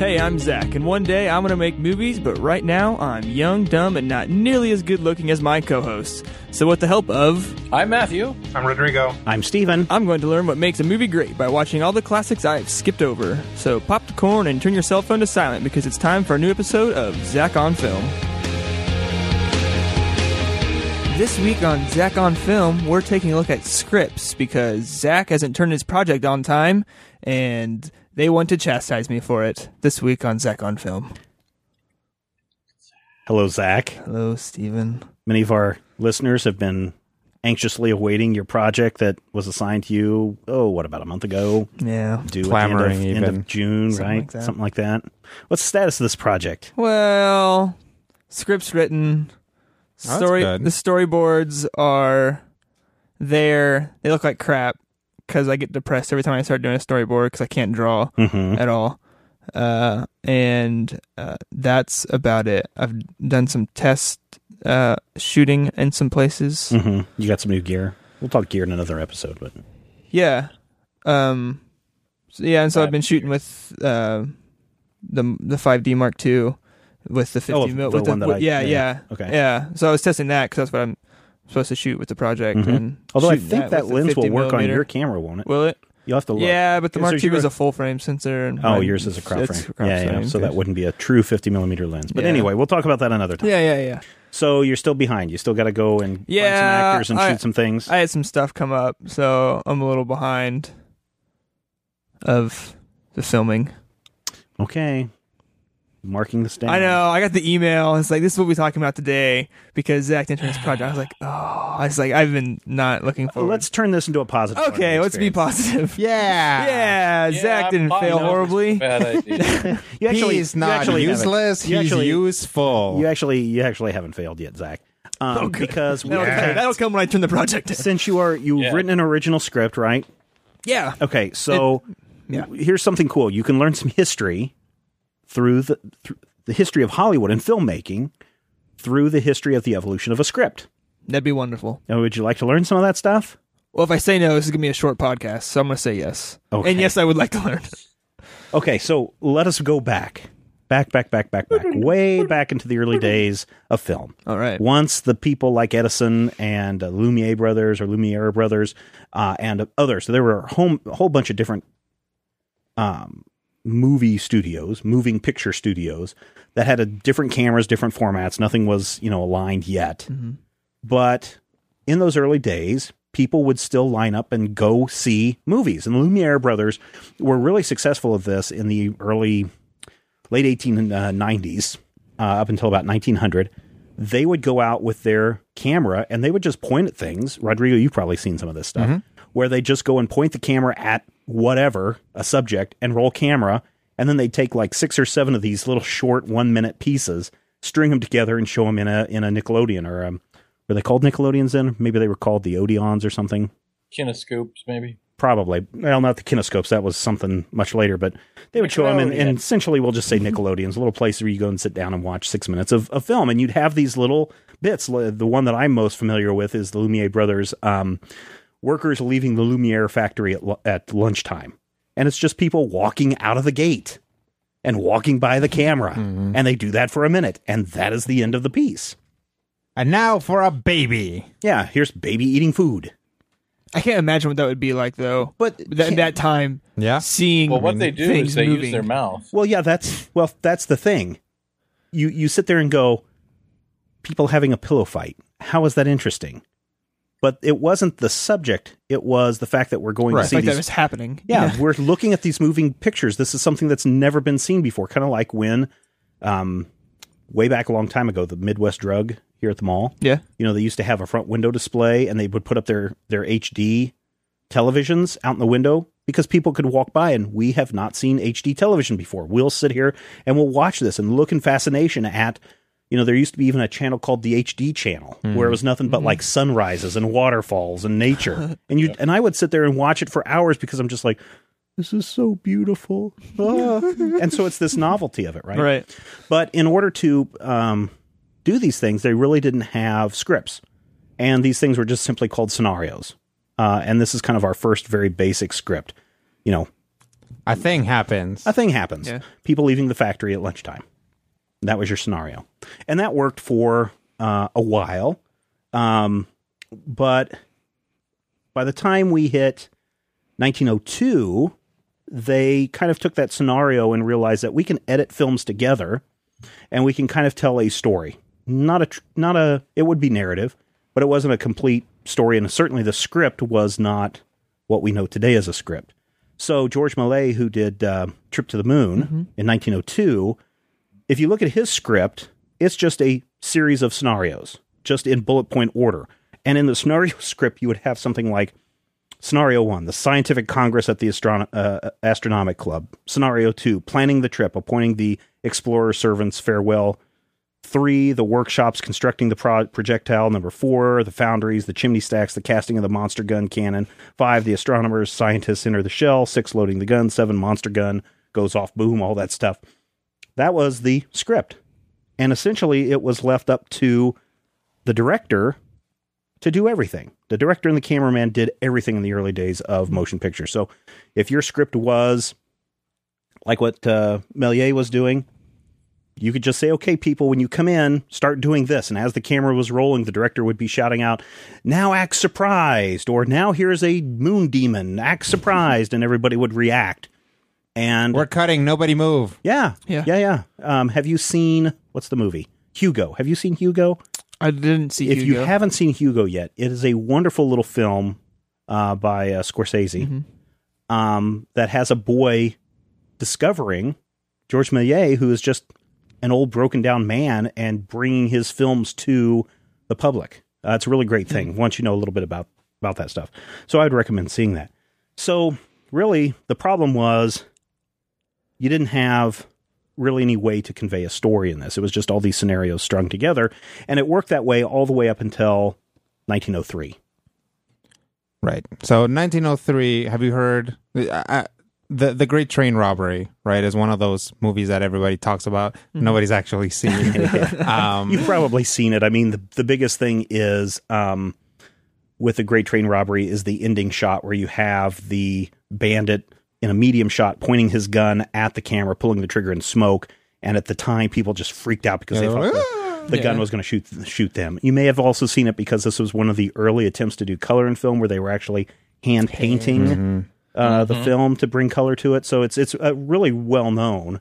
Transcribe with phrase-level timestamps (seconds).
[0.00, 3.64] Hey, I'm Zach, and one day I'm gonna make movies, but right now I'm young,
[3.64, 6.22] dumb, and not nearly as good looking as my co hosts.
[6.52, 8.34] So, with the help of, I'm Matthew.
[8.54, 9.14] I'm Rodrigo.
[9.26, 9.86] I'm Steven.
[9.90, 12.70] I'm going to learn what makes a movie great by watching all the classics I've
[12.70, 13.38] skipped over.
[13.56, 16.36] So, pop the corn and turn your cell phone to silent because it's time for
[16.36, 18.02] a new episode of Zach on Film.
[21.18, 25.54] This week on Zach on Film, we're taking a look at scripts because Zach hasn't
[25.54, 26.86] turned his project on time,
[27.22, 29.68] and they want to chastise me for it.
[29.80, 31.12] This week on Zach on Film.
[33.26, 33.90] Hello, Zach.
[34.04, 35.02] Hello, Steven.
[35.26, 36.92] Many of our listeners have been
[37.44, 41.68] anxiously awaiting your project that was assigned to you, oh, what, about a month ago?
[41.78, 42.22] Yeah.
[42.26, 43.36] Due Clamoring at the end of, end even.
[43.36, 44.34] of June, Something right?
[44.34, 44.44] like.
[44.44, 45.04] Something like that.
[45.48, 46.72] What's the status of this project?
[46.76, 47.76] Well,
[48.28, 49.30] scripts written.
[50.08, 50.40] Oh, Story.
[50.40, 50.64] good.
[50.64, 52.42] the storyboards are
[53.20, 53.94] there.
[54.02, 54.76] They look like crap
[55.30, 58.10] because I get depressed every time I start doing a storyboard because I can't draw
[58.18, 58.60] Mm-hmm.
[58.60, 58.98] at all.
[59.54, 62.66] Uh, and uh, that's about it.
[62.76, 62.94] I've
[63.26, 64.18] done some test
[64.66, 66.70] uh, shooting in some places.
[66.74, 67.00] Mm-hmm.
[67.22, 67.94] You got some new gear.
[68.20, 69.52] We'll talk gear in another episode, but
[70.10, 70.48] Yeah.
[71.06, 71.60] Um.
[72.30, 74.24] So yeah, and so I've been shooting with uh,
[75.02, 76.54] the the 5D Mark II
[77.08, 77.90] with the 50 Oh, mil.
[77.90, 79.28] the with one the, that I- yeah, yeah, yeah, okay.
[79.32, 79.66] yeah.
[79.74, 80.96] So I was testing that because that's what I'm
[81.50, 82.60] supposed to shoot with the project.
[82.60, 82.76] Mhm.
[82.76, 85.46] And although I think that lens will 50 work on your camera, won't it?
[85.46, 85.76] Will it?
[86.06, 86.42] You'll have to look.
[86.42, 88.46] Yeah, but the Mark II is a full frame sensor.
[88.46, 89.62] And Oh, yours is a crop frame.
[89.76, 90.22] crop yeah, yeah.
[90.26, 92.10] So that wouldn't be a true 50 millimeter lens.
[92.10, 92.30] But Yeah.
[92.30, 93.48] anyway, we'll talk about that another time.
[93.50, 94.00] Yeah, yeah, yeah.
[94.32, 95.30] So you're still behind.
[95.30, 97.88] You still got to go and find some actors and I- shoot some things.
[97.88, 100.70] I had some stuff come up, so I'm a little behind
[102.22, 102.74] of
[103.14, 103.70] the filming.
[104.58, 105.08] okay.
[106.02, 106.70] Marking the down.
[106.70, 107.08] I know.
[107.08, 107.96] I got the email.
[107.96, 110.82] It's like this is what we're talking about today because Zach didn't turn his project.
[110.82, 113.50] I was like, oh, I was like, I've been not looking Well, forward.
[113.50, 114.64] let's turn this into a positive.
[114.68, 115.98] okay, let's be positive.
[115.98, 116.66] Yeah.
[117.28, 118.78] Yeah, Zach didn't fail horribly.
[118.78, 119.82] Bad idea.
[120.00, 121.68] You actually, he's you not actually useless.
[121.68, 122.96] you He's actually- useful.
[122.98, 124.80] You actually, you actually haven't failed yet, Zach.
[125.20, 126.54] Um, because we, That'll, Yeah.
[126.54, 127.76] that'll come when I turn the project in.
[127.76, 128.72] since you are you've Yeah.
[128.72, 130.06] written an original script, right?
[130.64, 130.94] Yeah.
[131.02, 131.82] Okay, so
[132.26, 132.46] yeah.
[132.46, 133.30] here's something cool.
[133.30, 134.54] You can learn some history
[135.30, 135.78] through the
[136.44, 138.10] the history of Hollywood and filmmaking
[138.76, 140.66] through the history of the evolution of a script.
[141.06, 141.80] That'd be wonderful.
[141.88, 143.38] Now, would you like to learn some of that stuff?
[143.72, 145.76] Well, if I say no, this is gonna be a short podcast, so I'm gonna
[145.76, 146.38] say yes.
[146.52, 146.70] Okay.
[146.70, 147.62] And yes, I would like to learn.
[148.52, 150.30] Okay, so let us go back.
[150.68, 154.14] Back, back, back, back, back, way back into the early days of film.
[154.26, 154.60] All right.
[154.60, 158.74] Once the people like Edison and uh, Lumiere brothers or Lumiere brothers
[159.12, 161.64] uh, and others, so there were a whole, a whole bunch of different
[162.76, 163.24] um,
[163.64, 166.14] movie studios, moving picture studios
[166.54, 168.40] that had a different cameras, different formats.
[168.40, 170.32] Nothing was you know aligned yet, mm-hmm.
[170.82, 171.38] but
[171.86, 175.86] in those early days, people would still line up and go see movies.
[175.86, 176.78] And the Lumiere brothers
[177.18, 179.48] were really successful at this in the early,
[180.30, 183.50] late 1890s, uh, uh, up until about 1900.
[183.98, 187.38] They would go out with their camera and they would just point at things.
[187.42, 188.98] Rodrigo, you've probably seen some of this stuff, mm-hmm.
[189.32, 193.62] Where they just go and point the camera at whatever, a subject, and roll camera.
[193.96, 197.30] And then they'd take like six or seven of these little short one minute pieces,
[197.60, 200.20] string them together, and show them in a in a Nickelodeon or um,
[200.70, 201.74] were they called Nickelodeons then?
[201.80, 203.50] Maybe they were called the Odeons or something.
[203.92, 204.98] Kinescopes, maybe.
[205.16, 205.66] Probably.
[205.74, 206.68] Well, not the kinescopes.
[206.68, 208.14] That was something much later, but
[208.52, 211.28] they would show them, and, and essentially we'll just say Nickelodeons, a little place where
[211.28, 213.74] you go and sit down and watch six minutes of, of film, and you'd have
[213.74, 214.32] these little
[214.62, 214.86] bits.
[214.86, 217.98] The one that I'm most familiar with is the Lumiere brothers, um,
[218.62, 221.58] workers leaving the Lumiere factory at, at lunchtime,
[221.96, 223.98] and it's just people walking out of the gate
[224.62, 226.32] and walking by the camera, mm-hmm.
[226.36, 228.96] and they do that for a minute, and that is the end of the piece.
[229.76, 231.24] and now for a baby.
[231.42, 232.92] Yeah, here's baby eating food.
[233.72, 235.32] I can't imagine what that would be like though.
[235.38, 236.98] But that, that time, Yeah.
[236.98, 238.64] seeing Well, what they do things is they moving.
[238.64, 239.28] use their mouth.
[239.32, 241.18] Well, yeah, that's well, that's the thing.
[241.92, 243.04] You you sit there and go,
[244.02, 245.16] people having a pillow fight.
[245.40, 246.42] How is that interesting?
[247.22, 248.76] But it wasn't the subject.
[248.88, 250.22] It was the fact that we're going Right.
[250.22, 250.56] to see like that these.
[250.58, 251.20] was happening.
[251.26, 253.16] yeah, we're looking at these moving pictures.
[253.18, 254.86] This is something that's never been seen before.
[254.88, 255.68] Kind of like when,
[256.22, 256.66] um,
[257.32, 259.94] way back a long time ago, the Midwest Drug here at the mall.
[260.00, 260.18] Yeah.
[260.38, 262.66] You know, they used to have a front window display, and they would put up
[262.66, 263.92] their their HD
[264.50, 268.18] televisions out in the window because people could walk by and we have not seen
[268.18, 269.24] HD television before.
[269.26, 269.94] We'll sit here
[270.26, 272.40] and we'll watch this and look in fascination at,
[272.90, 275.50] you know, there used to be even a channel called the HD channel where it
[275.50, 278.58] was nothing but like sunrises and waterfalls and nature.
[278.68, 281.04] and you and I would sit there and watch it for hours because I'm just
[281.04, 281.20] like,
[281.76, 283.14] this is so beautiful.
[283.38, 283.78] Ah.
[284.20, 285.58] and so it's this novelty of it, right?
[285.58, 285.98] Right.
[286.28, 287.90] But in order to um,
[288.44, 290.60] do these things, they really didn't have scripts.
[291.18, 293.14] And these things were just simply called scenarios.
[293.58, 295.92] Uh, and this is kind of our first very basic script.
[296.44, 296.68] You know,
[297.46, 298.46] A thing happens.
[298.46, 299.06] a thing happens.
[299.06, 299.20] Yeah.
[299.44, 300.82] People leaving the factory at lunchtime.
[301.62, 302.46] That was your scenario.
[302.88, 305.20] And that worked for uh, a while.
[305.72, 306.26] Um,
[306.86, 307.32] but
[308.54, 309.68] by the time we hit
[310.36, 311.52] 1902,
[312.10, 316.02] they kind of took that scenario and realized that we can edit films together
[316.70, 318.16] and we can kind of tell a story.
[318.46, 320.56] Not a, not a, it would be narrative,
[320.94, 322.38] but it wasn't a complete story.
[322.38, 324.22] And certainly the script was not
[324.66, 325.92] what we know today as a script.
[326.36, 330.38] So George Méliès, who did uh, Trip to the Moon in 1902,
[331.10, 332.28] if you look at his script,
[332.60, 336.08] it's just a series of scenarios, just in bullet point order.
[336.44, 338.54] And in the scenario script, you would have something like
[339.18, 342.86] Scenario one, the Scientific Congress at the Astrono- uh, Astronomic Club.
[343.06, 346.98] Scenario two, planning the trip, appointing the explorer servants farewell.
[347.64, 350.30] Three, the workshops constructing the pro- projectile.
[350.30, 353.88] Number four, the foundries, the chimney stacks, the casting of the monster gun cannon.
[354.16, 356.24] Five, the astronomers, scientists enter the shell.
[356.24, 357.10] Six, loading the gun.
[357.10, 358.02] Seven, monster gun
[358.32, 359.58] goes off, boom, all that stuff.
[360.40, 361.56] That was the script.
[362.18, 364.14] And essentially, it was left up to
[364.86, 365.56] the director
[366.40, 367.10] to do everything.
[367.28, 370.46] The director and the cameraman did everything in the early days of motion picture.
[370.46, 370.70] So
[371.14, 372.34] if your script was
[373.44, 375.26] like what uh, Méliès was doing,
[376.16, 378.88] you could just say, okay, people, when you come in, start doing this.
[378.88, 381.22] And as the camera was rolling, the director would be shouting out,
[381.64, 385.92] now act surprised, or now here's a moon demon, act surprised.
[385.92, 387.09] and everybody would react.
[387.80, 388.64] And We're cutting.
[388.64, 389.38] Nobody move.
[389.42, 390.04] yeah, Yeah.
[390.06, 390.42] yeah, yeah.
[390.62, 392.46] Um, have you seen, what's the movie?
[392.74, 393.14] Hugo.
[393.14, 393.98] Have you seen Hugo?
[394.40, 395.20] I didn't see Hugo.
[395.20, 395.44] if you Hugo.
[395.46, 398.18] haven't seen Hugo yet, it is a wonderful little film
[398.68, 400.94] uh, by uh, Scorsese Mm-hmm.
[400.94, 402.56] um, that has a boy
[403.18, 403.96] discovering
[404.48, 405.64] George Méliès, who is just
[406.22, 409.46] an old broken down man, and bringing his films to
[409.88, 410.42] the public.
[410.64, 412.46] Uh, it's a really great thing once you know a little bit about
[412.82, 413.30] about that stuff.
[413.66, 414.70] So I'd recommend seeing that.
[415.16, 415.56] So
[415.92, 417.44] really, the problem was
[418.60, 419.46] you didn't have
[419.96, 421.76] really any way to convey a story in this.
[421.76, 423.50] It was just all these scenarios strung together,
[423.88, 425.78] and it worked that way all the way up until
[426.26, 426.96] 1903.
[428.42, 428.64] Right.
[428.82, 430.04] So 1903.
[430.04, 431.44] Have you heard uh, uh,
[431.88, 433.28] the the Great Train Robbery?
[433.44, 435.76] Right, is one of those movies that everybody talks about.
[435.92, 437.26] Nobody's actually seen.
[437.66, 439.02] um, You've probably seen it.
[439.02, 441.34] I mean, the the biggest thing is um,
[442.18, 446.30] with the Great Train Robbery is the ending shot where you have the bandit
[446.62, 450.08] in a medium shot pointing his gun at the camera, pulling the trigger in smoke.
[450.42, 453.22] And at the time, people just freaked out because they Yeah, thought "Ah!" the, the
[453.22, 454.58] gun was going to shoot shoot them.
[454.62, 457.24] You may have also seen it because this was one of the early attempts to
[457.26, 458.66] do color in film, where they were actually
[459.04, 462.24] hand painting uh, the film to bring color to it.
[462.24, 464.20] So it's it's uh, really well known,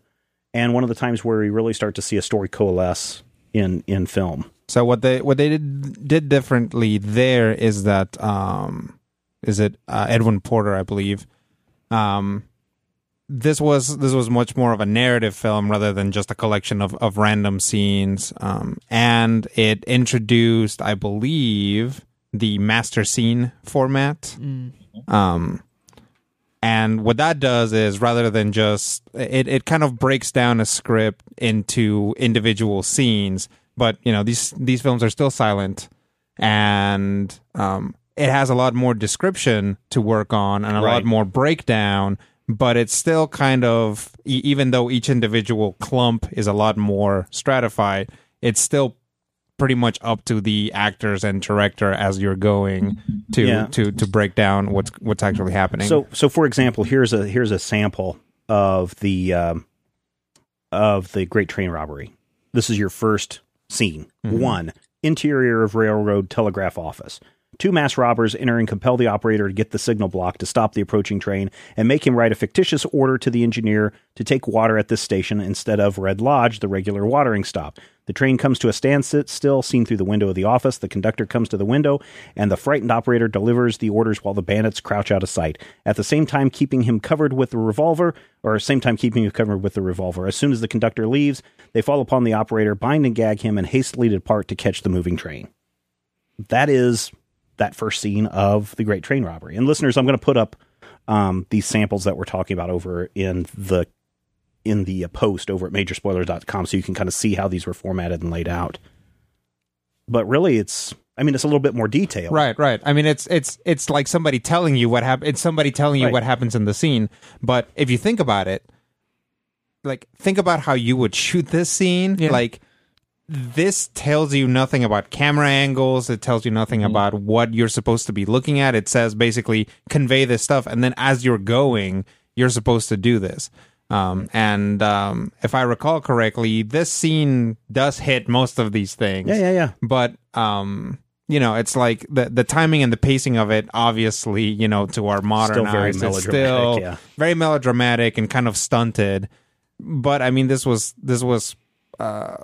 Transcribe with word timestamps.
and 0.53 0.73
one 0.73 0.83
of 0.83 0.89
the 0.89 0.95
times 0.95 1.23
where 1.23 1.39
we 1.39 1.49
really 1.49 1.73
start 1.73 1.95
to 1.95 2.01
see 2.01 2.17
a 2.17 2.21
story 2.21 2.49
coalesce 2.49 3.23
in 3.53 3.83
in 3.87 4.05
film. 4.05 4.51
So 4.67 4.83
what 4.83 5.01
they 5.01 5.21
what 5.21 5.37
they 5.37 5.49
did 5.49 6.05
did 6.07 6.27
differently 6.29 6.97
there 6.97 7.53
is 7.53 7.83
that 7.83 8.21
um 8.21 8.99
is 9.41 9.59
it 9.61 9.77
uh, 9.87 10.05
Edwin 10.09 10.41
Porter 10.41 10.75
I 10.75 10.83
believe 10.83 11.25
um 11.91 12.43
this 13.27 13.61
was 13.61 13.97
this 13.97 14.13
was 14.13 14.29
much 14.29 14.55
more 14.55 14.73
of 14.73 14.79
a 14.79 14.85
narrative 14.85 15.35
film 15.35 15.69
rather 15.69 15.93
than 15.93 16.11
just 16.11 16.31
a 16.31 16.35
collection 16.35 16.81
of 16.81 16.95
of 16.95 17.17
random 17.17 17.59
scenes. 17.59 18.33
Um 18.37 18.77
and 18.89 19.47
it 19.55 19.83
introduced 19.85 20.81
I 20.81 20.95
believe 20.95 22.05
the 22.33 22.57
master 22.59 23.03
scene 23.03 23.51
format. 23.63 24.35
Um 25.07 25.63
and 26.61 27.05
what 27.05 27.17
that 27.17 27.39
does 27.39 27.71
is 27.71 28.01
rather 28.01 28.29
than 28.29 28.51
just 28.51 29.03
it, 29.13 29.47
it 29.47 29.65
kind 29.65 29.83
of 29.83 29.97
breaks 29.97 30.31
down 30.31 30.59
a 30.59 30.65
script 30.65 31.23
into 31.37 32.13
individual 32.17 32.83
scenes 32.83 33.47
but 33.79 33.97
you 34.03 34.11
know 34.11 34.21
these 34.21 34.53
these 34.59 34.81
films 34.81 35.01
are 35.01 35.09
still 35.09 35.31
silent. 35.31 35.89
And 36.37 37.37
um, 37.55 37.95
it 38.19 38.29
has 38.29 38.49
a 38.49 38.55
lot 38.55 38.73
more 38.73 38.93
description 38.93 39.77
to 39.89 40.01
work 40.01 40.33
on 40.33 40.65
and 40.65 40.75
a 40.77 40.81
lot 40.81 41.05
more 41.05 41.25
breakdown 41.25 42.17
but 42.47 42.75
it's 42.77 42.95
still 42.95 43.27
kind 43.27 43.63
of 43.63 44.11
even 44.25 44.71
though 44.71 44.89
each 44.91 45.09
individual 45.09 45.73
clump 45.79 46.27
is 46.33 46.45
a 46.47 46.53
lot 46.53 46.77
more 46.77 47.27
stratified 47.31 48.09
it's 48.41 48.61
still 48.61 48.95
pretty 49.57 49.75
much 49.75 49.97
up 50.01 50.23
to 50.25 50.39
the 50.41 50.71
actors 50.73 51.23
and 51.23 51.41
director 51.41 51.91
as 51.91 52.19
you're 52.21 52.35
going 52.35 52.97
to 53.33 53.45
Yeah. 53.45 53.67
to 53.71 53.91
to 53.91 54.07
break 54.07 54.33
down 54.35 54.71
what's 54.71 54.89
what's 54.99 55.21
actually 55.23 55.51
happening 55.51 55.87
So 55.87 56.07
so 56.13 56.29
for 56.29 56.45
example, 56.45 56.83
here's 56.85 57.11
a 57.13 57.27
here's 57.27 57.51
a 57.51 57.59
sample 57.59 58.17
of 58.47 58.95
the 59.01 59.33
um, 59.33 59.65
of 60.71 61.11
the 61.11 61.25
Great 61.25 61.49
Train 61.49 61.69
Robbery. 61.69 62.13
This 62.53 62.69
is 62.69 62.77
your 62.79 62.89
first 62.89 63.41
scene. 63.69 64.07
One 64.23 64.71
interior 65.03 65.63
of 65.63 65.75
railroad 65.75 66.29
telegraph 66.29 66.77
office. 66.77 67.19
Two 67.57 67.71
mass 67.73 67.97
robbers 67.97 68.35
enter 68.35 68.57
and 68.57 68.67
compel 68.67 68.95
the 68.95 69.07
operator 69.07 69.47
to 69.47 69.53
get 69.53 69.71
the 69.71 69.79
signal 69.79 70.07
block 70.07 70.37
to 70.37 70.45
stop 70.45 70.73
the 70.73 70.81
approaching 70.81 71.19
train 71.19 71.51
and 71.75 71.89
make 71.89 72.07
him 72.07 72.15
write 72.15 72.31
a 72.31 72.35
fictitious 72.35 72.85
order 72.85 73.17
to 73.17 73.29
the 73.29 73.43
engineer 73.43 73.91
to 74.15 74.23
take 74.23 74.47
water 74.47 74.77
at 74.77 74.87
this 74.87 75.01
station 75.01 75.41
instead 75.41 75.79
of 75.79 75.97
Red 75.97 76.21
Lodge, 76.21 76.59
the 76.59 76.69
regular 76.69 77.05
watering 77.05 77.43
stop. 77.43 77.77
The 78.05 78.13
train 78.13 78.37
comes 78.37 78.59
to 78.59 78.69
a 78.69 78.73
standstill, 78.73 79.61
seen 79.61 79.85
through 79.85 79.97
the 79.97 80.05
window 80.05 80.29
of 80.29 80.35
the 80.35 80.45
office. 80.45 80.77
The 80.77 80.87
conductor 80.87 81.25
comes 81.25 81.49
to 81.49 81.57
the 81.57 81.65
window, 81.65 81.99
and 82.35 82.49
the 82.49 82.57
frightened 82.57 82.91
operator 82.91 83.27
delivers 83.27 83.79
the 83.79 83.89
orders 83.89 84.23
while 84.23 84.33
the 84.33 84.41
bandits 84.41 84.79
crouch 84.79 85.11
out 85.11 85.21
of 85.21 85.29
sight. 85.29 85.57
At 85.85 85.95
the 85.95 86.03
same 86.03 86.25
time, 86.25 86.49
keeping 86.49 86.83
him 86.83 86.99
covered 86.99 87.33
with 87.33 87.49
the 87.49 87.57
revolver, 87.57 88.15
or 88.41 88.57
same 88.57 88.79
time 88.79 88.95
keeping 88.95 89.25
him 89.25 89.31
covered 89.31 89.57
with 89.57 89.73
the 89.73 89.81
revolver. 89.81 90.27
As 90.27 90.35
soon 90.35 90.51
as 90.51 90.61
the 90.61 90.67
conductor 90.67 91.07
leaves, 91.07 91.43
they 91.73 91.81
fall 91.81 91.99
upon 91.99 92.23
the 92.23 92.33
operator, 92.33 92.73
bind 92.73 93.05
and 93.05 93.13
gag 93.13 93.41
him, 93.41 93.57
and 93.57 93.67
hastily 93.67 94.07
depart 94.07 94.47
to 94.47 94.55
catch 94.55 94.81
the 94.81 94.89
moving 94.89 95.17
train. 95.17 95.49
That 96.47 96.69
is 96.69 97.11
that 97.59 97.75
first 97.75 98.01
scene 98.01 98.25
of 98.25 98.75
the 98.75 98.83
Great 98.83 99.03
Train 99.03 99.23
Robbery. 99.23 99.55
And 99.55 99.65
listeners, 99.67 99.95
I'm 99.95 100.05
going 100.05 100.17
to 100.17 100.23
put 100.25 100.35
up 100.37 100.55
um, 101.07 101.45
these 101.49 101.65
samples 101.65 102.03
that 102.03 102.17
we're 102.17 102.25
talking 102.25 102.55
about 102.55 102.69
over 102.69 103.09
in 103.15 103.45
the 103.55 103.85
in 104.65 104.83
the 104.83 105.05
uh, 105.05 105.07
post 105.07 105.49
over 105.49 105.65
at 105.67 105.71
majorspoilers.com 105.73 106.65
so 106.65 106.75
you 106.75 106.83
can 106.83 106.93
kind 106.93 107.07
of 107.07 107.13
see 107.13 107.35
how 107.35 107.47
these 107.47 107.65
were 107.65 107.73
formatted 107.73 108.21
and 108.21 108.29
laid 108.31 108.47
out. 108.49 108.77
But 110.07 110.25
really 110.27 110.57
it's 110.57 110.93
I 111.17 111.23
mean 111.23 111.33
it's 111.35 111.43
a 111.43 111.47
little 111.47 111.59
bit 111.59 111.73
more 111.75 111.87
detailed. 111.87 112.33
Right, 112.33 112.57
right. 112.59 112.81
I 112.85 112.93
mean, 112.93 113.05
it's 113.05 113.27
it's 113.27 113.57
it's 113.65 113.89
like 113.89 114.07
somebody 114.07 114.39
telling 114.39 114.75
you 114.75 114.89
what 114.89 115.03
happened. 115.03 115.29
It's 115.29 115.41
somebody 115.41 115.71
telling 115.71 115.99
you 116.01 116.07
Right. 116.07 116.13
what 116.13 116.23
happens 116.23 116.55
in 116.55 116.65
the 116.65 116.73
scene. 116.73 117.09
But 117.41 117.69
if 117.75 117.89
you 117.89 117.97
think 117.97 118.19
about 118.19 118.47
it, 118.47 118.69
like 119.83 120.07
think 120.17 120.37
about 120.37 120.61
how 120.61 120.73
you 120.73 120.95
would 120.97 121.15
shoot 121.15 121.47
this 121.47 121.69
scene. 121.69 122.17
Yeah. 122.19 122.31
Like 122.31 122.59
this 123.29 123.89
tells 123.93 124.33
you 124.33 124.47
nothing 124.47 124.83
about 124.83 125.11
camera 125.11 125.47
angles. 125.47 126.09
It 126.09 126.21
tells 126.21 126.45
you 126.45 126.51
nothing 126.51 126.83
about 126.83 127.13
what 127.13 127.53
you're 127.53 127.67
supposed 127.69 128.07
to 128.07 128.13
be 128.13 128.25
looking 128.25 128.59
at. 128.59 128.73
It 128.73 128.89
says 128.89 129.13
basically 129.13 129.67
convey 129.89 130.25
this 130.25 130.41
stuff, 130.41 130.65
and 130.65 130.83
then 130.83 130.93
as 130.97 131.23
you're 131.23 131.37
going, 131.37 132.05
you're 132.35 132.49
supposed 132.49 132.89
to 132.89 132.97
do 132.97 133.19
this. 133.19 133.51
Um, 133.91 134.29
and 134.33 134.81
um, 134.83 135.31
if 135.41 135.55
I 135.55 135.61
recall 135.61 136.01
correctly, 136.01 136.61
this 136.63 136.91
scene 136.91 137.57
does 137.71 137.99
hit 137.99 138.27
most 138.27 138.59
of 138.59 138.71
these 138.71 138.93
things 138.95 139.29
Yeah, 139.29 139.37
yeah, 139.37 139.51
yeah. 139.51 139.71
but 139.81 140.13
um 140.35 140.99
you 141.27 141.39
know 141.39 141.55
it's 141.55 141.75
like 141.75 142.05
the 142.09 142.29
the 142.29 142.43
timing 142.43 142.83
and 142.83 142.93
the 142.93 142.97
pacing 142.97 143.37
of 143.37 143.49
it 143.49 143.67
obviously 143.73 144.43
you 144.43 144.67
know 144.67 144.85
to 144.85 145.07
our 145.07 145.21
modern 145.21 145.55
Still 145.55 145.71
very 145.71 145.89
eyes 145.89 145.95
it's 145.95 146.03
melodramatic, 146.03 146.31
still 146.31 146.79
yeah. 146.79 146.97
very 147.17 147.33
melodramatic 147.33 148.17
and 148.17 148.29
kind 148.29 148.47
of 148.47 148.55
stunted 148.55 149.27
but 149.79 150.21
i 150.21 150.29
mean 150.29 150.47
this 150.47 150.65
was 150.67 150.93
this 151.01 151.23
was 151.23 151.55
uh 151.99 152.37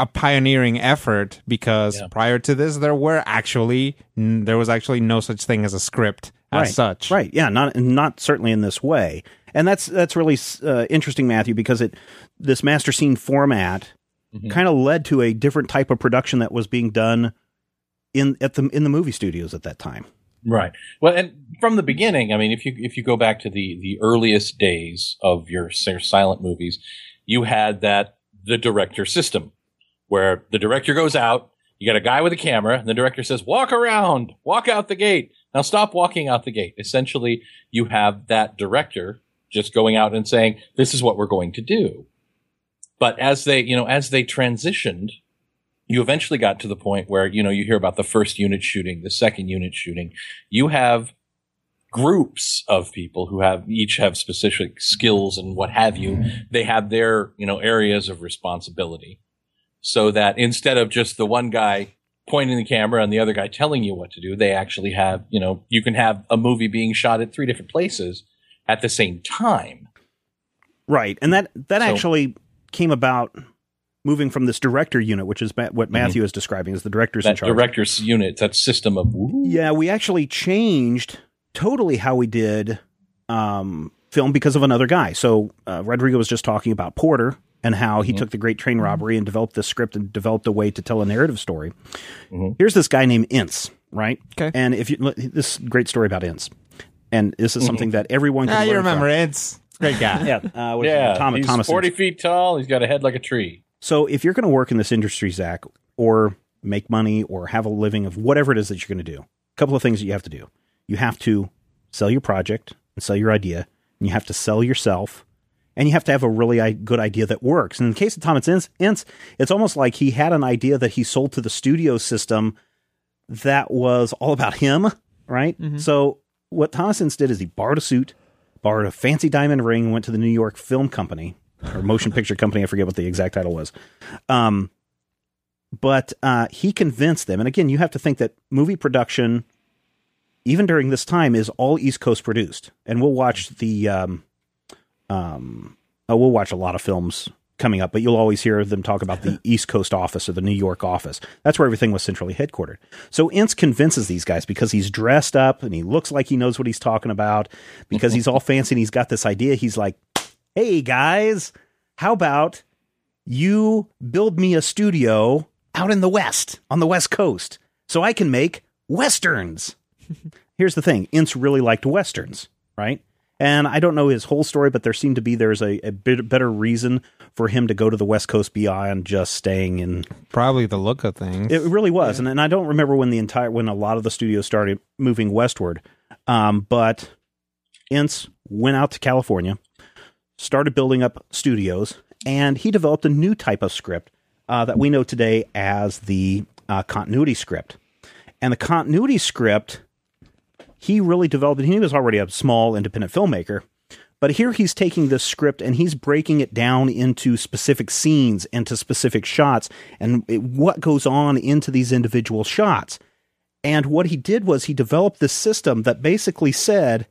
a 0.00 0.06
pioneering 0.06 0.80
effort 0.80 1.40
because 1.46 2.00
Yeah. 2.00 2.08
prior 2.10 2.38
to 2.40 2.54
this 2.54 2.78
there 2.78 2.94
were 2.94 3.22
actually 3.26 3.96
n- 4.16 4.44
there 4.44 4.56
was 4.58 4.68
actually 4.68 5.00
no 5.00 5.20
such 5.20 5.44
thing 5.44 5.64
as 5.64 5.74
a 5.74 5.80
script 5.80 6.32
as 6.52 6.58
right. 6.60 6.68
such 6.74 7.10
Right. 7.10 7.30
Yeah. 7.32 7.48
Not 7.48 7.76
not 7.76 8.18
certainly 8.20 8.50
in 8.52 8.60
this 8.62 8.82
way. 8.82 9.22
And 9.54 9.66
that's 9.68 9.86
that's 9.86 10.16
really 10.16 10.38
uh, 10.62 10.86
interesting, 10.90 11.26
Matthew, 11.26 11.54
because 11.54 11.80
it 11.80 11.94
this 12.38 12.62
master 12.62 12.92
scene 12.92 13.16
format 13.16 13.92
kind 14.48 14.68
of 14.68 14.76
led 14.76 15.04
to 15.06 15.22
a 15.22 15.32
different 15.34 15.68
type 15.68 15.90
of 15.90 15.98
production 15.98 16.38
that 16.38 16.52
was 16.52 16.66
being 16.68 16.90
done 16.90 17.32
in 18.14 18.36
at 18.40 18.54
the 18.54 18.68
in 18.68 18.84
the 18.84 18.90
movie 18.90 19.12
studios 19.12 19.54
at 19.54 19.62
that 19.64 19.78
time. 19.78 20.04
Right. 20.46 20.72
Well, 21.02 21.14
and 21.14 21.32
from 21.60 21.76
the 21.76 21.82
beginning, 21.82 22.32
I 22.32 22.36
mean, 22.38 22.52
if 22.52 22.64
you 22.64 22.72
if 22.78 22.96
you 22.96 23.02
go 23.02 23.16
back 23.16 23.40
to 23.40 23.50
the 23.50 23.78
the 23.82 23.98
earliest 24.00 24.56
days 24.58 25.16
of 25.22 25.50
your 25.50 25.68
s- 25.68 25.86
silent 26.08 26.40
movies, 26.42 26.78
you 27.26 27.42
had 27.42 27.80
that 27.82 28.16
the 28.44 28.56
director 28.56 29.04
system, 29.04 29.52
where 30.10 30.44
the 30.50 30.58
director 30.58 30.92
goes 30.92 31.16
out, 31.16 31.50
you 31.78 31.86
got 31.88 31.96
a 31.96 32.00
guy 32.00 32.20
with 32.20 32.34
a 32.34 32.36
camera, 32.36 32.78
and 32.78 32.86
the 32.86 32.92
director 32.92 33.22
says, 33.22 33.42
"Walk 33.42 33.72
around, 33.72 34.34
walk 34.44 34.68
out 34.68 34.88
the 34.88 34.94
gate." 34.94 35.32
Now 35.54 35.62
stop 35.62 35.94
walking 35.94 36.28
out 36.28 36.44
the 36.44 36.52
gate. 36.52 36.74
Essentially, 36.76 37.42
you 37.70 37.86
have 37.86 38.26
that 38.26 38.58
director 38.58 39.22
just 39.50 39.72
going 39.72 39.96
out 39.96 40.14
and 40.14 40.28
saying, 40.28 40.60
"This 40.76 40.92
is 40.92 41.02
what 41.02 41.16
we're 41.16 41.26
going 41.26 41.52
to 41.52 41.62
do." 41.62 42.04
But 42.98 43.18
as 43.18 43.44
they, 43.44 43.60
you 43.60 43.74
know, 43.74 43.86
as 43.86 44.10
they 44.10 44.22
transitioned 44.22 45.12
you 45.90 46.00
eventually 46.00 46.38
got 46.38 46.60
to 46.60 46.68
the 46.68 46.76
point 46.76 47.10
where 47.10 47.26
you 47.26 47.42
know 47.42 47.50
you 47.50 47.64
hear 47.64 47.76
about 47.76 47.96
the 47.96 48.04
first 48.04 48.38
unit 48.38 48.62
shooting 48.62 49.02
the 49.02 49.10
second 49.10 49.48
unit 49.48 49.74
shooting 49.74 50.12
you 50.48 50.68
have 50.68 51.12
groups 51.90 52.62
of 52.68 52.92
people 52.92 53.26
who 53.26 53.40
have 53.40 53.68
each 53.68 53.96
have 53.96 54.16
specific 54.16 54.80
skills 54.80 55.36
and 55.36 55.56
what 55.56 55.70
have 55.70 55.96
you 55.96 56.22
they 56.48 56.62
have 56.62 56.90
their 56.90 57.32
you 57.36 57.44
know 57.44 57.58
areas 57.58 58.08
of 58.08 58.22
responsibility 58.22 59.18
so 59.80 60.10
that 60.10 60.38
instead 60.38 60.76
of 60.76 60.88
just 60.90 61.16
the 61.16 61.26
one 61.26 61.50
guy 61.50 61.94
pointing 62.28 62.56
the 62.56 62.64
camera 62.64 63.02
and 63.02 63.12
the 63.12 63.18
other 63.18 63.32
guy 63.32 63.48
telling 63.48 63.82
you 63.82 63.94
what 63.94 64.10
to 64.12 64.20
do 64.20 64.36
they 64.36 64.52
actually 64.52 64.92
have 64.92 65.24
you 65.30 65.40
know 65.40 65.64
you 65.68 65.82
can 65.82 65.94
have 65.94 66.24
a 66.30 66.36
movie 66.36 66.68
being 66.68 66.92
shot 66.92 67.20
at 67.20 67.32
three 67.32 67.46
different 67.46 67.70
places 67.70 68.22
at 68.68 68.80
the 68.82 68.88
same 68.88 69.20
time 69.22 69.88
Right. 70.88 71.16
And 71.22 71.32
that 71.32 71.50
that 71.68 71.82
So- 71.82 71.84
actually 71.86 72.34
came 72.72 72.90
about 72.90 73.32
moving 74.04 74.28
from 74.30 74.46
this 74.46 74.58
director 74.58 74.98
unit, 74.98 75.24
which 75.26 75.40
is 75.42 75.52
what 75.72 75.88
Matthew 75.90 76.24
is 76.24 76.32
describing 76.32 76.74
as 76.74 76.82
the 76.82 76.90
directors 76.90 77.26
in 77.26 77.36
charge. 77.36 77.48
director's 77.52 78.00
unit 78.00 78.38
that 78.38 78.56
system 78.56 78.98
of 78.98 79.14
Yeah, 79.44 79.70
we 79.70 79.88
actually 79.88 80.26
changed 80.26 81.20
totally 81.54 81.98
how 81.98 82.16
we 82.16 82.26
did 82.26 82.78
um, 83.28 83.92
film 84.10 84.32
because 84.32 84.56
of 84.56 84.62
another 84.64 84.86
guy. 84.88 85.12
So 85.12 85.52
uh, 85.66 85.82
Rodrigo 85.84 86.18
was 86.18 86.26
just 86.26 86.44
talking 86.44 86.72
about 86.72 86.96
Porter 86.96 87.36
and 87.62 87.74
how 87.74 88.02
he 88.02 88.12
took 88.12 88.30
the 88.30 88.38
Great 88.38 88.58
Train 88.58 88.80
Robbery 88.80 89.16
and 89.16 89.26
developed 89.26 89.54
this 89.54 89.66
script 89.66 89.96
and 89.96 90.12
developed 90.12 90.46
a 90.46 90.52
way 90.52 90.70
to 90.70 90.80
tell 90.82 91.02
a 91.02 91.06
narrative 91.06 91.38
story. 91.38 91.72
Here's 92.58 92.74
this 92.74 92.88
guy 92.88 93.04
named 93.04 93.26
Ince, 93.30 93.70
right? 93.90 94.18
Okay. 94.38 94.50
And 94.54 94.74
if 94.74 94.90
you 94.90 94.96
look, 94.98 95.16
this 95.16 95.58
great 95.58 95.88
story 95.88 96.06
about 96.06 96.24
Ince, 96.24 96.48
and 97.12 97.34
this 97.38 97.56
is 97.56 97.66
something 97.66 97.90
that 97.90 98.06
everyone 98.10 98.46
can 98.46 98.56
ah, 98.56 98.62
you 98.62 98.76
remember 98.76 99.06
from. 99.06 99.28
it's 99.28 99.60
great 99.78 99.98
guy 99.98 100.26
Yeah, 100.26 100.36
uh, 100.54 100.76
what 100.76 100.86
is 100.86 100.92
it? 100.92 100.94
yeah 100.94 101.14
Thomas, 101.14 101.38
he's 101.38 101.46
Thomas 101.46 101.66
40 101.66 101.88
Ince. 101.88 101.96
feet 101.96 102.20
tall 102.20 102.58
he's 102.58 102.66
got 102.66 102.82
a 102.82 102.86
head 102.86 103.02
like 103.02 103.14
a 103.14 103.18
tree 103.18 103.64
So 103.80 104.06
if 104.06 104.24
you're 104.24 104.34
going 104.34 104.44
to 104.44 104.48
work 104.50 104.70
in 104.70 104.76
this 104.76 104.92
industry, 104.92 105.30
Zach, 105.30 105.64
or 105.96 106.36
make 106.62 106.88
money 106.90 107.22
or 107.24 107.48
have 107.48 107.64
a 107.64 107.70
living 107.70 108.04
of 108.06 108.16
whatever 108.16 108.52
it 108.52 108.58
is 108.58 108.68
that 108.68 108.76
you're 108.82 108.94
going 108.94 109.04
to 109.04 109.12
do, 109.12 109.22
a 109.22 109.56
couple 109.56 109.74
of 109.74 109.82
things 109.82 110.00
that 110.00 110.06
you 110.06 110.12
have 110.12 110.22
to 110.24 110.30
do. 110.30 110.50
You 110.86 110.96
have 110.98 111.18
to 111.20 111.48
sell 111.90 112.10
your 112.10 112.20
project 112.20 112.74
and 112.94 113.02
sell 113.02 113.16
your 113.16 113.32
idea, 113.32 113.66
and 113.98 114.06
you 114.08 114.12
have 114.12 114.26
to 114.26 114.34
sell 114.34 114.62
yourself, 114.62 115.24
and 115.76 115.88
you 115.88 115.92
have 115.92 116.04
to 116.04 116.12
have 116.12 116.22
a 116.22 116.28
really 116.28 116.74
good 116.74 117.00
idea 117.00 117.26
that 117.26 117.42
works. 117.42 117.78
And 117.78 117.86
in 117.86 117.92
the 117.92 117.98
case 117.98 118.16
of 118.16 118.22
Thomas 118.22 118.48
Ince, 118.48 119.04
it's 119.38 119.50
almost 119.50 119.76
like 119.76 119.94
he 119.96 120.10
had 120.10 120.32
an 120.32 120.44
idea 120.44 120.78
that 120.78 120.92
he 120.92 121.04
sold 121.04 121.32
to 121.32 121.40
the 121.40 121.50
studio 121.50 121.98
system 121.98 122.56
that 123.28 123.70
was 123.70 124.12
all 124.14 124.32
about 124.32 124.54
him, 124.54 124.88
right? 125.26 125.56
So 125.78 126.18
what 126.48 126.72
Thomas 126.72 127.00
Ince 127.00 127.16
did 127.16 127.30
is 127.30 127.38
he 127.38 127.46
borrowed 127.46 127.78
a 127.78 127.80
suit, 127.80 128.14
borrowed 128.62 128.86
a 128.86 128.90
fancy 128.90 129.28
diamond 129.28 129.64
ring, 129.64 129.92
went 129.92 130.04
to 130.06 130.10
the 130.10 130.18
New 130.18 130.28
York 130.28 130.56
Film 130.56 130.88
Company 130.88 131.36
or 131.74 131.82
Motion 131.82 132.10
Picture 132.10 132.34
Company. 132.34 132.64
I 132.64 132.66
forget 132.66 132.86
what 132.86 132.96
the 132.96 133.06
exact 133.06 133.34
title 133.34 133.54
was. 133.54 133.72
Um, 134.28 134.70
but 135.80 136.12
uh, 136.22 136.48
he 136.50 136.72
convinced 136.72 137.28
them, 137.28 137.40
and 137.40 137.46
again, 137.46 137.68
you 137.68 137.78
have 137.78 137.92
to 137.92 137.98
think 138.00 138.18
that 138.18 138.34
movie 138.50 138.74
production, 138.74 139.44
even 140.44 140.66
during 140.66 140.90
this 140.90 141.04
time, 141.04 141.36
is 141.36 141.48
all 141.50 141.78
East 141.78 142.00
Coast 142.00 142.24
produced. 142.24 142.72
And 142.84 143.00
we'll 143.00 143.12
watch 143.12 143.50
the, 143.50 143.88
um, 143.88 144.24
um, 145.10 145.76
oh, 146.08 146.16
we'll 146.16 146.30
watch 146.30 146.52
a 146.52 146.56
lot 146.56 146.74
of 146.74 146.80
films 146.80 147.28
coming 147.58 147.82
up, 147.82 147.92
but 147.92 148.00
you'll 148.00 148.16
always 148.16 148.40
hear 148.42 148.64
them 148.64 148.82
talk 148.82 149.02
about 149.02 149.22
the 149.22 149.38
East 149.44 149.68
Coast 149.68 149.92
office 149.92 150.28
or 150.28 150.32
the 150.32 150.40
New 150.40 150.50
York 150.50 150.82
office. 150.82 151.20
That's 151.44 151.58
where 151.58 151.66
everything 151.66 151.92
was 151.92 152.02
centrally 152.02 152.32
headquartered. 152.32 152.78
So 153.10 153.30
Ince 153.30 153.52
convinces 153.52 154.08
these 154.08 154.24
guys 154.24 154.46
because 154.46 154.72
he's 154.72 154.90
dressed 154.90 155.36
up 155.36 155.62
and 155.62 155.74
he 155.74 155.82
looks 155.82 156.10
like 156.10 156.28
he 156.28 156.38
knows 156.38 156.58
what 156.58 156.66
he's 156.66 156.78
talking 156.78 157.10
about 157.10 157.48
because 157.88 158.14
he's 158.14 158.26
all 158.26 158.40
fancy 158.40 158.74
and 158.74 158.78
he's 158.78 158.90
got 158.90 159.10
this 159.10 159.26
idea. 159.26 159.56
He's 159.56 159.76
like, 159.76 159.96
hey 160.54 160.80
guys, 160.80 161.52
how 161.98 162.12
about 162.12 162.62
you 163.26 163.88
build 164.10 164.40
me 164.40 164.54
a 164.54 164.62
studio 164.62 165.46
out 165.74 165.90
in 165.90 166.00
the 166.00 166.08
West, 166.08 166.60
on 166.70 166.80
the 166.80 166.86
West 166.86 167.10
Coast, 167.10 167.58
so 167.88 168.02
I 168.02 168.12
can 168.12 168.30
make 168.30 168.62
Westerns? 168.88 169.76
Here's 170.56 170.74
the 170.74 170.82
thing 170.82 171.08
Ince 171.12 171.36
really 171.36 171.60
liked 171.60 171.84
Westerns, 171.84 172.48
right? 172.76 173.02
And 173.40 173.66
I 173.66 173.80
don't 173.80 173.94
know 173.94 174.08
his 174.08 174.24
whole 174.24 174.44
story, 174.44 174.68
but 174.68 174.82
there 174.82 174.92
seemed 174.92 175.16
to 175.16 175.22
be 175.22 175.34
there's 175.34 175.62
a, 175.62 175.84
a 175.84 175.92
bit 175.92 176.28
better 176.28 176.52
reason 176.52 177.00
for 177.34 177.48
him 177.48 177.66
to 177.68 177.74
go 177.74 177.88
to 177.88 177.96
the 177.96 178.04
West 178.04 178.28
Coast 178.28 178.52
beyond 178.52 179.06
just 179.06 179.32
staying 179.32 179.78
in 179.78 180.04
probably 180.28 180.66
the 180.66 180.76
look 180.76 181.04
of 181.04 181.16
things 181.16 181.50
it 181.50 181.62
really 181.62 181.90
was, 181.90 182.18
and, 182.18 182.28
and 182.28 182.38
I 182.38 182.48
don't 182.48 182.66
remember 182.66 182.94
when 182.94 183.08
the 183.08 183.18
entire 183.18 183.50
when 183.50 183.66
a 183.66 183.74
lot 183.74 183.96
of 183.96 184.02
the 184.02 184.10
studios 184.10 184.44
started 184.44 184.78
moving 184.98 185.32
westward. 185.32 185.80
Um, 186.26 186.66
but 186.68 187.10
Ince 187.90 188.28
went 188.46 188.76
out 188.76 188.90
to 188.90 188.98
California, 188.98 189.58
started 190.36 190.74
building 190.74 191.02
up 191.02 191.24
studios, 191.30 192.02
and 192.26 192.58
he 192.58 192.70
developed 192.70 193.06
a 193.06 193.08
new 193.08 193.34
type 193.34 193.62
of 193.62 193.72
script 193.72 194.12
uh, 194.50 194.66
that 194.66 194.78
we 194.78 194.90
know 194.90 195.02
today 195.02 195.44
as 195.54 196.00
the 196.00 196.44
uh, 196.68 196.82
continuity 196.82 197.34
script. 197.34 197.78
And 198.42 198.52
the 198.52 198.56
continuity 198.56 199.18
script, 199.18 199.80
he 200.80 200.98
really 200.98 201.28
developed. 201.28 201.60
It. 201.60 201.66
He 201.66 201.78
was 201.78 201.94
already 201.94 202.18
a 202.18 202.28
small 202.30 202.74
independent 202.74 203.12
filmmaker, 203.12 203.60
but 204.18 204.32
here 204.32 204.52
he's 204.52 204.74
taking 204.74 205.08
this 205.08 205.22
script 205.22 205.60
and 205.60 205.76
he's 205.76 205.94
breaking 205.94 206.40
it 206.40 206.54
down 206.54 206.88
into 206.88 207.36
specific 207.36 207.90
scenes 207.90 208.46
into 208.46 208.76
specific 208.76 209.26
shots 209.26 209.68
and 210.00 210.24
it, 210.26 210.42
what 210.42 210.80
goes 210.80 211.06
on 211.06 211.36
into 211.36 211.70
these 211.70 211.92
individual 211.92 212.42
shots. 212.42 212.98
And 213.62 213.86
what 213.86 214.06
he 214.06 214.16
did 214.16 214.46
was 214.46 214.64
he 214.64 214.74
developed 214.74 215.20
this 215.20 215.34
system 215.34 215.82
that 215.82 216.00
basically 216.00 216.50
said, 216.50 217.06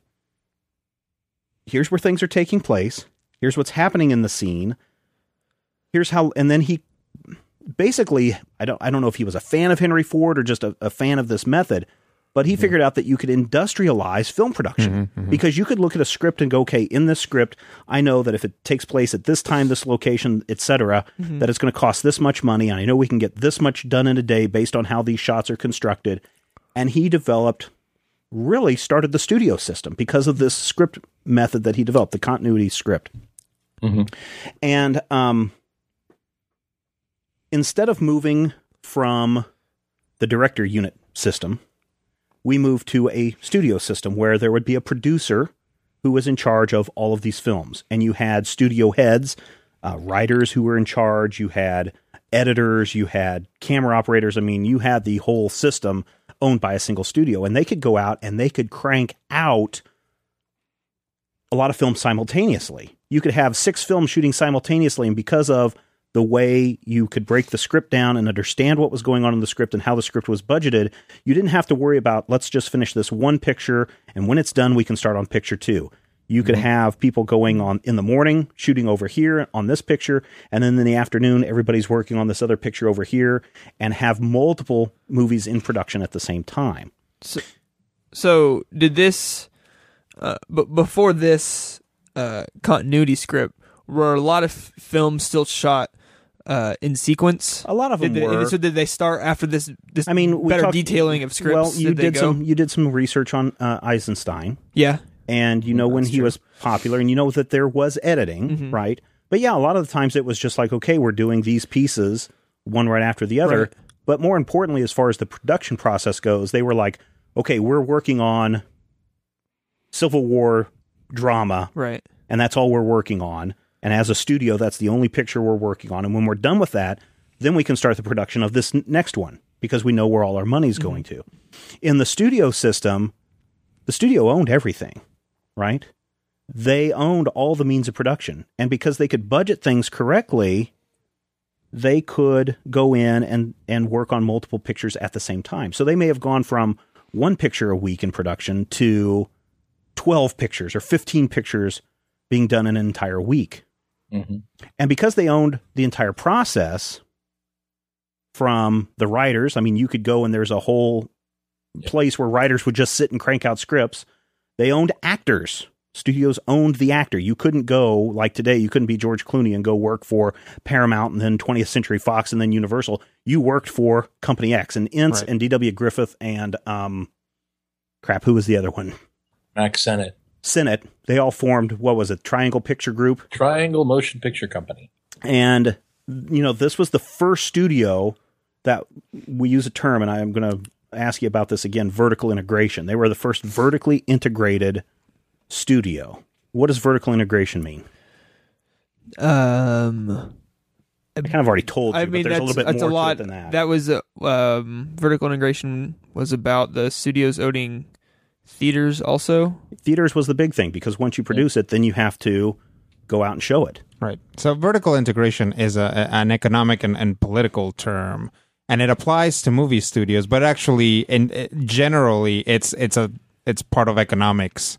here's 1.64 1.92
where 1.92 1.98
things 1.98 2.24
are 2.24 2.28
taking 2.28 2.60
place, 2.60 3.06
here's 3.40 3.56
what's 3.56 3.70
happening 3.70 4.10
in 4.10 4.22
the 4.22 4.28
scene, 4.28 4.76
here's 5.92 6.10
how, 6.10 6.32
and 6.34 6.50
then 6.50 6.62
he 6.62 6.82
basically, 7.76 8.36
I 8.58 8.64
don't, 8.64 8.82
I 8.82 8.90
don't 8.90 9.00
know 9.00 9.06
if 9.06 9.14
he 9.14 9.24
was 9.24 9.36
a 9.36 9.40
fan 9.40 9.70
of 9.70 9.78
Henry 9.78 10.02
Ford 10.02 10.40
or 10.40 10.42
just 10.42 10.64
a, 10.64 10.76
a 10.80 10.90
fan 10.90 11.20
of 11.20 11.28
this 11.28 11.46
method, 11.46 11.86
but 12.32 12.46
he 12.46 12.52
mm-hmm. 12.52 12.60
figured 12.60 12.80
out 12.80 12.94
that 12.94 13.06
you 13.06 13.16
could 13.16 13.28
industrialize 13.28 14.30
film 14.30 14.52
production 14.52 14.92
mm-hmm, 14.92 15.20
mm-hmm. 15.20 15.30
because 15.30 15.58
you 15.58 15.64
could 15.64 15.78
look 15.78 15.96
at 15.96 16.02
a 16.02 16.04
script 16.04 16.40
and 16.40 16.50
go, 16.50 16.60
okay, 16.60 16.84
in 16.84 17.06
this 17.06 17.20
script, 17.20 17.56
I 17.88 18.00
know 18.00 18.22
that 18.22 18.34
if 18.34 18.44
it 18.44 18.64
takes 18.64 18.84
place 18.84 19.14
at 19.14 19.24
this 19.24 19.42
time, 19.42 19.68
this 19.68 19.86
location, 19.86 20.44
etc., 20.48 21.04
that 21.18 21.50
it's 21.50 21.58
going 21.58 21.72
to 21.72 21.78
cost 21.78 22.02
this 22.02 22.20
much 22.20 22.44
money, 22.44 22.68
and 22.68 22.78
I 22.78 22.84
know 22.84 22.96
we 22.96 23.08
can 23.08 23.18
get 23.18 23.36
this 23.36 23.60
much 23.60 23.88
done 23.88 24.06
in 24.06 24.16
a 24.16 24.22
day 24.22 24.46
based 24.46 24.76
on 24.76 24.86
how 24.86 25.02
these 25.02 25.20
shots 25.20 25.50
are 25.50 25.56
constructed. 25.56 26.20
And 26.76 26.90
he 26.90 27.08
developed 27.08 27.70
really 28.30 28.76
started 28.76 29.12
the 29.12 29.18
studio 29.18 29.56
system 29.56 29.94
because 29.94 30.26
of 30.26 30.38
this 30.38 30.54
script 30.54 30.98
method 31.24 31.64
that 31.64 31.76
he 31.76 31.84
developed, 31.84 32.12
the 32.12 32.18
continuity 32.18 32.68
script. 32.68 33.10
And 34.62 35.00
um, 35.10 35.52
instead 37.50 37.88
of 37.88 38.00
moving 38.00 38.52
from 38.82 39.44
the 40.18 40.26
director 40.26 40.64
unit 40.64 40.94
system, 41.14 41.60
we 42.44 42.58
moved 42.58 42.88
to 42.88 43.08
a 43.10 43.36
studio 43.40 43.78
system 43.78 44.16
where 44.16 44.38
there 44.38 44.52
would 44.52 44.64
be 44.64 44.74
a 44.74 44.80
producer 44.80 45.50
who 46.02 46.10
was 46.10 46.26
in 46.26 46.36
charge 46.36 46.72
of 46.72 46.88
all 46.94 47.12
of 47.12 47.20
these 47.20 47.40
films. 47.40 47.84
And 47.90 48.02
you 48.02 48.14
had 48.14 48.46
studio 48.46 48.90
heads, 48.90 49.36
uh, 49.82 49.96
writers 49.98 50.52
who 50.52 50.62
were 50.62 50.78
in 50.78 50.84
charge, 50.84 51.38
you 51.38 51.48
had 51.48 51.92
editors, 52.32 52.94
you 52.94 53.06
had 53.06 53.48
camera 53.60 53.96
operators. 53.96 54.38
I 54.38 54.40
mean, 54.40 54.64
you 54.64 54.78
had 54.78 55.04
the 55.04 55.18
whole 55.18 55.48
system 55.48 56.04
owned 56.40 56.60
by 56.60 56.74
a 56.74 56.78
single 56.78 57.04
studio, 57.04 57.44
and 57.44 57.54
they 57.54 57.64
could 57.64 57.80
go 57.80 57.96
out 57.96 58.18
and 58.22 58.40
they 58.40 58.48
could 58.48 58.70
crank 58.70 59.14
out 59.30 59.82
a 61.52 61.56
lot 61.56 61.70
of 61.70 61.76
films 61.76 62.00
simultaneously. 62.00 62.96
You 63.10 63.20
could 63.20 63.34
have 63.34 63.56
six 63.56 63.82
films 63.82 64.08
shooting 64.08 64.32
simultaneously, 64.32 65.06
and 65.06 65.16
because 65.16 65.50
of 65.50 65.74
the 66.12 66.22
way 66.22 66.78
you 66.84 67.06
could 67.06 67.24
break 67.24 67.46
the 67.46 67.58
script 67.58 67.90
down 67.90 68.16
and 68.16 68.28
understand 68.28 68.78
what 68.78 68.90
was 68.90 69.02
going 69.02 69.24
on 69.24 69.32
in 69.32 69.40
the 69.40 69.46
script 69.46 69.74
and 69.74 69.82
how 69.82 69.94
the 69.94 70.02
script 70.02 70.28
was 70.28 70.42
budgeted, 70.42 70.92
you 71.24 71.34
didn't 71.34 71.50
have 71.50 71.66
to 71.66 71.74
worry 71.74 71.96
about 71.96 72.28
let's 72.28 72.50
just 72.50 72.70
finish 72.70 72.92
this 72.92 73.12
one 73.12 73.38
picture 73.38 73.88
and 74.14 74.26
when 74.26 74.38
it's 74.38 74.52
done 74.52 74.74
we 74.74 74.84
can 74.84 74.96
start 74.96 75.16
on 75.16 75.26
picture 75.26 75.56
2. 75.56 75.90
You 76.26 76.44
could 76.44 76.56
have 76.56 76.98
people 77.00 77.24
going 77.24 77.60
on 77.60 77.80
in 77.82 77.96
the 77.96 78.02
morning 78.02 78.48
shooting 78.54 78.86
over 78.86 79.08
here 79.08 79.48
on 79.52 79.66
this 79.66 79.82
picture 79.82 80.22
and 80.52 80.62
then 80.62 80.78
in 80.78 80.84
the 80.84 80.94
afternoon 80.94 81.44
everybody's 81.44 81.88
working 81.90 82.16
on 82.16 82.28
this 82.28 82.42
other 82.42 82.56
picture 82.56 82.88
over 82.88 83.04
here 83.04 83.42
and 83.78 83.94
have 83.94 84.20
multiple 84.20 84.92
movies 85.08 85.46
in 85.46 85.60
production 85.60 86.02
at 86.02 86.12
the 86.12 86.20
same 86.20 86.44
time. 86.44 86.92
So 88.12 88.64
did 88.76 88.96
this, 88.96 89.48
uh, 90.18 90.36
but 90.48 90.74
before 90.74 91.12
this 91.12 91.80
uh, 92.16 92.44
continuity 92.62 93.14
script, 93.14 93.54
were 93.86 94.14
a 94.14 94.20
lot 94.20 94.44
of 94.44 94.50
f- 94.50 94.72
films 94.78 95.24
still 95.24 95.44
shot 95.44 95.90
uh, 96.50 96.74
in 96.82 96.94
sequence? 96.96 97.64
A 97.66 97.72
lot 97.72 97.92
of 97.92 98.00
them 98.00 98.12
Did 98.12 98.22
they, 98.22 98.26
were. 98.26 98.44
So 98.46 98.58
did 98.58 98.74
they 98.74 98.84
start 98.84 99.22
after 99.22 99.46
this? 99.46 99.70
This 99.92 100.06
I 100.08 100.12
mean, 100.12 100.40
we 100.42 100.50
better 100.50 100.64
talked- 100.64 100.74
detailing 100.74 101.22
of 101.22 101.32
scripts. 101.32 101.54
Well, 101.54 101.72
you 101.74 101.94
did, 101.94 102.12
did 102.12 102.16
some 102.18 102.42
you 102.42 102.54
did 102.54 102.70
some 102.70 102.92
research 102.92 103.32
on 103.32 103.56
uh, 103.60 103.78
Eisenstein. 103.82 104.58
Yeah. 104.74 104.98
and 105.28 105.64
you 105.64 105.72
know 105.74 105.88
when 105.88 106.04
he 106.04 106.20
was 106.20 106.38
popular 106.60 106.98
and 106.98 107.08
you 107.08 107.16
know 107.16 107.30
that 107.30 107.48
there 107.50 107.66
was 107.68 107.98
editing 108.02 108.70
right 108.72 109.00
but 109.30 109.38
yeah 109.40 109.54
a 109.54 109.62
lot 109.66 109.76
of 109.76 109.86
the 109.86 109.92
times 109.92 110.16
it 110.16 110.24
was 110.24 110.38
just 110.38 110.58
like 110.58 110.72
okay 110.72 110.98
we're 110.98 111.12
doing 111.12 111.42
these 111.42 111.64
pieces 111.64 112.28
one 112.64 112.88
right 112.88 113.02
after 113.02 113.24
the 113.26 113.40
other 113.40 113.60
Right. 113.60 113.72
but 114.06 114.20
more 114.20 114.36
importantly 114.36 114.82
as 114.82 114.90
far 114.92 115.08
as 115.08 115.18
the 115.18 115.26
production 115.26 115.76
process 115.76 116.18
goes 116.20 116.50
they 116.50 116.62
were 116.62 116.74
like 116.74 116.98
okay 117.36 117.60
we're 117.60 117.80
working 117.80 118.20
on 118.20 118.62
civil 119.92 120.24
war 120.26 120.68
drama 121.12 121.70
Right. 121.74 122.02
and 122.28 122.40
that's 122.40 122.56
all 122.56 122.70
we're 122.70 122.82
working 122.82 123.22
on 123.22 123.54
and 123.82 123.92
as 123.92 124.10
a 124.10 124.14
studio 124.14 124.56
that's 124.56 124.78
the 124.78 124.88
only 124.88 125.08
picture 125.08 125.40
we're 125.40 125.54
working 125.54 125.92
on. 125.92 126.04
And 126.04 126.14
when 126.14 126.26
we're 126.26 126.34
done 126.34 126.58
with 126.58 126.72
that 126.72 127.00
then 127.38 127.54
we 127.54 127.64
can 127.64 127.76
start 127.76 127.96
the 127.96 128.02
production 128.02 128.42
of 128.42 128.52
this 128.52 128.74
n- 128.74 128.84
next 128.86 129.16
one 129.16 129.40
because 129.60 129.82
we 129.82 129.92
know 129.92 130.06
where 130.06 130.22
all 130.22 130.36
our 130.36 130.44
money's 130.44 130.78
mm-hmm. 130.78 130.88
going 130.88 131.02
to. 131.04 131.24
In 131.80 131.98
the 131.98 132.06
studio 132.06 132.50
system 132.50 133.12
the 133.86 133.92
studio 133.92 134.30
owned 134.30 134.50
everything 134.50 135.00
right? 135.56 135.86
They 136.52 136.92
owned 136.92 137.28
all 137.28 137.54
the 137.54 137.64
means 137.64 137.86
of 137.86 137.94
production. 137.94 138.46
And 138.58 138.70
because 138.70 138.98
they 138.98 139.06
could 139.06 139.28
budget 139.28 139.62
things 139.62 139.88
correctly 139.88 140.72
they 141.72 142.00
could 142.00 142.56
go 142.68 142.94
in 142.94 143.22
and 143.22 143.54
and 143.68 143.90
work 143.90 144.12
on 144.12 144.24
multiple 144.24 144.58
pictures 144.58 144.96
at 144.96 145.12
the 145.12 145.20
same 145.20 145.42
time. 145.42 145.72
So 145.72 145.84
they 145.84 145.96
may 145.96 146.08
have 146.08 146.20
gone 146.20 146.42
from 146.42 146.78
one 147.12 147.36
picture 147.36 147.70
a 147.70 147.76
week 147.76 148.02
in 148.02 148.12
production 148.12 148.66
to 148.66 149.28
12 149.96 150.36
pictures 150.36 150.74
or 150.74 150.80
15 150.80 151.28
pictures 151.28 151.82
being 152.28 152.46
done 152.46 152.66
in 152.66 152.76
an 152.76 152.86
entire 152.86 153.20
week 153.20 153.64
and 154.12 154.88
because 154.88 155.14
they 155.14 155.28
owned 155.28 155.60
the 155.74 155.84
entire 155.84 156.12
process 156.12 157.00
from 158.34 158.88
the 158.96 159.06
writers, 159.06 159.56
I 159.56 159.60
mean, 159.60 159.76
you 159.76 159.88
could 159.88 160.02
go 160.02 160.24
and 160.24 160.32
there's 160.34 160.50
a 160.50 160.60
whole 160.60 161.08
place 161.86 162.18
where 162.18 162.28
writers 162.28 162.66
would 162.66 162.74
just 162.74 162.94
sit 162.94 163.10
and 163.10 163.20
crank 163.20 163.44
out 163.44 163.58
scripts. 163.58 164.04
They 164.58 164.72
owned 164.72 164.92
actors. 165.02 165.66
Studios 165.94 166.38
owned 166.46 166.76
the 166.76 166.92
actor. 166.92 167.18
You 167.18 167.34
couldn't 167.34 167.64
go 167.64 167.98
like 167.98 168.34
today. 168.34 168.56
You 168.56 168.68
couldn't 168.68 168.86
be 168.86 168.96
George 168.96 169.24
Clooney 169.24 169.54
and 169.54 169.64
go 169.64 169.74
work 169.74 170.04
for 170.04 170.34
Paramount 170.62 171.12
and 171.12 171.20
then 171.20 171.36
20th 171.36 171.66
Century 171.66 171.98
Fox 171.98 172.32
and 172.32 172.40
then 172.40 172.52
Universal. 172.52 173.02
You 173.24 173.40
worked 173.40 173.68
for 173.68 174.08
Company 174.22 174.54
X 174.54 174.76
and 174.76 174.88
Ince 174.92 175.20
Right. 175.22 175.30
and 175.30 175.40
D.W. 175.40 175.72
Griffith 175.72 176.14
and 176.20 176.54
um, 176.66 177.08
crap. 178.04 178.22
Who 178.24 178.34
was 178.34 178.46
the 178.46 178.56
other 178.56 178.70
one? 178.70 178.94
Max 179.56 179.82
Sennett, 179.82 180.16
Sennett. 180.42 180.84
They 181.06 181.18
all 181.18 181.30
formed 181.30 181.72
what 181.72 181.96
was 181.96 182.10
it? 182.10 182.24
Triangle 182.24 182.60
Picture 182.60 182.92
Group. 182.92 183.28
Triangle 183.30 183.84
Motion 183.84 184.20
Picture 184.20 184.46
Company. 184.48 184.90
and 185.22 185.76
you 186.08 186.42
know 186.42 186.52
this 186.52 186.78
was 186.78 186.90
the 186.90 186.98
first 186.98 187.44
studio 187.46 188.16
that 188.64 188.84
we 189.28 189.48
use 189.48 189.64
a 189.66 189.70
term 189.70 190.02
and 190.02 190.10
i'm 190.10 190.32
going 190.32 190.50
to 190.50 190.70
ask 190.92 191.22
you 191.22 191.28
about 191.28 191.48
this 191.50 191.64
again 191.64 191.88
vertical 191.90 192.32
integration 192.32 192.86
they 192.86 192.96
were 192.96 193.08
the 193.08 193.14
first 193.14 193.42
vertically 193.44 193.98
integrated 194.08 194.82
studio 195.48 196.24
what 196.52 196.66
does 196.66 196.78
vertical 196.78 197.12
integration 197.14 197.62
mean 197.62 197.84
Um. 199.18 200.34
i 201.16 201.20
kind 201.20 201.36
of 201.36 201.48
already 201.48 201.62
told 201.62 201.94
you 201.94 202.00
I 202.00 202.06
mean, 202.06 202.22
but 202.24 202.30
there's 202.30 202.38
that's, 202.38 202.40
a 202.40 202.44
little 202.44 202.54
bit 202.54 202.66
that's 202.66 202.80
more 202.82 202.90
a 202.90 202.94
lot. 202.94 203.16
to 203.18 203.22
it 203.24 203.26
than 203.28 203.50
that, 203.50 203.64
was 203.68 203.90
uh, 203.90 204.00
um, 204.22 204.90
vertical 204.94 205.26
integration 205.28 205.94
was 206.14 206.32
about 206.32 206.74
the 206.74 206.90
studios 206.90 207.38
owning 207.38 207.84
theaters 208.58 209.00
also. 209.00 209.56
theaters 209.82 210.14
was 210.14 210.26
the 210.26 210.34
big 210.34 210.52
thing 210.54 210.70
because 210.70 210.98
once 210.98 211.16
you 211.18 211.24
produce 211.24 211.56
it 211.56 211.68
then 211.68 211.82
you 211.84 211.92
have 211.94 212.18
to 212.18 212.56
go 213.06 213.22
out 213.24 213.32
and 213.32 213.42
show 213.42 213.64
it 213.66 213.80
Right. 214.00 214.18
So 214.38 214.54
vertical 214.54 214.96
integration 214.96 215.52
is 215.52 215.76
a, 215.76 215.82
a- 215.82 216.14
an 216.14 216.30
economic 216.30 216.82
and, 216.82 216.96
and 216.96 217.20
political 217.20 217.70
term, 217.72 218.30
and 218.66 218.80
it 218.80 218.88
applies 218.88 219.42
to 219.42 219.50
movie 219.50 219.80
studios. 219.80 220.26
But 220.26 220.42
actually, 220.42 221.00
in 221.00 221.30
uh, 221.30 221.48
generally, 221.66 222.38
it's 222.46 222.72
it's 222.84 222.96
a 222.96 223.10
it's 223.44 223.60
part 223.60 223.88
of 223.88 223.98
economics, 223.98 224.78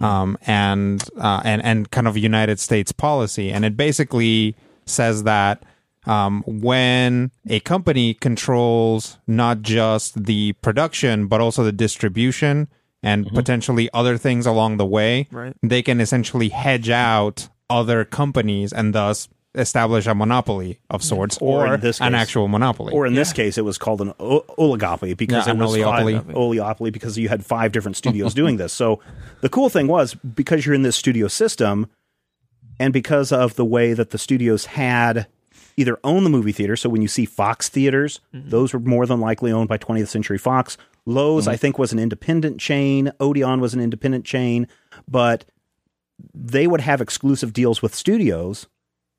um, 0.00 0.38
and 0.46 1.04
uh, 1.20 1.42
and 1.44 1.62
and 1.62 1.90
kind 1.90 2.08
of 2.08 2.16
United 2.16 2.58
States 2.58 2.90
policy, 2.90 3.52
and 3.52 3.66
it 3.66 3.76
basically 3.76 4.56
says 4.86 5.24
that 5.24 5.62
um, 6.06 6.42
when 6.46 7.32
a 7.46 7.60
company 7.60 8.14
controls 8.14 9.18
not 9.26 9.60
just 9.60 10.24
the 10.24 10.54
production 10.62 11.26
but 11.28 11.40
also 11.42 11.62
the 11.64 11.72
distribution 11.86 12.68
and 13.04 13.26
mm-hmm. 13.26 13.36
potentially 13.36 13.88
other 13.92 14.16
things 14.18 14.46
along 14.46 14.78
the 14.78 14.86
way, 14.86 15.28
Right. 15.30 15.54
they 15.62 15.82
can 15.82 16.00
essentially 16.00 16.48
hedge 16.48 16.90
out 16.90 17.48
other 17.70 18.04
companies 18.04 18.72
and 18.72 18.94
thus 18.94 19.28
establish 19.54 20.06
a 20.06 20.14
monopoly 20.14 20.80
of 20.90 21.02
sorts 21.02 21.38
Or 21.38 21.66
or, 21.66 21.74
in 21.74 21.80
this 21.80 22.00
an 22.00 22.14
actual 22.14 22.48
monopoly. 22.48 22.92
or 22.92 23.06
in 23.06 23.14
this 23.14 23.32
case 23.32 23.56
it 23.56 23.64
was 23.64 23.78
called 23.78 24.00
an 24.00 24.12
o- 24.18 24.44
oligopoly 24.58 25.16
because 25.16 25.46
Yeah, 25.46 25.52
it 25.52 25.58
was 25.58 25.70
oleopoly. 25.76 26.16
five, 26.24 26.34
oleopoly 26.34 26.92
because 26.92 27.16
you 27.16 27.28
had 27.28 27.46
five 27.46 27.70
different 27.70 27.96
studios 27.96 28.34
doing 28.42 28.56
this 28.56 28.72
so 28.72 28.98
the 29.42 29.48
cool 29.48 29.68
thing 29.68 29.86
was 29.86 30.14
because 30.14 30.66
you're 30.66 30.74
in 30.74 30.82
this 30.82 30.96
studio 30.96 31.28
system 31.28 31.86
and 32.80 32.92
because 32.92 33.30
of 33.30 33.54
the 33.54 33.64
way 33.64 33.92
that 33.92 34.10
the 34.10 34.18
studios 34.18 34.66
had 34.66 35.28
either 35.76 36.00
owned 36.02 36.26
the 36.26 36.30
movie 36.30 36.50
theater 36.52 36.74
so 36.74 36.88
when 36.88 37.00
you 37.00 37.08
see 37.08 37.24
fox 37.24 37.68
theaters 37.68 38.20
mm-hmm. 38.34 38.50
those 38.50 38.72
were 38.72 38.80
more 38.80 39.06
than 39.06 39.20
likely 39.20 39.52
owned 39.52 39.68
by 39.68 39.78
20th 39.78 40.08
century 40.08 40.38
fox 40.38 40.76
Loews 41.06 41.46
i 41.46 41.52
mm-hmm. 41.52 41.60
think 41.60 41.78
was 41.78 41.92
an 41.92 41.98
independent 41.98 42.58
chain. 42.60 43.12
Odeon 43.20 43.60
was 43.60 43.74
an 43.74 43.80
independent 43.80 44.24
chain. 44.24 44.68
But 45.08 45.44
they 46.32 46.66
would 46.66 46.80
have 46.80 47.00
exclusive 47.00 47.52
deals 47.52 47.82
with 47.82 47.94
studios. 47.94 48.66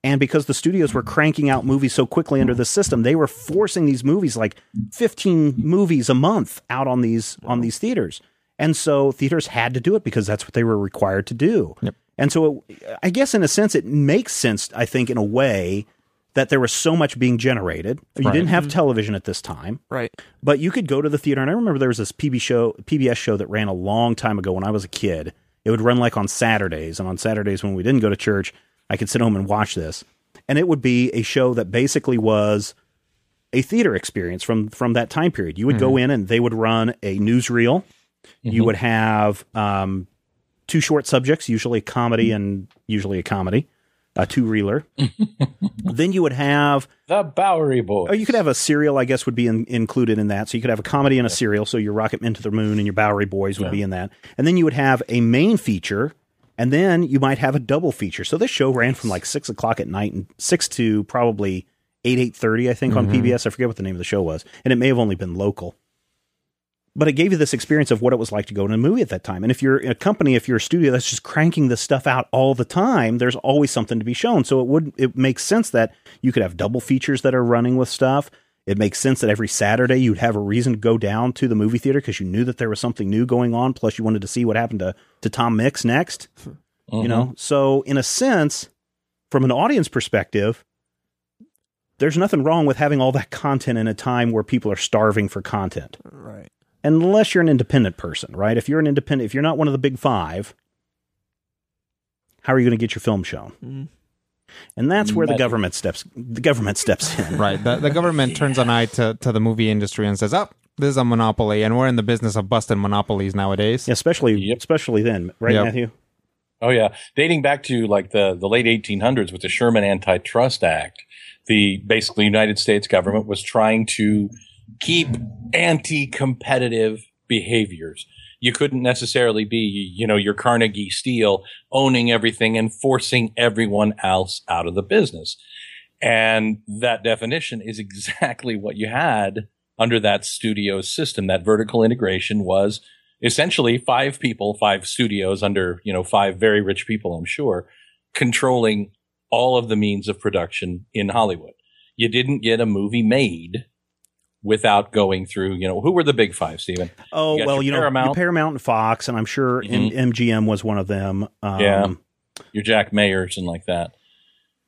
And 0.03 0.19
because 0.19 0.45
the 0.45 0.53
studios 0.53 0.93
were 0.93 1.03
cranking 1.03 1.49
out 1.49 1.65
movies 1.65 1.93
so 1.93 2.05
quickly 2.05 2.39
under 2.39 2.53
the 2.53 2.65
system 2.65 3.01
they 3.01 3.15
were 3.15 3.27
forcing 3.27 3.85
these 3.85 4.03
movies 4.03 4.37
like 4.37 4.55
15 4.91 5.55
movies 5.57 6.09
a 6.09 6.13
month 6.13 6.61
out 6.69 6.87
on 6.87 7.01
these 7.01 7.37
on 7.43 7.61
these 7.61 7.79
theaters. 7.79 8.21
And 8.57 8.77
so 8.77 9.11
theaters 9.11 9.47
had 9.47 9.73
to 9.73 9.81
do 9.81 9.95
it 9.95 10.03
because 10.03 10.27
that's 10.27 10.45
what 10.45 10.53
they 10.53 10.63
were 10.63 10.77
required 10.77 11.27
to 11.27 11.33
do. 11.33 11.75
And 12.17 12.31
so 12.31 12.63
it, 12.69 12.81
i 13.03 13.09
guess 13.09 13.33
in 13.33 13.43
a 13.43 13.47
sense 13.47 13.75
it 13.75 13.85
makes 13.85 14.33
sense 14.33 14.69
i 14.75 14.85
think 14.85 15.09
in 15.09 15.17
a 15.17 15.23
way 15.23 15.85
that 16.35 16.49
there 16.49 16.59
was 16.59 16.71
so 16.71 16.95
much 16.95 17.17
being 17.17 17.37
generated 17.37 17.99
you 18.17 18.31
didn't 18.31 18.47
have 18.47 18.63
mm-hmm. 18.63 18.71
television 18.71 19.15
at 19.15 19.23
this 19.23 19.41
time 19.41 19.79
Right. 19.89 20.11
but 20.43 20.59
you 20.59 20.71
could 20.71 20.87
go 20.87 21.01
to 21.01 21.09
the 21.09 21.17
theater, 21.17 21.41
and 21.41 21.49
I 21.49 21.53
remember 21.53 21.79
there 21.79 21.89
was 21.89 21.97
this 21.97 22.11
PB 22.11 22.39
show, 22.39 22.73
PBS 22.83 23.17
show 23.17 23.37
that 23.37 23.49
ran 23.49 23.67
a 23.67 23.73
long 23.73 24.15
time 24.15 24.37
ago 24.37 24.53
when 24.53 24.63
I 24.63 24.71
was 24.71 24.83
a 24.83 24.89
kid. 24.89 25.33
It 25.63 25.71
would 25.71 25.81
run 25.81 25.97
like 25.97 26.15
on 26.15 26.27
Saturdays, 26.27 26.99
and 26.99 27.09
on 27.09 27.17
Saturdays 27.17 27.63
when 27.63 27.73
we 27.73 27.81
didn't 27.81 28.01
go 28.01 28.09
to 28.09 28.15
church, 28.15 28.53
I 28.89 28.97
could 28.97 29.09
sit 29.09 29.21
home 29.21 29.35
and 29.35 29.47
watch 29.47 29.73
this. 29.73 30.03
And 30.47 30.59
it 30.59 30.67
would 30.67 30.81
be 30.81 31.09
a 31.11 31.23
show 31.23 31.55
that 31.55 31.71
basically 31.71 32.19
was 32.19 32.75
a 33.51 33.61
theater 33.61 33.95
experience 33.95 34.43
from 34.43 34.67
from 34.69 34.93
that 34.93 35.09
time 35.09 35.31
period. 35.31 35.57
You 35.57 35.65
would 35.65 35.79
go 35.79 35.89
mm-hmm. 35.89 35.97
in, 35.97 36.11
and 36.11 36.27
they 36.27 36.39
would 36.39 36.53
run 36.53 36.93
a 37.01 37.17
newsreel. 37.17 37.83
You 38.41 38.51
mm-hmm. 38.51 38.65
would 38.65 38.75
have 38.75 39.45
um, 39.55 40.07
two 40.67 40.81
short 40.81 41.07
subjects, 41.07 41.49
usually 41.49 41.79
a 41.79 41.81
comedy 41.81 42.31
and 42.31 42.67
usually 42.87 43.17
a 43.17 43.23
comedy. 43.23 43.67
A 44.15 44.25
two 44.25 44.45
reeler. 44.45 44.85
then 45.83 46.11
you 46.11 46.21
would 46.21 46.33
have 46.33 46.87
The 47.07 47.23
Bowery 47.23 47.81
Boys. 47.81 48.07
Oh, 48.09 48.13
you 48.13 48.25
could 48.25 48.35
have 48.35 48.47
a 48.47 48.55
serial, 48.55 48.97
I 48.97 49.05
guess, 49.05 49.25
would 49.25 49.35
be 49.35 49.47
in, 49.47 49.65
included 49.65 50.17
in 50.17 50.27
that. 50.27 50.49
So 50.49 50.57
you 50.57 50.61
could 50.61 50.69
have 50.69 50.79
a 50.79 50.83
comedy 50.83 51.17
and 51.17 51.25
a 51.25 51.29
serial. 51.29 51.65
So 51.65 51.77
your 51.77 51.93
Rocket 51.93 52.21
Men 52.21 52.33
to 52.33 52.41
the 52.41 52.51
Moon 52.51 52.77
and 52.77 52.85
your 52.85 52.93
Bowery 52.93 53.25
Boys 53.25 53.59
would 53.59 53.71
be 53.71 53.81
in 53.81 53.89
that. 53.91 54.11
And 54.37 54.47
then 54.47 54.57
you 54.57 54.63
would 54.63 54.73
have 54.73 55.03
a 55.09 55.21
main 55.21 55.57
feature, 55.57 56.13
and 56.57 56.71
then 56.71 57.03
you 57.03 57.19
might 57.19 57.39
have 57.39 57.55
a 57.55 57.59
double 57.59 57.91
feature. 57.91 58.23
So 58.23 58.37
this 58.37 58.51
show 58.51 58.71
ran 58.71 58.93
from 58.93 59.09
like 59.09 59.25
six 59.25 59.49
o'clock 59.49 59.79
at 59.79 59.87
night 59.87 60.13
and 60.13 60.27
six 60.37 60.67
to 60.69 61.03
probably 61.05 61.65
eight 62.03 62.19
eight 62.19 62.35
thirty, 62.35 62.69
I 62.69 62.73
think, 62.73 62.95
on 62.95 63.07
mm-hmm. 63.07 63.25
PBS. 63.25 63.45
I 63.45 63.49
forget 63.49 63.67
what 63.67 63.77
the 63.77 63.83
name 63.83 63.95
of 63.95 63.99
the 63.99 64.05
show 64.05 64.21
was, 64.21 64.45
and 64.63 64.71
it 64.71 64.77
may 64.77 64.87
have 64.87 64.99
only 64.99 65.15
been 65.15 65.35
local. 65.35 65.75
But 66.97 67.09
it 67.09 67.13
gave 67.13 67.33
you 67.33 67.37
this 67.37 67.53
experience 67.53 67.91
of 67.91 68.01
what 68.01 68.13
it 68.13 68.19
was 68.19 68.31
like 68.31 68.45
to 68.45 68.53
go 68.53 68.65
to 68.67 68.73
a 68.73 68.77
movie 68.77 69.01
at 69.01 69.09
that 69.09 69.23
time. 69.23 69.43
And 69.43 69.51
if 69.51 69.61
you're 69.61 69.77
a 69.77 69.93
company, 69.93 70.35
if 70.35 70.47
you're 70.47 70.57
a 70.57 70.61
studio 70.61 70.91
that's 70.91 71.09
just 71.09 71.23
cranking 71.23 71.67
this 71.67 71.81
stuff 71.81 72.07
out 72.07 72.29
all 72.31 72.55
the 72.55 72.63
time, 72.63 73.17
there's 73.17 73.35
always 73.37 73.69
something 73.69 73.99
to 73.99 74.05
be 74.05 74.13
shown. 74.13 74.45
So 74.45 74.61
it 74.61 74.67
would 74.67 74.93
it 74.97 75.17
makes 75.17 75.43
sense 75.43 75.69
that 75.71 75.93
you 76.21 76.31
could 76.31 76.43
have 76.43 76.55
double 76.55 76.79
features 76.79 77.21
that 77.23 77.35
are 77.35 77.43
running 77.43 77.75
with 77.75 77.89
stuff. 77.89 78.31
It 78.65 78.77
makes 78.77 78.97
sense 78.97 79.21
that 79.21 79.29
every 79.29 79.47
Saturday 79.47 79.97
you'd 79.97 80.17
have 80.19 80.35
a 80.35 80.39
reason 80.39 80.73
to 80.73 80.79
go 80.79 80.97
down 80.97 81.33
to 81.33 81.47
the 81.47 81.53
movie 81.53 81.77
theater 81.77 81.99
because 81.99 82.19
you 82.19 82.25
knew 82.25 82.43
that 82.45 82.57
there 82.57 82.69
was 82.69 82.79
something 82.79 83.09
new 83.09 83.25
going 83.25 83.53
on. 83.53 83.73
Plus, 83.73 83.97
you 83.97 84.03
wanted 84.03 84.21
to 84.21 84.27
see 84.27 84.45
what 84.45 84.55
happened 84.55 84.79
to 84.79 84.95
to 85.21 85.29
Tom 85.29 85.55
Mix 85.57 85.83
next. 85.85 86.29
You 86.91 87.07
know, 87.07 87.23
mm-hmm. 87.25 87.33
so 87.35 87.81
in 87.81 87.97
a 87.97 88.03
sense, 88.03 88.69
from 89.31 89.43
an 89.43 89.51
audience 89.51 89.87
perspective, 89.87 90.63
there's 91.97 92.17
nothing 92.17 92.43
wrong 92.43 92.65
with 92.65 92.77
having 92.77 93.01
all 93.01 93.11
that 93.13 93.31
content 93.31 93.77
in 93.77 93.87
a 93.87 93.93
time 93.93 94.31
where 94.31 94.43
people 94.43 94.71
are 94.71 94.77
starving 94.77 95.27
for 95.27 95.41
content 95.41 95.97
Right. 96.03 96.49
Unless 96.85 97.33
you're 97.33 97.41
an 97.41 97.49
independent 97.49 97.97
person, 97.97 98.35
right? 98.35 98.57
If 98.57 98.69
you're 98.69 98.79
an 98.79 98.87
independent, 98.87 99.25
if 99.25 99.33
you're 99.33 99.43
not 99.43 99.57
one 99.57 99.67
of 99.67 99.71
the 99.71 99.77
big 99.77 99.97
five, 99.97 100.53
how 102.43 102.53
are 102.53 102.59
you 102.59 102.65
going 102.65 102.77
to 102.77 102.81
get 102.81 102.95
your 102.95 103.01
film 103.01 103.23
shown? 103.23 103.53
Mm. 103.63 103.87
And 104.77 104.91
that's 104.91 105.11
where 105.11 105.25
the 105.27 105.37
government 105.37 105.73
steps. 105.73 106.05
The 106.15 106.39
government 106.39 106.77
steps 106.77 107.17
in. 107.17 107.37
Right. 107.45 107.61
The, 107.61 107.77
the 107.77 107.89
government 107.89 108.37
turns 108.37 108.57
an 108.57 108.69
eye 108.69 108.85
to, 108.85 109.17
to 109.21 109.31
the 109.31 109.41
movie 109.41 109.69
industry 109.69 110.07
and 110.07 110.17
says, 110.17 110.33
"Oh, 110.33 110.47
this 110.77 110.89
is 110.89 110.97
a 110.97 111.03
monopoly, 111.03 111.63
and 111.63 111.77
we're 111.77 111.87
in 111.87 111.95
the 111.95 112.03
business 112.03 112.35
of 112.35 112.47
busting 112.47 112.79
monopolies 112.79 113.35
nowadays." 113.35 113.87
Yeah, 113.87 113.93
especially 113.93 114.35
Yep. 114.35 114.57
especially 114.59 115.01
then, 115.01 115.31
right, 115.39 115.55
Yep. 115.55 115.65
Matthew? 115.65 115.91
Oh 116.61 116.69
yeah, 116.69 116.93
dating 117.15 117.41
back 117.41 117.63
to 117.63 117.87
like 117.87 118.11
the 118.11 118.37
the 118.39 118.47
late 118.47 118.65
1800s 118.67 119.31
with 119.31 119.41
the 119.41 119.49
Sherman 119.49 119.83
Antitrust 119.83 120.63
Act, 120.63 121.01
the 121.47 121.81
basically 121.85 122.23
United 122.25 122.59
States 122.59 122.87
government 122.87 123.25
was 123.25 123.41
trying 123.41 123.85
to 123.97 124.29
keep 124.79 125.07
anti-competitive 125.53 127.05
behaviors. 127.27 128.05
You 128.39 128.51
couldn't 128.51 128.81
necessarily 128.81 129.45
be, 129.45 129.91
you 129.95 130.05
know, 130.05 130.17
your 130.17 130.33
Carnegie 130.33 130.89
Steel 130.89 131.43
owning 131.71 132.11
everything 132.11 132.57
and 132.57 132.73
forcing 132.73 133.33
everyone 133.37 133.95
else 134.03 134.41
out 134.47 134.67
of 134.67 134.75
the 134.75 134.83
business. 134.83 135.37
And 136.01 136.59
that 136.67 137.03
definition 137.03 137.61
is 137.61 137.79
exactly 137.79 138.55
what 138.55 138.77
you 138.77 138.87
had 138.87 139.47
under 139.79 139.99
that 140.01 140.25
studio 140.25 140.81
system. 140.81 141.27
That 141.27 141.45
vertical 141.45 141.83
integration 141.83 142.43
was 142.43 142.81
essentially 143.23 143.77
five 143.77 144.19
people, 144.19 144.57
five 144.59 144.85
studios 144.85 145.41
under, 145.41 145.81
you 145.83 145.93
know, 145.93 146.03
five 146.03 146.37
very 146.37 146.61
rich 146.61 146.85
people, 146.85 147.15
I'm 147.15 147.25
sure, 147.25 147.67
controlling 148.13 148.91
all 149.31 149.57
of 149.57 149.69
the 149.69 149.75
means 149.75 150.07
of 150.07 150.19
production 150.19 150.85
in 150.93 151.09
Hollywood. 151.09 151.53
You 151.97 152.09
didn't 152.09 152.39
get 152.39 152.59
a 152.59 152.65
movie 152.65 153.03
made 153.03 153.65
without 154.45 154.91
going 154.93 155.25
through, 155.25 155.55
you 155.55 155.67
know, 155.67 155.81
who 155.81 155.91
were 155.91 156.03
the 156.03 156.13
big 156.13 156.33
five, 156.33 156.61
Stephen? 156.61 156.89
Oh 157.11 157.37
You 157.37 157.45
well, 157.45 157.61
you 157.61 157.71
know, 157.71 157.79
Paramount. 157.79 158.05
your 158.07 158.15
Paramount 158.15 158.51
and 158.53 158.61
Fox, 158.61 159.09
and 159.09 159.17
I'm 159.17 159.25
sure 159.25 159.61
M- 159.63 159.89
Mhm. 159.89 159.93
MGM 160.13 160.45
was 160.45 160.63
one 160.63 160.77
of 160.77 160.87
them. 160.87 161.27
Um, 161.43 161.59
Yeah. 161.59 161.87
your 162.53 162.63
Jack 162.63 162.91
Mayers 162.91 163.35
and 163.37 163.45
like 163.45 163.65
that. 163.65 163.91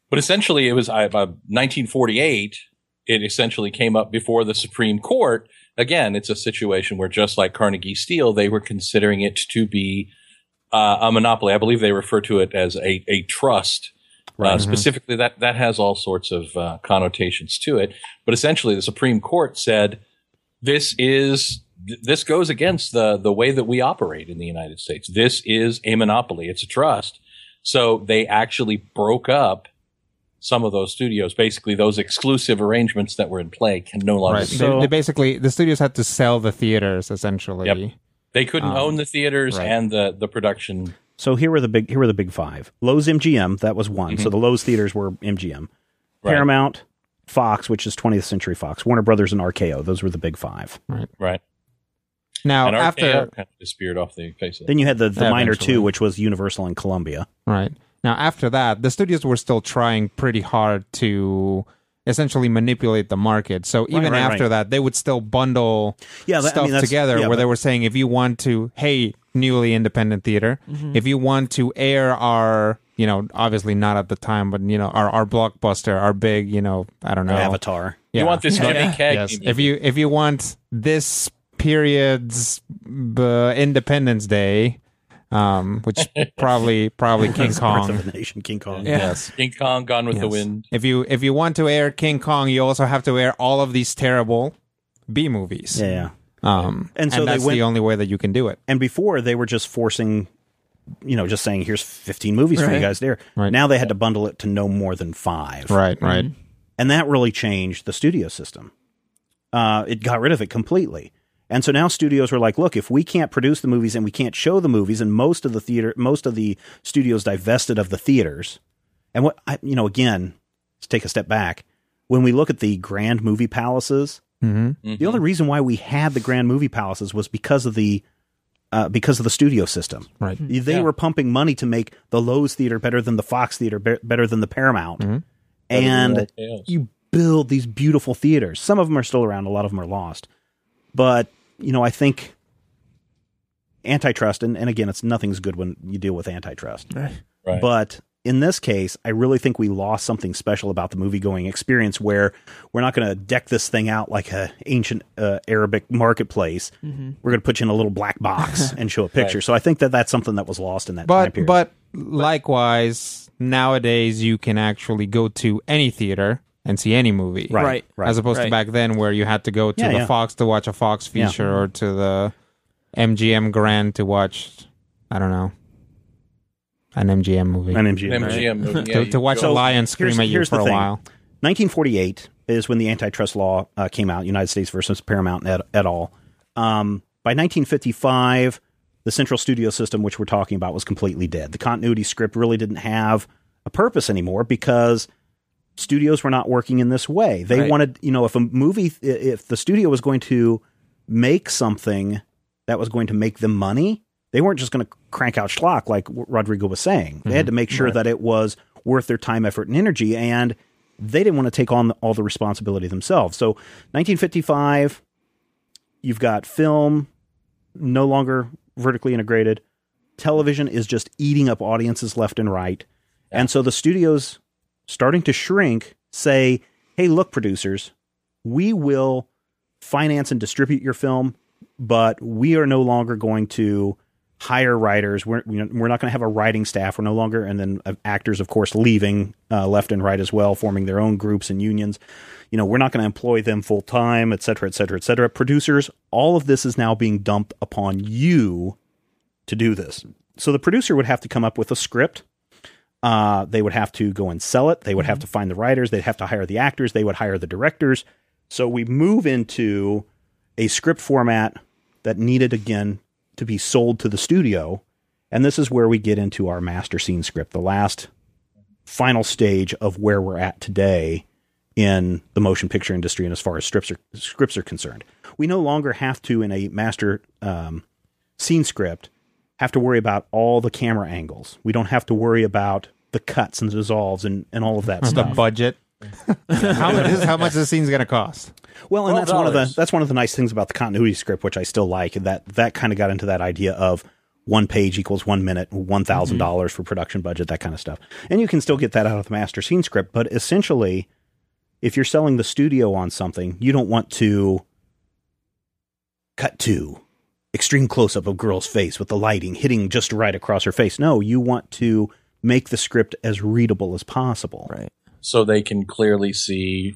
But 0.10 0.20
essentially, 0.20 0.68
it 0.68 0.74
was 0.74 0.90
uh, 0.90 1.10
1948. 1.48 2.58
It 3.08 3.24
essentially 3.24 3.72
came 3.72 3.96
up 3.96 4.12
before 4.12 4.44
the 4.44 4.54
Supreme 4.56 5.00
Court. 5.00 5.48
Again, 5.78 6.16
it's 6.16 6.30
a 6.30 6.36
situation 6.36 6.98
where, 6.98 7.08
just 7.10 7.38
like 7.38 7.54
Carnegie 7.54 7.96
Steel, 7.96 8.34
they 8.34 8.50
were 8.50 8.60
considering 8.60 9.22
it 9.22 9.36
to 9.52 9.66
be 9.68 10.10
uh, 10.74 10.98
a 11.02 11.12
monopoly. 11.12 11.54
I 11.54 11.58
believe 11.58 11.80
they 11.80 11.92
refer 11.94 12.20
to 12.22 12.40
it 12.40 12.54
as 12.54 12.76
a, 12.78 13.04
a 13.08 13.22
trust. 13.24 13.92
Uh, 14.40 14.58
specifically, 14.60 15.16
that 15.16 15.40
that 15.40 15.56
has 15.56 15.80
all 15.80 15.96
sorts 15.96 16.32
of 16.32 16.56
uh, 16.56 16.78
connotations 16.84 17.58
to 17.60 17.78
it. 17.78 17.94
But 18.26 18.34
essentially, 18.34 18.76
the 18.76 18.82
Supreme 18.82 19.20
Court 19.20 19.58
said 19.58 20.00
this 20.62 20.94
is 21.00 21.62
th- 21.88 22.00
this 22.04 22.24
goes 22.24 22.50
against 22.50 22.92
the 22.92 23.18
the 23.18 23.34
way 23.34 23.52
that 23.52 23.64
we 23.64 23.82
operate 23.82 24.30
in 24.30 24.38
the 24.38 24.46
United 24.46 24.80
States. 24.80 25.10
This 25.12 25.42
is 25.46 25.82
a 25.86 25.96
monopoly. 25.96 26.48
It's 26.50 26.64
a 26.64 26.68
trust. 26.68 27.20
So 27.64 28.04
they 28.08 28.26
actually 28.28 28.78
broke 28.96 29.28
up 29.28 29.68
some 30.40 30.64
of 30.64 30.72
those 30.72 30.92
studios. 30.94 31.34
Basically, 31.34 31.74
those 31.76 31.98
exclusive 31.98 32.62
arrangements 32.62 33.16
that 33.16 33.30
were 33.30 33.40
in 33.40 33.50
play 33.50 33.82
can 33.82 34.02
no 34.04 34.18
longer. 34.18 34.40
Right. 34.42 34.50
Be. 34.50 34.56
So- 34.56 34.76
they, 34.76 34.80
they 34.82 34.88
basically 34.88 35.38
the 35.40 35.50
studios 35.52 35.80
had 35.80 35.96
to 35.96 36.04
sell 36.04 36.40
the 36.40 36.52
theaters 36.52 37.10
essentially. 37.10 37.66
Yep. 37.68 37.92
They 38.34 38.46
couldn't 38.46 38.70
Um, 38.70 38.78
own 38.78 38.96
the 38.98 39.06
theaters 39.06 39.58
right. 39.58 39.68
and 39.68 39.92
the 39.92 40.16
the 40.18 40.28
production. 40.28 40.94
So 41.18 41.36
here 41.36 41.50
were 41.52 41.60
the 41.60 41.68
big 41.68 41.90
here 41.90 42.00
were 42.00 42.08
the 42.08 42.14
big 42.14 42.32
five. 42.32 42.72
Loew's 42.82 43.08
MGM, 43.08 43.60
that 43.60 43.76
was 43.76 43.90
one. 43.90 44.18
So 44.18 44.24
mm-hmm. 44.24 44.30
the 44.32 44.38
Loew's 44.38 44.64
theaters 44.64 44.94
were 44.94 45.12
MGM. 45.12 45.68
Right. 46.24 46.34
Paramount, 46.34 46.84
Fox, 47.26 47.70
which 47.70 47.88
is 47.88 47.96
20th 47.96 48.24
Century 48.24 48.56
Fox, 48.56 48.86
Warner 48.86 49.02
Brothers, 49.02 49.32
and 49.32 49.42
RKO. 49.42 49.84
Those 49.84 50.04
were 50.04 50.10
the 50.10 50.18
big 50.18 50.38
five. 50.38 50.80
Right. 50.88 51.10
Right. 51.20 51.42
Now 52.46 52.68
and 52.68 52.76
after 52.76 53.06
RKO 53.06 53.32
kind 53.36 53.48
of 53.48 53.60
disappeared 53.60 53.98
off 53.98 54.16
the 54.16 54.34
face 54.40 54.62
of. 54.62 54.68
Then 54.68 54.80
you 54.80 54.86
had 54.86 54.98
the, 54.98 55.10
the 55.10 55.26
Yeah, 55.26 55.32
minor 55.32 55.52
eventually. 55.52 55.74
two, 55.74 55.82
which 55.82 56.00
was 56.00 56.20
Universal 56.20 56.68
and 56.68 56.76
Columbia. 56.76 57.28
Right. 57.46 57.72
Now, 58.04 58.14
after 58.14 58.50
that, 58.52 58.84
the 58.84 58.92
studios 58.92 59.26
were 59.26 59.36
still 59.38 59.60
trying 59.60 60.10
pretty 60.10 60.42
hard 60.42 60.86
to 60.94 61.66
essentially 62.08 62.50
manipulate 62.50 63.10
the 63.10 63.18
market. 63.18 63.66
So 63.66 63.86
even 63.90 64.12
right, 64.14 64.20
after 64.20 64.44
right. 64.46 64.50
that, 64.50 64.70
they 64.70 64.80
would 64.80 64.96
still 64.96 65.22
bundle 65.22 65.98
Yeah, 66.26 66.42
that- 66.42 66.48
I 66.48 66.50
stuff 66.52 66.70
mean, 66.72 66.80
together 66.82 67.20
yeah, 67.20 67.28
where 67.28 67.38
they 67.38 67.46
were 67.46 67.56
saying, 67.56 67.84
if 67.84 67.96
you 67.96 68.08
want 68.08 68.40
to, 68.40 68.72
hey, 68.76 69.14
newly 69.34 69.74
independent 69.74 70.24
theater, 70.24 70.60
Mm-hmm. 70.70 70.96
if 70.96 71.06
you 71.06 71.18
want 71.18 71.52
to 71.52 71.72
air 71.76 72.16
our, 72.16 72.80
you 72.96 73.06
know, 73.06 73.28
obviously 73.34 73.76
not 73.76 73.98
at 73.98 74.10
the 74.10 74.16
time, 74.16 74.50
but, 74.50 74.62
you 74.62 74.78
know, 74.78 74.88
our, 74.88 75.10
our 75.10 75.26
blockbuster, 75.26 76.00
our 76.02 76.14
big, 76.14 76.50
you 76.50 76.62
know, 76.62 76.88
I 77.04 77.14
don't 77.14 77.28
know. 77.28 77.34
Avatar. 77.38 77.98
Yeah. 78.14 78.22
You 78.22 78.28
want 78.28 78.42
this 78.42 78.58
Jimmy 78.58 78.74
Yeah. 78.74 78.94
Cagney 78.96 79.14
Yes. 79.14 79.40
If 79.44 79.60
you 79.60 79.78
if 79.80 79.96
you 79.98 80.10
want 80.10 80.58
this 80.72 81.30
period's 81.60 82.62
uh, 83.18 83.54
Independence 83.56 84.26
Day, 84.28 84.80
um, 85.32 85.82
which 85.84 86.08
probably 86.38 86.90
probably 86.90 87.32
King 87.34 87.54
Kong. 87.54 87.90
of 87.90 88.08
a 88.08 88.12
Nation, 88.18 88.42
King 88.42 88.60
Kong. 88.60 88.86
Yes. 88.86 89.32
King 89.32 89.52
Kong, 89.52 89.86
Gone 89.86 90.06
with 90.06 90.20
the 90.20 90.28
Wind. 90.28 90.66
If 90.72 90.84
you 90.86 91.06
if 91.08 91.24
you 91.24 91.34
want 91.34 91.56
to 91.58 91.68
air 91.70 91.92
King 91.92 92.20
Kong, 92.20 92.50
you 92.50 92.64
also 92.64 92.86
have 92.86 93.04
to 93.04 93.18
air 93.20 93.34
all 93.34 93.62
of 93.62 93.74
these 93.74 93.94
terrible 93.96 94.56
B 95.12 95.30
movies. 95.30 95.80
Yeah, 95.80 95.88
yeah. 95.88 96.10
Um, 96.44 96.92
And 96.96 97.12
so 97.12 97.20
they 97.22 97.26
that's 97.34 97.44
went- 97.44 97.56
the 97.58 97.64
only 97.64 97.80
way 97.80 97.96
that 97.96 98.08
you 98.08 98.18
can 98.18 98.32
do 98.32 98.48
it. 98.48 98.60
And 98.68 98.80
before 98.80 99.22
they 99.22 99.36
were 99.36 99.46
just 99.48 99.68
forcing, 99.68 100.28
you 101.04 101.16
know, 101.16 101.28
just 101.28 101.44
saying, 101.44 101.64
here's 101.64 101.82
15 101.82 102.36
movies 102.36 102.62
for 102.62 102.72
you 102.72 102.80
guys 102.80 103.00
there. 103.00 103.18
Right. 103.36 103.52
Now 103.52 103.68
they 103.68 103.78
had 103.80 103.90
to 103.90 103.96
bundle 103.96 104.28
it 104.28 104.40
to 104.40 104.48
no 104.48 104.68
more 104.70 104.96
than 104.96 105.14
five. 105.14 105.70
Right. 105.72 106.00
Right. 106.02 106.26
And 106.78 106.92
that 106.92 107.08
really 107.08 107.32
changed 107.32 107.86
the 107.86 107.92
studio 107.94 108.28
system. 108.28 108.72
Uh, 109.52 109.84
it 109.88 110.04
got 110.04 110.20
rid 110.22 110.32
of 110.32 110.42
it 110.42 110.50
completely. 110.50 111.12
And 111.50 111.64
so 111.64 111.72
now 111.72 111.88
studios 111.88 112.32
were 112.32 112.40
like, 112.40 112.58
look, 112.58 112.76
if 112.76 112.90
we 112.92 113.04
can't 113.04 113.32
produce 113.32 113.62
the 113.62 113.68
movies 113.70 113.96
and 113.96 114.04
we 114.04 114.12
can't 114.12 114.36
show 114.36 114.60
the 114.60 114.68
movies, 114.70 115.00
and 115.02 115.14
most 115.14 115.46
of 115.46 115.54
the 115.54 115.62
theater, 115.62 115.94
most 115.96 116.26
of 116.26 116.36
the 116.36 116.58
studios 116.84 117.24
divested 117.24 117.80
of 117.80 117.90
the 117.90 117.98
theaters, 117.98 118.60
and 119.14 119.24
what 119.24 119.38
I, 119.48 119.58
you 119.62 119.76
know, 119.76 119.88
again, 119.88 120.34
let's 120.80 120.88
take 120.88 121.06
a 121.06 121.10
step 121.10 121.28
back. 121.28 121.64
When 122.08 122.24
we 122.24 122.32
look 122.34 122.50
at 122.50 122.60
the 122.60 122.78
grand 122.78 123.22
movie 123.24 123.48
palaces, 123.48 124.22
Mm-hmm. 124.44 124.98
the 124.98 125.06
only 125.08 125.20
reason 125.20 125.48
why 125.48 125.62
we 125.62 125.78
had 125.78 126.14
the 126.14 126.20
grand 126.20 126.48
movie 126.48 126.68
palaces 126.70 127.12
was 127.12 127.28
because 127.28 127.66
of 127.66 127.74
the 127.74 128.04
uh, 128.72 128.88
because 128.88 129.20
of 129.20 129.24
the 129.24 129.32
studio 129.32 129.66
system. 129.66 130.06
Right. 130.20 130.38
They 130.40 130.74
Yeah. 130.76 130.82
were 130.82 130.94
pumping 130.94 131.32
money 131.32 131.56
to 131.56 131.66
make 131.66 131.94
the 132.12 132.22
Loew's 132.22 132.54
theater 132.54 132.78
better 132.78 133.02
than 133.02 133.16
the 133.16 133.24
Fox 133.24 133.58
theater, 133.58 133.80
be- 133.80 133.98
better 134.04 134.28
than 134.28 134.40
the 134.42 134.46
Paramount, 134.48 135.24
and 135.72 136.32
you 136.68 136.88
build 137.10 137.50
these 137.50 137.66
beautiful 137.66 138.14
theaters. 138.14 138.60
Some 138.60 138.78
of 138.78 138.88
them 138.88 138.96
are 138.98 139.02
still 139.04 139.24
around, 139.24 139.48
a 139.48 139.50
lot 139.50 139.66
of 139.66 139.72
them 139.72 139.80
are 139.80 139.88
lost. 139.88 140.28
But, 140.94 141.32
you 141.60 141.72
know, 141.72 141.84
I 141.84 141.90
think 141.90 142.36
antitrust, 143.86 144.44
and, 144.44 144.58
and 144.58 144.70
again, 144.70 144.90
it's 144.90 145.04
nothing's 145.04 145.40
good 145.40 145.56
when 145.56 145.76
you 145.84 145.98
deal 145.98 146.14
with 146.14 146.28
antitrust. 146.28 146.88
Right. 147.46 147.62
But 147.62 148.02
in 148.26 148.42
this 148.42 148.60
case, 148.60 148.98
I 149.06 149.10
really 149.10 149.38
think 149.38 149.58
we 149.58 149.70
lost 149.70 150.06
something 150.06 150.34
special 150.34 150.70
about 150.70 150.92
the 150.92 150.98
movie 150.98 151.20
going 151.20 151.46
experience 151.46 152.02
where 152.02 152.34
we're 152.74 152.82
not 152.82 152.94
going 152.94 153.08
to 153.08 153.16
deck 153.16 153.48
this 153.48 153.70
thing 153.70 153.88
out 153.88 154.12
like 154.12 154.34
a 154.34 154.52
ancient 154.66 155.04
uh, 155.18 155.40
Arabic 155.48 155.90
marketplace. 155.90 156.72
We're 156.84 157.32
going 157.32 157.36
to 157.36 157.42
put 157.42 157.62
you 157.62 157.66
in 157.66 157.70
a 157.70 157.74
little 157.74 157.90
black 157.92 158.20
box 158.20 158.74
and 158.78 158.92
show 158.92 159.06
a 159.06 159.10
picture. 159.10 159.38
Right. 159.38 159.44
So 159.44 159.54
I 159.54 159.60
think 159.60 159.80
that 159.80 159.92
that's 159.92 160.12
something 160.12 160.36
that 160.36 160.46
was 160.46 160.60
lost 160.60 160.90
in 160.90 160.96
that 160.96 161.08
time 161.08 161.08
But 161.08 161.34
period. 161.34 161.48
but 161.48 161.72
likewise, 161.94 163.32
nowadays 163.40 164.22
you 164.22 164.38
can 164.38 164.58
actually 164.58 165.06
go 165.06 165.30
to 165.30 165.62
any 165.68 165.90
theater 165.90 166.42
and 166.68 166.80
see 166.80 166.94
any 166.94 167.12
movie. 167.12 167.48
right, 167.50 167.64
Right. 167.64 167.86
right. 167.96 168.10
As 168.10 168.18
opposed 168.20 168.42
to 168.42 168.50
back 168.52 168.68
then 168.68 168.98
where 168.98 169.12
you 169.12 169.26
had 169.26 169.44
to 169.46 169.52
go 169.52 169.72
to 169.72 169.82
Yeah, 169.82 169.88
the 169.94 169.98
yeah. 170.00 170.06
Fox 170.06 170.36
to 170.36 170.46
watch 170.46 170.68
a 170.68 170.74
Fox 170.74 171.10
Yeah. 171.14 171.28
feature 171.30 171.52
or 171.58 171.68
to 171.70 171.94
the 171.94 172.34
MGM 172.96 173.52
Grand 173.52 173.96
to 173.96 174.06
watch 174.06 174.68
I 175.10 175.18
don't 175.20 175.32
know. 175.32 175.52
an 176.96 177.08
MGM 177.10 177.48
movie. 177.48 177.74
An 177.74 177.86
MGM. 177.86 178.14
An 178.16 178.24
right? 178.24 178.32
MGM 178.32 178.60
movie. 178.60 178.92
Yeah, 178.92 179.04
to, 179.06 179.12
to 179.12 179.20
watch 179.20 179.42
go- 179.42 179.52
a 179.52 179.54
lion 179.54 179.88
scream 179.88 180.10
here's- 180.10 180.20
at 180.20 180.28
you 180.28 180.32
here's 180.34 180.50
for 180.50 180.58
the 180.58 180.62
a 180.64 180.66
thing. 180.66 180.74
while. 180.74 180.96
1948 181.42 182.30
is 182.48 182.68
when 182.68 182.78
the 182.80 182.90
antitrust 182.90 183.36
law 183.36 183.68
uh, 183.78 183.88
came 183.90 184.10
out, 184.10 184.26
United 184.26 184.48
States 184.48 184.70
versus 184.70 185.00
Paramount 185.02 185.46
et, 185.46 185.62
et 185.74 185.86
al. 185.86 186.12
Um, 186.56 187.04
by 187.24 187.32
1955, 187.32 188.60
the 189.04 189.12
central 189.12 189.38
studio 189.38 189.70
system, 189.70 190.02
which 190.02 190.18
we're 190.18 190.26
talking 190.26 190.56
about, 190.56 190.74
was 190.74 190.84
completely 190.84 191.28
dead. 191.28 191.52
The 191.52 191.58
continuity 191.58 192.04
script 192.04 192.36
really 192.36 192.58
didn't 192.58 192.78
have 192.78 193.28
a 193.66 193.70
purpose 193.70 194.10
anymore 194.10 194.44
because 194.44 195.08
studios 195.78 196.24
were 196.24 196.30
not 196.30 196.50
working 196.50 196.80
in 196.80 196.90
this 196.90 197.08
way. 197.08 197.44
They 197.44 197.62
Right. 197.62 197.70
wanted, 197.70 198.00
you 198.02 198.12
know, 198.12 198.26
if 198.26 198.36
a 198.36 198.40
movie, 198.40 198.92
if 199.02 199.48
the 199.48 199.58
studio 199.58 199.90
was 199.90 200.02
going 200.02 200.20
to 200.22 200.62
make 201.08 201.50
something 201.50 202.22
that 202.66 202.80
was 202.80 202.90
going 202.90 203.08
to 203.08 203.14
make 203.14 203.40
them 203.40 203.56
money, 203.56 204.04
they 204.32 204.42
weren't 204.42 204.60
just 204.60 204.72
going 204.72 204.86
to 204.86 204.92
crank 205.12 205.38
out 205.38 205.50
schlock 205.50 205.88
like 205.88 206.08
Rodrigo 206.10 206.68
was 206.68 206.80
saying. 206.80 207.22
They 207.24 207.32
had 207.32 207.42
mm-hmm. 207.42 207.46
to 207.48 207.52
make 207.54 207.70
sure 207.70 207.92
that 207.92 208.08
it 208.08 208.20
was 208.20 208.58
worth 208.84 209.08
their 209.08 209.18
time, 209.18 209.46
effort, 209.46 209.68
and 209.68 209.78
energy, 209.78 210.18
and 210.18 210.56
they 211.00 211.24
didn't 211.24 211.36
want 211.36 211.48
to 211.48 211.52
take 211.52 211.72
on 211.72 211.92
all 212.02 212.14
the 212.14 212.24
responsibility 212.24 212.88
themselves. 212.88 213.38
So, 213.38 213.50
1955, 213.92 215.02
you've 216.02 216.20
got 216.20 216.46
film 216.46 217.08
no 217.76 218.06
longer 218.06 218.50
vertically 218.76 219.14
integrated. 219.14 219.62
Television 220.18 220.68
is 220.68 220.88
just 220.88 221.10
eating 221.18 221.48
up 221.48 221.62
audiences 221.62 222.18
left 222.18 222.40
and 222.40 222.52
right. 222.52 222.84
And 223.32 223.50
so 223.50 223.62
the 223.62 223.72
studios 223.72 224.40
starting 224.88 225.22
to 225.24 225.34
shrink 225.34 225.96
say, 226.12 226.62
hey, 226.96 227.08
look, 227.08 227.32
producers, 227.32 227.92
we 228.44 228.74
will 228.74 229.28
finance 229.82 230.32
and 230.32 230.40
distribute 230.40 230.82
your 230.82 230.94
film, 230.94 231.36
but 231.78 232.22
we 232.22 232.56
are 232.56 232.66
no 232.66 232.82
longer 232.82 233.16
going 233.16 233.48
to 233.48 233.98
hire 234.40 234.78
writers. 234.78 235.26
We're, 235.26 235.44
we're 235.46 235.88
not 235.88 236.00
going 236.00 236.10
to 236.10 236.12
have 236.12 236.22
a 236.22 236.28
writing 236.28 236.64
staff. 236.64 236.98
We're 236.98 237.04
no 237.04 237.14
longer, 237.14 237.44
and 237.44 237.60
then 237.60 237.82
uh, 237.86 237.94
actors, 238.06 238.40
of 238.40 238.48
course, 238.48 238.76
leaving 238.76 239.34
uh, 239.50 239.68
left 239.68 239.92
and 239.92 240.04
right 240.04 240.20
as 240.20 240.32
well, 240.32 240.56
forming 240.56 240.86
their 240.86 241.00
own 241.00 241.18
groups 241.18 241.50
and 241.50 241.62
unions. 241.62 242.00
You 242.52 242.58
know, 242.58 242.66
we're 242.66 242.78
not 242.78 242.92
going 242.92 243.02
to 243.02 243.06
employ 243.08 243.42
them 243.42 243.62
full 243.62 243.82
time, 243.82 244.32
et 244.32 244.44
cetera, 244.44 244.70
et 244.70 244.76
cetera, 244.76 244.98
et 244.98 245.04
cetera. 245.04 245.30
Producers, 245.30 245.90
all 246.12 246.38
of 246.38 246.46
this 246.46 246.66
is 246.66 246.78
now 246.78 246.96
being 246.96 247.20
dumped 247.20 247.54
upon 247.62 248.00
you 248.00 248.78
to 249.48 249.56
do 249.56 249.76
this. 249.76 250.06
So 250.38 250.52
the 250.52 250.60
producer 250.60 250.96
would 250.96 251.08
have 251.08 251.22
to 251.22 251.28
come 251.28 251.44
up 251.44 251.58
with 251.58 251.72
a 251.72 251.76
script. 251.76 252.22
Uh, 253.04 253.46
they 253.46 253.62
would 253.62 253.74
have 253.74 253.92
to 253.94 254.12
go 254.12 254.30
and 254.30 254.42
sell 254.42 254.70
it. 254.70 254.82
They 254.82 254.96
would 254.96 255.06
have 255.06 255.20
to 255.20 255.28
find 255.28 255.52
the 255.52 255.56
writers. 255.56 255.92
They'd 255.92 256.02
have 256.02 256.18
to 256.18 256.28
hire 256.28 256.46
the 256.46 256.58
actors. 256.58 256.94
They 256.94 257.04
would 257.04 257.16
hire 257.16 257.38
the 257.38 257.48
directors. 257.48 258.06
So 258.50 258.68
we 258.68 258.86
move 258.86 259.28
into 259.28 260.06
a 260.58 260.68
script 260.68 261.00
format 261.00 261.58
that 262.04 262.18
needed 262.18 262.54
again 262.54 263.00
to 263.36 263.46
be 263.46 263.58
sold 263.58 264.00
to 264.00 264.10
the 264.10 264.18
studio. 264.18 264.82
And 265.32 265.46
this 265.46 265.60
is 265.60 265.70
where 265.70 265.88
we 265.88 266.00
get 266.00 266.18
into 266.18 266.48
our 266.48 266.62
master 266.62 266.98
scene 267.00 267.24
script, 267.24 267.52
the 267.52 267.60
last 267.60 268.08
final 268.86 269.24
stage 269.24 269.74
of 269.76 270.00
where 270.00 270.22
we're 270.22 270.40
at 270.40 270.60
today 270.62 271.26
in 271.76 272.22
the 272.34 272.42
motion 272.42 272.70
picture 272.70 272.94
industry 272.94 273.26
and 273.26 273.32
as 273.32 273.40
far 273.40 273.58
as 273.58 273.66
scripts 273.66 273.92
are, 273.92 273.98
scripts 274.16 274.58
are 274.58 274.64
concerned. 274.64 275.04
We 275.38 275.46
no 275.46 275.60
longer 275.60 275.94
have 275.94 276.22
to, 276.24 276.42
in 276.42 276.52
a 276.52 276.70
master 276.70 277.22
um, 277.42 277.84
scene 278.40 278.64
script, 278.64 279.10
have 279.58 279.72
to 279.74 279.80
worry 279.80 279.98
about 279.98 280.28
all 280.32 280.62
the 280.62 280.70
camera 280.70 281.10
angles. 281.10 281.58
We 281.64 281.72
don't 281.72 281.88
have 281.88 282.06
to 282.08 282.14
worry 282.14 282.44
about 282.44 282.88
the 283.12 283.20
cuts 283.20 283.62
and 283.62 283.72
dissolves 283.72 284.26
and, 284.26 284.46
and 284.52 284.64
all 284.64 284.80
of 284.80 284.86
that 284.86 285.02
The 285.02 285.08
stuff. 285.08 285.36
budget. 285.36 285.78
how 286.50 286.92
much 286.92 287.08
is 287.08 287.24
how 287.24 287.38
much 287.38 287.54
the 287.54 287.66
scene's 287.66 287.90
going 287.90 288.00
to 288.00 288.06
cost? 288.06 288.52
Well, 288.88 289.08
and 289.08 289.18
that's 289.18 289.34
one 289.34 289.48
of 289.48 289.54
the 289.54 289.74
that's 289.76 289.92
one 289.92 290.04
of 290.04 290.08
the 290.08 290.14
nice 290.14 290.36
things 290.36 290.52
about 290.52 290.68
the 290.68 290.76
continuity 290.76 291.16
script, 291.16 291.44
which 291.44 291.58
I 291.58 291.64
still 291.64 291.88
like. 291.88 292.14
That 292.14 292.46
that 292.50 292.76
kind 292.76 292.94
of 292.94 292.98
got 292.98 293.10
into 293.10 293.26
that 293.26 293.42
idea 293.42 293.74
of 293.74 294.04
one 294.46 294.68
page 294.68 295.00
equals 295.00 295.26
one 295.26 295.44
minute, 295.44 295.72
one 295.72 296.04
mm-hmm. 296.06 296.38
dollars 296.38 296.72
for 296.72 296.84
production 296.84 297.22
budget, 297.22 297.48
that 297.48 297.60
kind 297.60 297.74
of 297.74 297.82
stuff. 297.82 298.00
And 298.30 298.40
you 298.40 298.48
can 298.48 298.62
still 298.62 298.78
get 298.78 298.92
that 298.92 299.08
out 299.08 299.18
of 299.18 299.26
the 299.26 299.34
master 299.34 299.62
scene 299.62 299.82
script, 299.82 300.14
but 300.14 300.28
essentially, 300.32 301.08
if 301.82 301.96
you're 301.96 302.06
selling 302.06 302.38
the 302.38 302.44
studio 302.44 302.94
on 302.94 303.10
something, 303.10 303.58
you 303.60 303.72
don't 303.72 303.90
want 303.90 304.10
to 304.12 304.64
cut 306.38 306.58
to 306.60 307.02
extreme 307.58 307.88
close 307.88 308.16
up 308.16 308.28
of 308.28 308.38
girl's 308.38 308.68
face 308.68 309.00
with 309.00 309.08
the 309.08 309.18
lighting 309.18 309.56
hitting 309.56 309.90
just 309.90 310.14
right 310.14 310.36
across 310.36 310.64
her 310.64 310.72
face. 310.72 311.00
No, 311.00 311.20
you 311.22 311.40
want 311.40 311.72
to 311.72 312.08
make 312.44 312.70
the 312.70 312.78
script 312.78 313.16
as 313.24 313.42
readable 313.42 313.96
as 313.96 314.04
possible. 314.04 314.68
Right. 314.70 314.90
so 315.22 315.44
they 315.44 315.64
can 315.64 315.84
clearly 315.84 316.34
see 316.34 316.94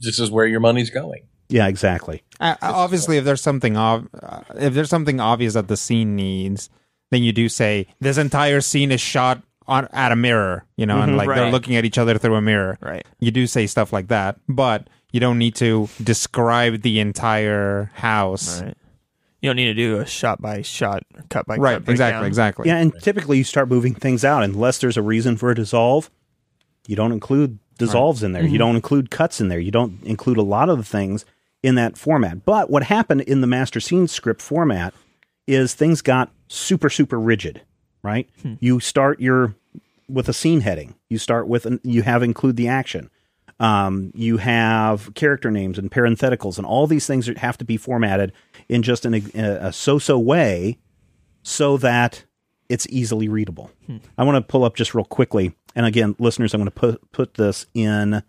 this 0.00 0.18
is 0.18 0.28
where 0.32 0.46
your 0.46 0.58
money's 0.58 0.90
going. 0.90 1.22
Yeah, 1.48 1.68
exactly. 1.68 2.22
Uh, 2.40 2.56
obviously, 2.60 3.18
if 3.18 3.24
there's 3.24 3.40
something 3.40 3.76
ob- 3.76 4.08
uh, 4.20 4.40
if 4.56 4.74
there's 4.74 4.90
something 4.90 5.20
obvious 5.20 5.54
that 5.54 5.68
the 5.68 5.76
scene 5.76 6.16
needs, 6.16 6.68
then 7.12 7.22
you 7.22 7.32
do 7.32 7.48
say 7.48 7.86
this 8.00 8.18
entire 8.18 8.60
scene 8.60 8.90
is 8.92 9.00
shot 9.00 9.42
on 9.66 9.86
at 9.92 10.10
a 10.12 10.16
mirror, 10.16 10.64
you 10.76 10.86
know, 10.86 11.00
and 11.00 11.16
like 11.16 11.28
they're 11.28 11.50
looking 11.52 11.76
at 11.76 11.84
each 11.84 11.98
other 11.98 12.18
through 12.18 12.34
a 12.34 12.42
mirror. 12.42 12.76
Right. 12.80 13.06
You 13.20 13.30
do 13.30 13.46
say 13.46 13.66
stuff 13.68 13.92
like 13.92 14.08
that, 14.08 14.38
but 14.48 14.88
you 15.12 15.20
don't 15.20 15.38
need 15.38 15.54
to 15.56 15.88
describe 16.02 16.82
the 16.82 17.00
entire 17.00 17.90
house. 17.94 18.62
Right. 18.62 18.76
You 19.40 19.48
don't 19.48 19.56
need 19.56 19.66
to 19.66 19.74
do 19.74 19.98
a 19.98 20.06
shot 20.06 20.42
by 20.42 20.62
shot, 20.62 21.02
cut 21.30 21.46
by 21.46 21.56
Right. 21.56 21.74
cut. 21.74 21.84
breakdown. 21.86 21.92
Exactly. 21.94 22.26
Exactly. 22.26 22.68
Yeah, 22.68 22.76
and 22.76 22.92
typically 23.00 23.38
you 23.38 23.44
start 23.44 23.68
moving 23.68 23.94
things 23.94 24.24
out 24.24 24.42
unless 24.42 24.78
there's 24.78 24.96
a 24.96 25.02
reason 25.02 25.36
for 25.36 25.50
a 25.50 25.54
dissolve. 25.54 26.10
You 26.86 26.96
don't 26.96 27.12
include 27.12 27.58
dissolves 27.78 28.22
in 28.22 28.32
there. 28.32 28.42
You 28.42 28.50
mm-hmm. 28.50 28.58
don't 28.58 28.76
include 28.76 29.10
cuts 29.10 29.40
in 29.40 29.48
there. 29.48 29.58
You 29.58 29.70
don't 29.70 30.02
include 30.04 30.36
a 30.36 30.42
lot 30.42 30.68
of 30.68 30.76
the 30.76 30.84
things 30.84 31.24
in 31.62 31.74
that 31.76 31.96
format. 31.96 32.44
But 32.44 32.70
what 32.70 32.84
happened 32.84 33.22
in 33.22 33.40
the 33.40 33.46
master 33.46 33.80
scene 33.80 34.06
script 34.06 34.42
format 34.42 34.94
is 35.46 35.74
things 35.74 36.02
got 36.02 36.30
super 36.48 36.90
super 36.90 37.18
rigid, 37.18 37.62
right? 38.02 38.28
Hmm. 38.42 38.54
You 38.60 38.80
start 38.80 39.20
your 39.20 39.54
with 40.08 40.28
a 40.28 40.32
scene 40.32 40.60
heading. 40.60 40.94
You 41.08 41.18
start 41.18 41.48
with 41.48 41.66
an, 41.66 41.80
you 41.82 42.02
have 42.02 42.22
include 42.22 42.56
the 42.56 42.68
action. 42.68 43.10
Um, 43.60 44.10
you 44.14 44.38
have 44.38 45.14
character 45.14 45.50
names 45.50 45.78
and 45.78 45.90
parentheticals 45.90 46.56
and 46.56 46.66
all 46.66 46.86
these 46.86 47.06
things 47.06 47.26
that 47.26 47.38
have 47.38 47.58
to 47.58 47.64
be 47.64 47.76
formatted 47.76 48.32
in 48.68 48.82
just 48.82 49.04
an, 49.04 49.14
a, 49.14 49.68
a 49.68 49.72
so-so 49.72 50.18
way 50.18 50.78
so 51.42 51.76
that 51.76 52.24
it's 52.70 52.86
easily 52.88 53.28
readable. 53.28 53.70
I 54.16 54.24
want 54.24 54.36
to 54.36 54.50
pull 54.50 54.64
up 54.64 54.76
just 54.76 54.94
real 54.94 55.04
quickly, 55.04 55.54
and 55.74 55.84
again, 55.84 56.16
listeners, 56.18 56.54
I'm 56.54 56.60
going 56.60 56.70
to 56.70 56.70
put 56.70 57.12
put 57.12 57.34
this 57.34 57.66
in 57.74 58.22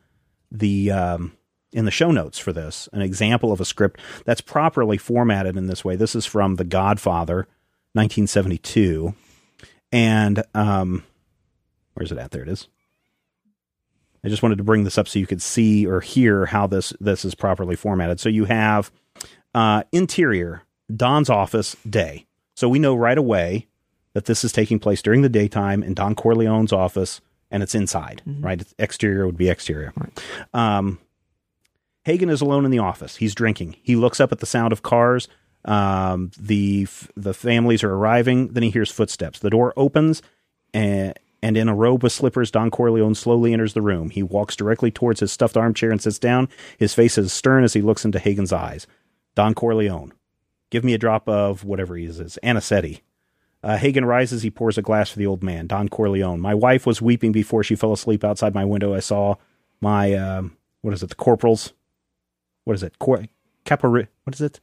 the 0.52 0.92
um, 0.92 1.34
in 1.72 1.86
the 1.86 1.92
show 1.92 2.12
notes 2.12 2.38
for 2.38 2.52
this. 2.52 2.90
An 2.92 3.02
example 3.02 3.52
of 3.52 3.62
a 3.62 3.66
script 3.66 4.00
that's 4.26 4.42
properly 4.42 4.98
formatted 4.98 5.56
in 5.56 5.68
this 5.68 5.86
way. 5.86 5.96
This 5.96 6.16
is 6.16 6.26
from 6.26 6.56
The 6.56 6.64
Godfather, 6.64 7.48
1972, 7.94 9.14
and 9.92 10.44
um, 10.54 11.04
where's 11.94 12.12
it 12.12 12.18
at? 12.18 12.32
There 12.32 12.44
it 12.44 12.50
is. 12.50 12.68
I 14.24 14.30
just 14.30 14.44
wanted 14.44 14.58
to 14.60 14.64
bring 14.64 14.84
this 14.84 14.98
up 14.98 15.08
so 15.08 15.20
you 15.20 15.28
could 15.28 15.42
see 15.42 15.86
or 15.88 16.00
hear 16.02 16.46
how 16.46 16.68
this 16.68 16.94
this 17.00 17.26
is 17.26 17.36
properly 17.36 17.76
formatted. 17.76 18.20
So 18.20 18.30
you 18.30 18.46
have 18.46 18.92
uh, 19.54 19.84
interior 19.92 20.64
Don's 20.96 21.30
office 21.30 21.76
day. 21.90 22.26
So 22.56 22.70
we 22.70 22.80
know 22.80 22.96
right 22.96 23.18
away 23.18 23.68
that 24.14 24.26
this 24.26 24.44
is 24.44 24.52
taking 24.52 24.80
place 24.80 25.02
during 25.02 25.22
the 25.22 25.30
daytime 25.30 25.84
in 25.84 25.94
Don 25.94 26.16
Corleone's 26.16 26.74
office, 26.74 27.22
and 27.50 27.64
it's 27.64 27.74
inside. 27.74 28.22
Right, 28.26 28.60
It's 28.62 28.76
exterior 28.78 29.26
would 29.26 29.38
be 29.38 29.50
exterior. 29.50 29.94
Um, 30.54 31.00
Hagen 32.04 32.30
is 32.30 32.42
alone 32.42 32.66
in 32.66 32.72
the 32.72 32.80
office. 32.80 33.16
He's 33.16 33.34
drinking. 33.36 33.76
He 33.82 33.96
looks 33.96 34.20
up 34.20 34.32
at 34.32 34.40
the 34.40 34.46
sound 34.46 34.74
of 34.74 34.82
cars. 34.84 35.28
Um, 35.66 36.32
the 36.40 36.88
the 37.16 37.34
families 37.34 37.84
are 37.84 37.94
arriving. 37.94 38.50
Then 38.50 38.64
he 38.64 38.70
hears 38.72 38.92
footsteps. 38.92 39.40
The 39.40 39.50
door 39.52 39.74
opens, 39.78 40.22
and 40.74 41.18
and 41.42 41.58
in 41.58 41.68
a 41.70 41.76
robe 41.76 42.04
with 42.04 42.12
slippers, 42.12 42.52
Don 42.52 42.70
Corleone 42.72 43.16
slowly 43.16 43.54
enters 43.54 43.74
the 43.74 43.82
room. 43.82 44.10
He 44.10 44.24
walks 44.24 44.56
directly 44.56 44.92
towards 44.92 45.20
his 45.22 45.32
stuffed 45.32 45.58
armchair 45.58 45.92
and 45.92 46.02
sits 46.02 46.20
down. 46.20 46.50
His 46.78 46.94
face 46.94 47.18
is 47.18 47.34
stern 47.34 47.64
as 47.64 47.74
he 47.74 47.82
looks 47.82 48.06
into 48.06 48.20
Hagen's 48.20 48.54
eyes. 48.54 48.86
Don 49.36 49.54
Corleone, 49.54 50.14
give 50.70 50.84
me 50.84 50.94
a 50.94 50.98
drop 51.00 51.28
of 51.28 51.64
whatever 51.64 51.96
he 51.96 52.06
is, 52.06 52.20
it's 52.20 52.38
anisette. 52.44 53.02
Uh, 53.64 53.78
Hagen 53.78 54.06
rises. 54.06 54.42
He 54.42 54.50
pours 54.50 54.80
a 54.80 54.82
glass 54.82 55.12
for 55.12 55.20
the 55.20 55.28
old 55.28 55.44
man. 55.44 55.68
Don 55.68 55.88
Corleone. 55.88 56.40
My 56.40 56.56
wife 56.56 56.88
was 56.88 57.00
weeping 57.00 57.32
before 57.32 57.64
she 57.64 57.76
fell 57.76 57.94
asleep 57.94 58.24
outside 58.24 58.56
my 58.56 58.66
window. 58.66 58.96
I 58.96 59.02
saw 59.02 59.36
my 59.80 60.16
um, 60.16 60.58
what 60.82 60.96
is 60.96 61.04
it? 61.04 61.10
The 61.10 61.16
corporals. 61.16 61.72
What 62.64 62.74
is 62.74 62.82
it? 62.82 62.98
Cor- 62.98 63.28
What 63.68 64.34
is 64.34 64.42
it? 64.42 64.60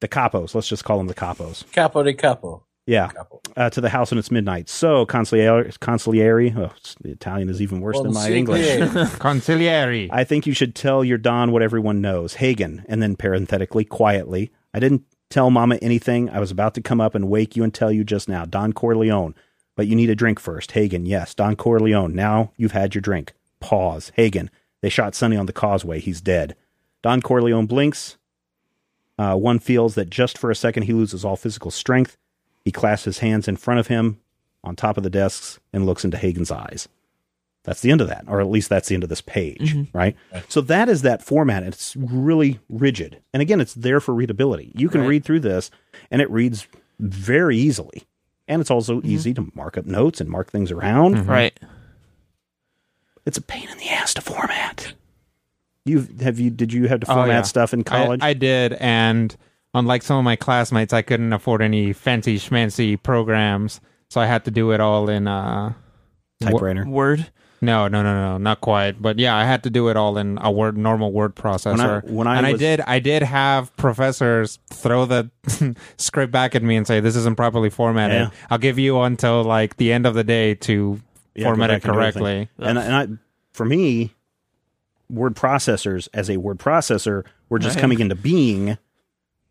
The 0.00 0.08
capos. 0.08 0.54
Let's 0.54 0.68
just 0.68 0.84
call 0.84 0.98
them 0.98 1.06
the 1.06 1.14
capos. 1.14 1.64
Capo 1.72 2.02
de 2.02 2.12
capo. 2.12 2.65
Yeah. 2.86 3.10
Uh, 3.56 3.68
to 3.70 3.80
the 3.80 3.88
house 3.88 4.12
and 4.12 4.18
it's 4.18 4.30
midnight. 4.30 4.68
So 4.68 5.04
consigliere, 5.06 5.76
consigliere. 5.78 6.56
Oh, 6.56 6.72
the 7.00 7.10
Italian 7.10 7.48
is 7.48 7.60
even 7.60 7.80
worse 7.80 8.00
than 8.00 8.12
my 8.12 8.30
English. 8.30 8.64
Consigliere. 9.18 10.08
I 10.12 10.22
think 10.24 10.46
you 10.46 10.52
should 10.52 10.74
tell 10.74 11.02
your 11.02 11.18
Don 11.18 11.50
what 11.50 11.62
everyone 11.62 12.00
knows. 12.00 12.34
Hagen, 12.34 12.84
and 12.88 13.02
then 13.02 13.16
parenthetically, 13.16 13.84
quietly. 13.84 14.52
I 14.72 14.78
didn't 14.78 15.02
tell 15.30 15.50
Mama 15.50 15.76
anything. 15.82 16.30
I 16.30 16.38
was 16.38 16.52
about 16.52 16.74
to 16.74 16.80
come 16.80 17.00
up 17.00 17.14
and 17.14 17.28
wake 17.28 17.56
you 17.56 17.64
and 17.64 17.74
tell 17.74 17.90
you 17.90 18.04
just 18.04 18.28
now. 18.28 18.44
Don 18.44 18.72
Corleone. 18.72 19.34
But 19.74 19.88
you 19.88 19.96
need 19.96 20.10
a 20.10 20.14
drink 20.14 20.38
first. 20.38 20.72
Hagen, 20.72 21.04
yes. 21.04 21.34
Don 21.34 21.56
Corleone. 21.56 22.14
Now 22.14 22.52
you've 22.56 22.72
had 22.72 22.94
your 22.94 23.02
drink. 23.02 23.32
Pause. 23.60 24.12
Hagen. 24.14 24.50
They 24.80 24.88
shot 24.88 25.14
Sonny 25.14 25.36
on 25.36 25.46
the 25.46 25.52
causeway. 25.52 26.00
He's 26.00 26.20
dead. 26.20 26.54
Don 27.02 27.20
Corleone 27.20 27.66
blinks. 27.66 28.16
Uh, 29.18 29.34
one 29.34 29.58
feels 29.58 29.94
that 29.94 30.10
just 30.10 30.38
for 30.38 30.50
a 30.50 30.54
second 30.54 30.84
he 30.84 30.92
loses 30.92 31.24
all 31.24 31.36
physical 31.36 31.70
strength. 31.70 32.16
He 32.66 32.72
clasps 32.72 33.04
his 33.04 33.18
hands 33.20 33.46
in 33.46 33.56
front 33.56 33.78
of 33.78 33.86
him 33.86 34.18
on 34.64 34.74
top 34.74 34.96
of 34.96 35.04
the 35.04 35.08
desks 35.08 35.60
and 35.72 35.86
looks 35.86 36.04
into 36.04 36.16
Hagen's 36.16 36.50
eyes. 36.50 36.88
That's 37.62 37.80
the 37.80 37.92
end 37.92 38.00
of 38.00 38.08
that, 38.08 38.24
or 38.26 38.40
at 38.40 38.48
least 38.48 38.68
that's 38.68 38.88
the 38.88 38.94
end 38.94 39.04
of 39.04 39.08
this 39.08 39.20
page, 39.20 39.72
mm-hmm. 39.72 39.96
right? 39.96 40.16
So 40.48 40.60
that 40.62 40.88
is 40.88 41.02
that 41.02 41.22
format. 41.24 41.62
It's 41.62 41.94
really 41.96 42.58
rigid, 42.68 43.22
and 43.32 43.40
again, 43.40 43.60
it's 43.60 43.74
there 43.74 44.00
for 44.00 44.12
readability. 44.14 44.72
You 44.74 44.88
can 44.88 45.02
Right. 45.02 45.08
read 45.10 45.24
through 45.24 45.40
this, 45.40 45.70
and 46.10 46.20
it 46.20 46.28
reads 46.28 46.66
very 46.98 47.56
easily, 47.56 48.02
and 48.48 48.60
it's 48.60 48.70
also 48.70 48.96
mm-hmm. 48.96 49.10
easy 49.10 49.32
to 49.34 49.50
mark 49.54 49.78
up 49.78 49.86
notes 49.86 50.20
and 50.20 50.28
mark 50.28 50.50
things 50.50 50.72
around. 50.72 51.14
Mm-hmm. 51.16 51.30
Right. 51.30 51.60
It's 53.26 53.38
a 53.38 53.42
pain 53.42 53.68
in 53.68 53.78
the 53.78 53.90
ass 53.90 54.12
to 54.14 54.20
format. 54.22 54.92
You 55.84 56.06
have 56.20 56.40
you 56.40 56.50
did 56.50 56.72
you 56.72 56.88
have 56.88 56.98
to 57.00 57.10
Oh, 57.10 57.14
format 57.14 57.28
yeah. 57.34 57.42
stuff 57.42 57.72
in 57.72 57.84
college? 57.84 58.22
I, 58.22 58.30
I 58.30 58.32
did, 58.34 58.72
and 58.74 59.36
unlike 59.76 60.02
some 60.02 60.18
of 60.18 60.24
my 60.24 60.36
classmates, 60.36 60.92
I 60.92 61.02
couldn't 61.02 61.32
afford 61.32 61.62
any 61.62 61.92
fancy 61.92 62.38
schmancy 62.38 63.00
programs, 63.00 63.80
so 64.10 64.20
I 64.20 64.26
had 64.26 64.44
to 64.46 64.50
do 64.50 64.72
it 64.72 64.80
all 64.80 65.08
in. 65.08 65.28
Uh, 65.28 65.72
Typewriter. 66.40 66.84
Word. 66.86 67.30
no, 67.62 67.88
no, 67.88 68.02
no, 68.02 68.12
no, 68.14 68.36
not 68.38 68.60
quite. 68.60 69.00
But 69.00 69.18
yeah, 69.18 69.34
I 69.34 69.44
had 69.44 69.62
to 69.62 69.70
do 69.70 69.88
it 69.88 69.96
all 69.96 70.18
in 70.18 70.38
a 70.42 70.50
word, 70.50 70.76
normal 70.76 71.12
word 71.12 71.34
processor. 71.34 72.04
when 72.04 72.26
I 72.26 72.36
and 72.36 72.46
I 72.46 72.52
was- 72.52 72.60
did, 72.60 72.80
I 72.82 72.98
did 72.98 73.22
have 73.22 73.74
professors 73.78 74.58
throw 74.70 75.06
the 75.06 75.30
script 75.96 76.30
back 76.32 76.54
at 76.54 76.62
me 76.62 76.76
and 76.76 76.86
say, 76.86 77.00
"This 77.00 77.16
isn't 77.16 77.36
properly 77.36 77.70
formatted. 77.70 78.20
Yeah. 78.20 78.30
I'll 78.50 78.58
give 78.58 78.78
you 78.78 79.00
until 79.00 79.44
like 79.44 79.78
the 79.78 79.92
end 79.92 80.04
of 80.04 80.12
the 80.14 80.24
day 80.24 80.54
to 80.56 81.00
Yeah, 81.34 81.44
format 81.44 81.70
back 81.70 81.78
it 81.78 81.84
and 81.88 81.94
do 81.94 82.00
everything. 82.00 82.22
correctly." 82.22 82.48
And 82.68 82.78
and 82.78 82.94
I, 82.94 83.08
for 83.54 83.64
me, 83.64 84.12
word 85.08 85.34
processors 85.36 86.08
as 86.12 86.28
a 86.28 86.36
word 86.36 86.58
processor 86.58 87.24
were 87.48 87.58
just 87.58 87.76
Right. 87.76 87.80
coming 87.80 88.00
into 88.00 88.14
being. 88.14 88.76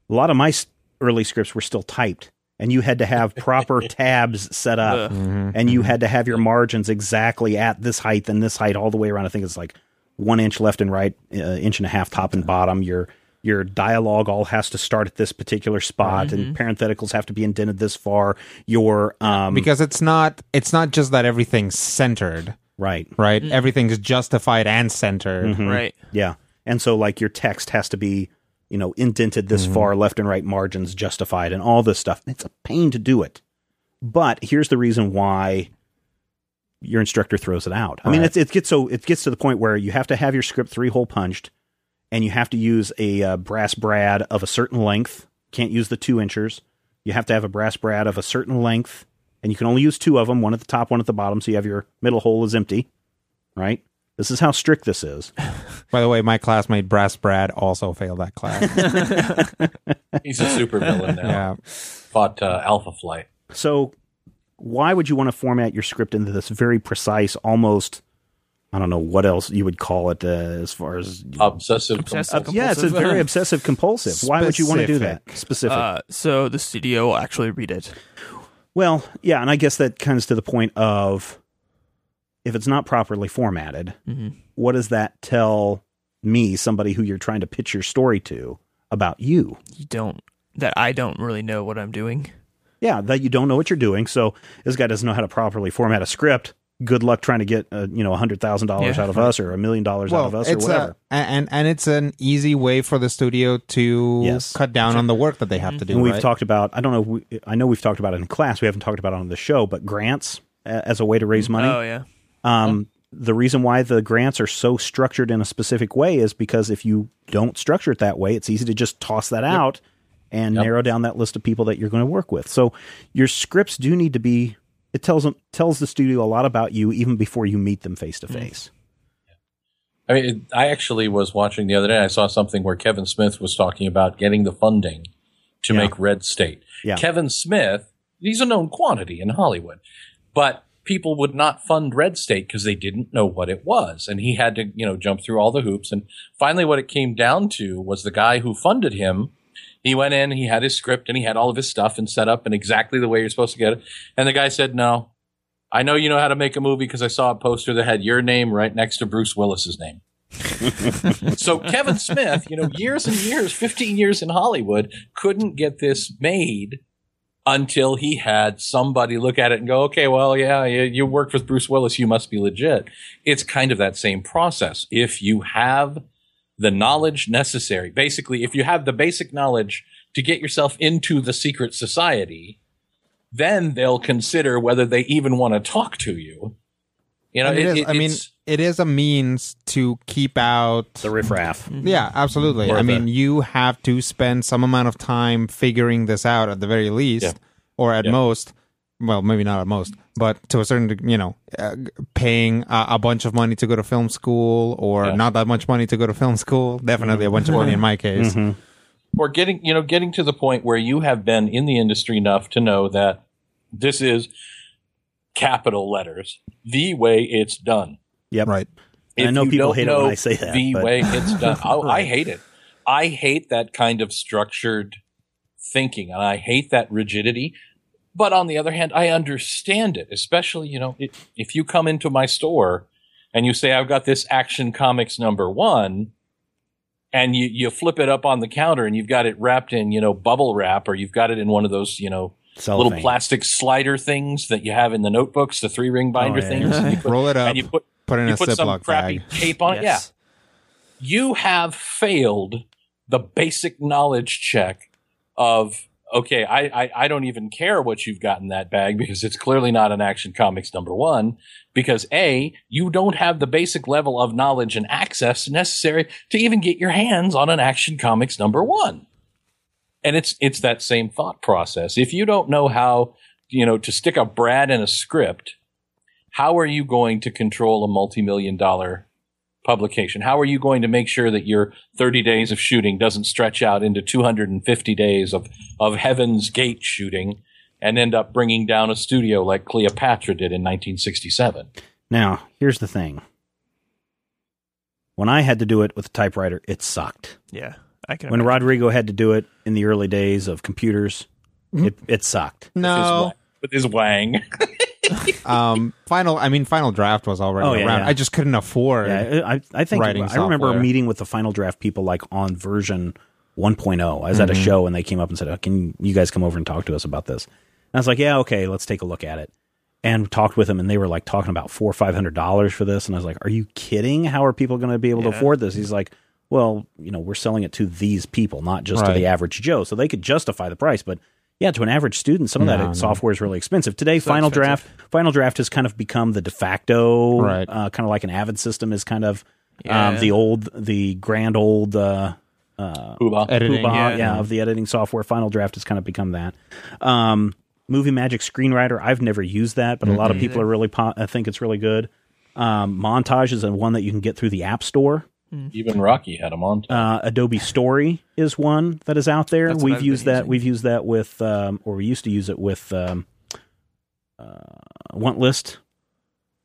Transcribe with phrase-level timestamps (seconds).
[0.09, 0.53] A lot of my
[1.01, 5.51] early scripts were still typed, and you had to have proper tabs set up, Ugh.
[5.55, 8.91] and you had to have your margins exactly at this height and this height all
[8.91, 9.25] the way around.
[9.25, 9.75] I think it's like
[10.17, 12.83] one inch left and right, uh, inch and a half top and bottom.
[12.83, 13.07] Your
[13.41, 17.43] your dialogue all has to start at this particular spot, and parentheticals have to be
[17.43, 18.35] indented this far.
[18.65, 24.67] Your um, because it's not it's not just that everything's centered right, right everything's justified
[24.67, 25.67] and centered Mm-hmm.
[25.67, 25.95] Right.
[26.11, 26.35] Yeah.
[26.65, 28.29] And so like your text has to be,
[28.69, 32.21] you know, indented this far, left and right margins justified and all this stuff.
[32.25, 33.41] It's a pain to do it.
[34.01, 35.69] But here's the reason why
[36.81, 37.99] your instructor throws it out.
[38.03, 38.25] I mean, Right.
[38.27, 40.43] it's, it gets so it gets to the point where you have to have your
[40.43, 41.49] script three hole punched
[42.11, 45.27] and you have to use a uh, brass brad of a certain length.
[45.51, 46.61] Can't use the two inchers.
[47.03, 49.05] You have to have a brass brad of a certain length
[49.41, 51.13] and you can only use two of them, one at the top, one at the
[51.13, 51.39] bottom.
[51.41, 52.87] So you have your middle hole is empty,
[53.55, 53.83] right?
[54.17, 55.33] This is how strict this is.
[55.91, 58.61] by the way my classmate brass brad also failed that class
[60.23, 61.27] He's a super villain now.
[61.27, 61.55] yeah
[62.15, 63.27] Fought uh, Alpha Flight.
[63.51, 63.91] So,
[64.55, 68.01] why would you want to format your script into this very precise, almost,
[68.71, 71.25] I don't know what else you would call it uh, as far as.
[71.41, 71.99] Obsessive.
[71.99, 72.45] Obsessive.
[72.45, 72.55] compulsive.
[72.55, 74.25] yeah, it's a very obsessive compulsive.
[74.27, 75.23] Why would you want to do that?
[75.31, 75.77] Specific.
[75.77, 77.93] Uh, so the studio will actually read it.
[78.73, 81.37] well, yeah, and I guess that comes to the point of
[82.45, 84.29] if it's not properly formatted, Mm-hmm.
[84.55, 85.83] what does that tell
[86.23, 88.57] me, somebody who you're trying to pitch your story to,
[88.91, 89.57] about you?
[89.75, 90.21] You don't.
[90.55, 92.31] That I don't really know what I'm doing.
[92.79, 94.07] Yeah, that you don't know what you're doing.
[94.07, 96.53] So this guy doesn't know how to properly format a script.
[96.83, 99.39] Good luck trying to get uh, you know a hundred thousand dollars out of us
[99.39, 100.95] or a million dollars out of us or whatever.
[101.09, 104.51] a, and and it's an easy way for the studio to Yes.
[104.51, 105.93] cut down on the work that they have to do.
[105.93, 106.21] and we've right?
[106.21, 108.59] talked about I don't know if we, I know we've talked about it in class.
[108.61, 111.47] We haven't talked about it on the show, but grants as a way to raise
[111.49, 111.67] money.
[111.69, 112.03] Oh yeah.
[112.45, 116.69] Um, the reason why the grants are so structured in a specific way is because
[116.69, 119.79] if you don't structure it that way, it's easy to just toss that out
[120.31, 122.47] and narrow down that list of people that you're going to work with.
[122.47, 122.73] So
[123.13, 124.57] your scripts do need to be.
[124.91, 127.95] It tells them tells the studio a lot about you even before you meet them
[127.95, 128.69] face to face.
[130.07, 131.97] I mean, it- I actually was watching the other day.
[131.99, 135.05] I saw something where Kevin Smith was talking about getting the funding
[135.63, 135.79] to Yeah.
[135.79, 136.63] make Red State.
[136.83, 136.95] Yeah.
[136.95, 139.79] Kevin Smith, he's a known quantity in Hollywood,
[140.33, 144.19] but people would not fund Red State because they didn't know what it was, and
[144.19, 145.91] he had to, you know, jump through all the hoops.
[145.91, 146.03] And
[146.39, 149.31] finally, what it came down to was the guy who funded him.
[149.83, 152.09] He went in, he had his script, and he had all of his stuff and
[152.09, 153.83] set up in exactly the way you're supposed to get it.
[154.15, 155.11] And the guy said, "No,
[155.71, 157.85] I know you know how to make a movie because I saw a poster that
[157.85, 160.01] had your name right next to Bruce Willis's name."
[161.37, 166.13] so Kevin Smith, you know, years and years, 15 years in Hollywood, couldn't get this
[166.19, 166.79] made
[167.45, 171.33] until he had somebody look at it and go, okay, well, yeah, you, you worked
[171.33, 172.87] with Bruce Willis, you must be legit.
[173.23, 174.87] It's kind of that same process.
[174.89, 176.03] If you have
[176.57, 181.33] the knowledge necessary, basically, if you have the basic knowledge to get yourself into the
[181.33, 182.59] secret society,
[183.31, 186.55] then they'll consider whether they even want to talk to you.
[187.35, 188.11] You know, And it it- is- it- I mean,
[188.47, 191.69] it's- a means to keep out The riffraff.
[191.71, 192.69] Yeah, absolutely.
[192.71, 196.47] Or I mean, the- you have to spend some amount of time figuring this out
[196.49, 197.31] at the very least, Yeah.
[197.77, 198.11] or at Yeah.
[198.11, 198.53] most,
[199.01, 201.75] well, maybe not at most, but to a certain, deg- you know, uh,
[202.13, 205.15] paying a, a bunch of money to go to film school, or Yeah.
[205.15, 206.79] not that much money to go to film school.
[206.79, 208.33] Definitely a bunch of money in my case.
[209.17, 212.17] or getting you know getting to the point where you have been in the industry
[212.17, 213.23] enough to know that
[213.73, 214.27] this is
[215.35, 216.39] capital letters.
[216.63, 217.99] The way it's done.
[218.31, 218.47] Yep.
[218.47, 218.67] Right.
[219.17, 221.33] And I know people don't hate it when I say that, the but- way it's
[221.39, 221.57] done.
[221.63, 222.41] Oh, I, I hate it.
[222.87, 224.97] I hate that kind of structured
[225.73, 227.53] thinking and i hate that rigidity.
[228.13, 231.87] But on the other hand i understand it especially you know it, if you come
[231.87, 232.85] into my store
[233.33, 236.11] and you say i've got this action comics number one
[237.15, 239.93] and you, you flip it up on the counter and you've got it wrapped in,
[239.93, 242.83] you know, bubble wrap or you've got it in one of those, you know, Cellophane.
[242.91, 246.41] little plastic slider things that you have in the notebooks, the three ring binder Oh,
[246.43, 246.75] yeah, things.
[246.77, 247.49] and you put- Roll it up.
[247.49, 249.29] and you put put it in you a put some crappy bag.
[249.29, 249.83] tape on it.
[249.83, 249.99] Yeah,
[250.99, 252.63] you have failed
[253.07, 254.89] the basic knowledge check
[255.37, 259.23] of okay I, I i don't even care what you've got in that bag because
[259.23, 261.37] it's clearly not an action comics number one
[261.73, 266.61] because a you don't have the basic level of knowledge and access necessary to even
[266.61, 269.07] get your hands on an action comics number one
[270.05, 273.13] and it's it's that same thought process if you don't know how
[273.49, 275.55] you know to stick a brad in a script
[276.31, 279.07] how are you going to control a multi-million dollar
[279.65, 280.21] publication?
[280.21, 283.61] How are you going to make sure that your 30 days of shooting doesn't stretch
[283.61, 285.47] out into 250 days of,
[285.79, 287.41] of Heaven's Gate shooting
[287.81, 291.67] and end up bringing down a studio like Cleopatra did in 1967?
[292.09, 293.21] Now, here's the thing.
[295.15, 297.37] When I had to do it with a typewriter, it sucked.
[297.51, 297.75] Yeah,
[298.07, 298.29] I can.
[298.29, 298.63] When imagine.
[298.63, 301.27] Rodrigo had to do it in the early days of computers,
[301.73, 302.71] it, it sucked.
[302.75, 303.33] No.
[303.61, 304.41] With his wang.
[305.45, 306.37] um, final.
[306.37, 307.99] I mean, Final Draft was already Oh, yeah, around.
[308.01, 308.07] yeah.
[308.07, 309.07] I just couldn't afford.
[309.07, 310.81] Yeah, I, I think Writing I remember software.
[310.81, 313.15] meeting with the Final Draft people like on version
[313.57, 314.01] 1.0.
[314.25, 316.31] I was at a show and they came up and said, oh, "Can you guys
[316.31, 317.53] come over and talk to us about this?" And
[317.95, 319.51] I was like, "Yeah, okay, let's take a look at it."
[320.03, 322.73] And talked with them, and they were like talking about four or five hundred dollars
[322.73, 324.25] for this, and I was like, "Are you kidding?
[324.25, 326.11] How are people going to be able to afford this?" He's like,
[326.49, 329.83] "Well, you know, we're selling it to these people, not just to the average Joe,
[329.83, 331.19] so they could justify the price." But
[331.59, 332.93] yeah, to an average student, some of No, that no.
[332.93, 333.95] software is really expensive.
[333.95, 334.83] Today, So Final expensive.
[334.85, 337.65] Draft, Final Draft has kind of become the de facto, Right.
[337.69, 339.45] uh, kind of like an Avid system is kind of
[339.85, 340.09] Yeah.
[340.09, 342.33] um, the old, the grand old uh,
[342.77, 343.45] Poobah.
[343.49, 343.83] Editing.
[343.83, 344.17] poobah, yeah.
[344.17, 344.35] yeah.
[344.37, 345.23] of the editing software.
[345.23, 346.55] Final Draft has kind of become that.
[346.99, 347.53] Um,
[347.87, 351.13] Movie Magic Screenwriter, I've never used that, but a lot of people are really, po-
[351.15, 352.09] I think it's really good.
[352.57, 355.25] Um, Montage is a one that you can get through the App Store.
[355.71, 356.83] Even Rocky had him on.
[356.89, 359.69] Uh, Adobe Story is one that is out there.
[359.69, 360.37] That's We've I've used been that.
[360.39, 360.49] using.
[360.49, 363.25] We've used that with, um, or we used to use it with um,
[364.37, 364.55] uh,
[365.13, 365.77] Want List.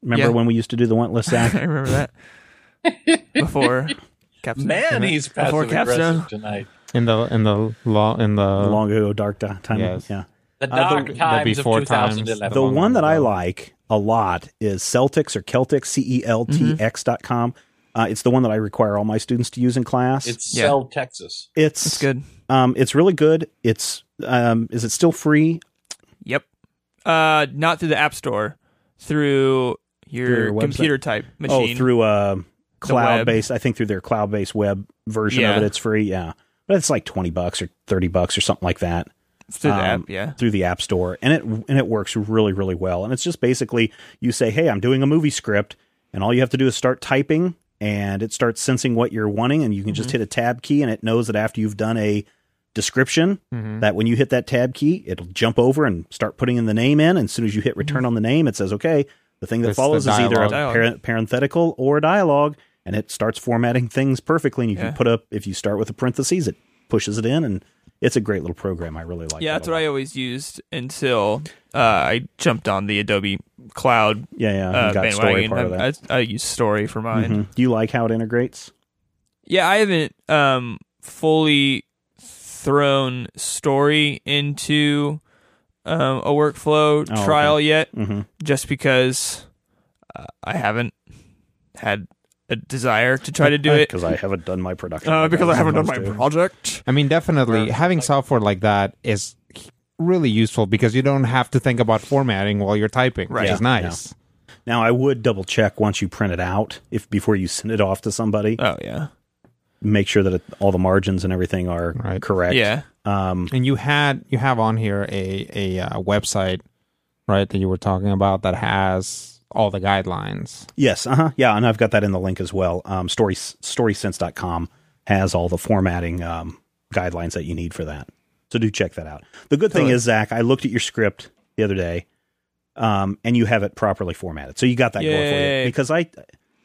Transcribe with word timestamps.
Remember 0.02 0.24
Yeah. 0.24 0.28
when 0.30 0.46
we 0.46 0.54
used 0.54 0.70
to 0.70 0.76
do 0.76 0.86
the 0.86 0.94
Want 0.94 1.12
List, 1.12 1.30
Zach? 1.30 1.54
I 1.54 1.60
remember 1.60 1.90
that 1.90 3.32
before 3.34 3.88
Capstone. 4.42 4.66
Man, 4.66 5.02
he's 5.02 5.28
Before 5.28 5.64
passive 5.64 5.80
aggressive 5.80 6.20
Capstone. 6.22 6.40
tonight. 6.40 6.66
in 6.94 7.04
the 7.04 7.22
in 7.32 7.44
the 7.44 7.74
law 7.84 8.16
in 8.16 8.34
the 8.36 8.68
long 8.68 8.90
ago, 8.90 9.12
dark 9.12 9.38
ti- 9.38 9.48
time. 9.62 9.78
Yes. 9.78 10.08
Yeah. 10.10 10.24
The 10.58 10.72
Uh, 10.72 10.76
the- 10.76 10.94
dark 10.94 11.06
the 11.08 11.14
times 11.14 11.58
of 11.58 11.64
before 11.64 11.80
times. 11.82 12.14
2011. 12.16 12.54
The 12.54 12.62
one 12.80 12.94
that 12.94 13.04
I 13.04 13.18
like 13.18 13.74
a 13.88 13.98
lot 13.98 14.48
is 14.60 14.82
Celtics 14.82 15.36
or 15.36 15.42
Celtics, 15.42 15.86
C 15.86 16.02
E 16.20 16.24
L 16.24 16.44
T 16.46 16.74
X 16.78 17.04
dot 17.04 17.22
com. 17.22 17.54
Uh, 17.94 18.06
it's 18.08 18.22
the 18.22 18.30
one 18.30 18.42
that 18.42 18.52
I 18.52 18.56
require 18.56 18.96
all 18.96 19.04
my 19.04 19.18
students 19.18 19.50
to 19.50 19.60
use 19.60 19.76
in 19.76 19.84
class. 19.84 20.26
it's 20.26 20.54
Yeah. 20.54 20.64
Cell, 20.64 20.84
Texas. 20.84 21.48
it's 21.56 21.86
It's 21.86 21.98
good. 21.98 22.22
Um, 22.48 22.74
it's 22.76 22.94
really 22.94 23.12
good. 23.12 23.50
It's 23.62 24.04
um, 24.24 24.68
is 24.70 24.84
it 24.84 24.90
still 24.90 25.12
free? 25.12 25.60
Yep. 26.24 26.44
Uh, 27.04 27.46
not 27.52 27.78
through 27.78 27.88
the 27.88 27.98
App 27.98 28.14
Store, 28.14 28.56
through 28.98 29.76
your, 30.06 30.26
Through 30.26 30.44
your 30.44 30.60
computer 30.60 30.98
type 30.98 31.24
machine. 31.38 31.74
Oh, 31.74 31.76
through 31.76 32.00
uh, 32.02 32.34
web. 32.36 32.44
cloud 32.80 33.26
based. 33.26 33.50
I 33.50 33.58
think 33.58 33.76
through 33.76 33.86
their 33.86 34.00
cloud 34.00 34.30
based 34.30 34.54
web 34.54 34.86
version 35.06 35.44
of 35.44 35.56
it, 35.56 35.62
it's 35.62 35.78
free. 35.78 36.04
Yeah, 36.04 36.32
but 36.66 36.76
it's 36.76 36.90
like 36.90 37.04
twenty 37.04 37.30
bucks 37.30 37.62
or 37.62 37.70
thirty 37.86 38.08
bucks 38.08 38.36
or 38.36 38.40
something 38.40 38.66
like 38.66 38.80
that. 38.80 39.08
through 39.50 39.70
the 39.70 39.76
um, 39.76 40.02
app. 40.02 40.08
Yeah. 40.08 40.32
through 40.32 40.50
the 40.52 40.64
app 40.64 40.80
store 40.80 41.18
and 41.22 41.32
it 41.32 41.42
and 41.42 41.78
it 41.78 41.88
works 41.88 42.14
really 42.14 42.52
really 42.52 42.76
well 42.76 43.02
and 43.02 43.12
it's 43.12 43.24
just 43.24 43.40
basically 43.40 43.92
you 44.20 44.30
say 44.30 44.50
hey 44.50 44.68
i'm 44.68 44.78
doing 44.78 45.02
a 45.02 45.06
movie 45.06 45.28
script 45.30 45.74
and 46.12 46.22
all 46.22 46.32
you 46.32 46.38
have 46.38 46.50
to 46.50 46.56
do 46.56 46.68
is 46.68 46.76
start 46.76 47.00
typing 47.00 47.56
and 47.80 48.22
it 48.22 48.32
starts 48.32 48.60
sensing 48.60 48.94
what 48.94 49.12
you're 49.12 49.28
wanting 49.28 49.62
and 49.64 49.74
you 49.74 49.82
can 49.82 49.92
Mm-hmm. 49.92 49.96
just 49.96 50.10
hit 50.10 50.20
a 50.20 50.26
tab 50.26 50.62
key 50.62 50.82
and 50.82 50.90
it 50.90 51.02
knows 51.02 51.26
that 51.28 51.36
after 51.36 51.60
you've 51.60 51.76
done 51.76 51.96
a 51.96 52.24
description 52.74 53.40
Mm-hmm. 53.52 53.80
that 53.80 53.94
when 53.96 54.06
you 54.06 54.14
hit 54.16 54.30
that 54.30 54.46
tab 54.46 54.74
key 54.74 55.02
it'll 55.06 55.26
jump 55.26 55.58
over 55.58 55.84
and 55.84 56.06
start 56.10 56.36
putting 56.36 56.56
in 56.56 56.66
the 56.66 56.74
name 56.74 57.00
in 57.00 57.16
and 57.16 57.24
as 57.24 57.32
soon 57.32 57.44
as 57.44 57.54
you 57.54 57.62
hit 57.62 57.76
return 57.76 58.04
on 58.04 58.14
the 58.14 58.20
name 58.20 58.46
it 58.46 58.54
says 58.56 58.72
okay 58.72 59.06
the 59.40 59.46
thing 59.46 59.62
that 59.62 59.70
It's 59.70 59.76
follows 59.76 60.06
is 60.06 60.08
either 60.18 60.40
a 60.42 60.48
par- 60.48 60.98
parenthetical 61.02 61.74
or 61.78 61.96
a 61.98 62.00
dialogue 62.00 62.56
and 62.86 62.94
it 62.94 63.10
starts 63.10 63.38
formatting 63.38 63.88
things 63.88 64.20
perfectly 64.20 64.64
and 64.66 64.70
you 64.72 64.78
Yeah. 64.78 64.84
can 64.88 64.94
put 64.96 65.08
up 65.08 65.24
if 65.32 65.46
you 65.46 65.54
start 65.54 65.78
with 65.78 65.90
a 65.90 65.92
parentheses 65.92 66.46
it 66.46 66.56
pushes 66.88 67.18
it 67.18 67.26
in 67.26 67.42
and 67.44 67.64
it's 68.00 68.16
a 68.16 68.20
great 68.20 68.42
little 68.42 68.54
program 68.54 68.96
i 68.96 69.02
really 69.02 69.26
like 69.26 69.42
yeah, 69.42 69.52
that 69.52 69.58
that's 69.60 69.68
what. 69.68 69.76
I 69.76 69.86
always 69.86 70.16
used 70.16 70.60
until 70.72 71.42
uh, 71.74 71.78
I 71.78 72.28
jumped 72.38 72.68
on 72.68 72.86
the 72.86 72.98
Adobe 72.98 73.38
Cloud 73.74 74.26
Yeah, 74.36 74.52
yeah. 74.52 74.70
uh, 74.70 74.92
got 74.92 75.12
story 75.12 75.42
bandwagon. 75.42 75.50
part 75.50 75.66
of 75.66 75.98
that. 75.98 76.12
I, 76.12 76.16
I 76.16 76.18
use 76.20 76.42
Story 76.42 76.86
for 76.88 77.00
mine. 77.00 77.30
Mhm. 77.46 77.54
Do 77.54 77.62
you 77.62 77.70
like 77.70 77.90
how 77.92 78.06
it 78.06 78.10
integrates? 78.10 78.72
Yeah, 79.46 79.68
I 79.68 79.76
haven't 79.76 80.14
um, 80.28 80.78
fully 81.00 81.84
thrown 82.20 83.28
Story 83.36 84.20
into 84.24 85.20
um, 85.84 86.18
a 86.18 86.30
workflow 86.30 87.06
Oh, 87.10 87.24
trial 87.24 87.60
yet, 87.60 87.94
Mm-hmm. 87.94 88.22
just 88.42 88.66
because 88.68 89.46
uh, 90.16 90.24
I 90.42 90.56
haven't 90.56 90.92
had 91.76 92.06
a 92.50 92.56
desire 92.56 93.16
to 93.16 93.32
try 93.32 93.48
to 93.50 93.58
do 93.58 93.72
it. 93.72 93.88
because 93.88 94.04
I 94.04 94.16
haven't 94.16 94.44
done 94.44 94.60
my 94.60 94.74
production. 94.74 95.12
Uh, 95.12 95.28
because 95.28 95.48
I 95.48 95.54
haven't 95.54 95.74
done 95.74 95.86
my 95.86 95.98
to. 95.98 96.12
project. 96.14 96.82
I 96.86 96.92
mean, 96.92 97.08
definitely 97.08 97.70
having 97.70 98.00
software 98.00 98.40
like 98.40 98.60
that 98.60 98.96
is 99.02 99.36
really 99.98 100.30
useful 100.30 100.66
because 100.66 100.94
you 100.94 101.02
don't 101.02 101.24
have 101.24 101.50
to 101.52 101.60
think 101.60 101.78
about 101.80 102.00
formatting 102.00 102.58
while 102.58 102.76
you're 102.76 102.88
typing, 102.88 103.28
which 103.28 103.36
Right. 103.36 103.50
is 103.50 103.60
Yeah, 103.60 103.80
nice. 103.80 104.14
Now 104.66 104.82
I 104.82 104.90
would 104.90 105.22
double 105.22 105.44
check 105.44 105.78
once 105.80 106.02
you 106.02 106.08
print 106.08 106.32
it 106.32 106.40
out 106.40 106.80
if 106.90 107.08
before 107.10 107.36
you 107.36 107.46
send 107.48 107.70
it 107.72 107.80
off 107.80 108.00
to 108.02 108.12
somebody. 108.12 108.56
Oh 108.58 108.76
yeah, 108.82 109.08
make 109.80 110.06
sure 110.08 110.22
that 110.22 110.34
it, 110.34 110.42
all 110.58 110.72
the 110.72 110.78
margins 110.78 111.24
and 111.24 111.32
everything 111.32 111.68
are 111.68 111.92
Right. 111.92 112.20
correct. 112.20 112.54
yeah. 112.54 112.82
Um, 113.04 113.48
And 113.52 113.64
you 113.64 113.76
had 113.76 114.24
you 114.28 114.38
have 114.38 114.58
on 114.58 114.76
here 114.76 115.06
a 115.10 115.46
a 115.54 115.80
uh, 115.80 116.00
website, 116.00 116.60
right, 117.26 117.48
that 117.48 117.58
you 117.58 117.68
were 117.68 117.78
talking 117.78 118.10
about 118.10 118.42
that 118.42 118.54
has 118.54 119.39
all 119.50 119.70
the 119.70 119.80
guidelines. 119.80 120.66
yes. 120.76 121.06
Uh 121.06 121.14
huh. 121.14 121.30
Yeah, 121.36 121.56
and 121.56 121.66
I've 121.66 121.78
got 121.78 121.90
that 121.92 122.04
in 122.04 122.12
the 122.12 122.20
link 122.20 122.40
as 122.40 122.52
well. 122.52 122.82
Um, 122.84 123.08
story 123.08 123.34
storysense.com 123.34 124.68
has 125.06 125.34
all 125.34 125.48
the 125.48 125.58
formatting 125.58 126.22
um, 126.22 126.58
guidelines 126.94 127.32
that 127.32 127.44
you 127.44 127.54
need 127.54 127.74
for 127.74 127.84
that. 127.84 128.08
So 128.52 128.58
do 128.58 128.70
check 128.70 128.94
that 128.94 129.06
out. 129.06 129.24
The 129.48 129.56
good 129.56 129.72
thing 129.72 129.88
is, 129.88 130.02
Zach, 130.02 130.32
I 130.32 130.40
looked 130.40 130.64
at 130.64 130.70
your 130.70 130.80
script 130.80 131.30
the 131.56 131.62
other 131.62 131.74
day, 131.74 132.06
um, 132.76 133.18
and 133.24 133.36
you 133.36 133.46
have 133.46 133.62
it 133.62 133.76
properly 133.76 134.14
formatted. 134.14 134.58
So 134.58 134.66
you 134.66 134.74
got 134.76 134.92
that 134.94 135.02
going 135.02 135.32
for 135.32 135.38
you. 135.62 135.64
Because 135.66 135.90
I, 135.90 136.10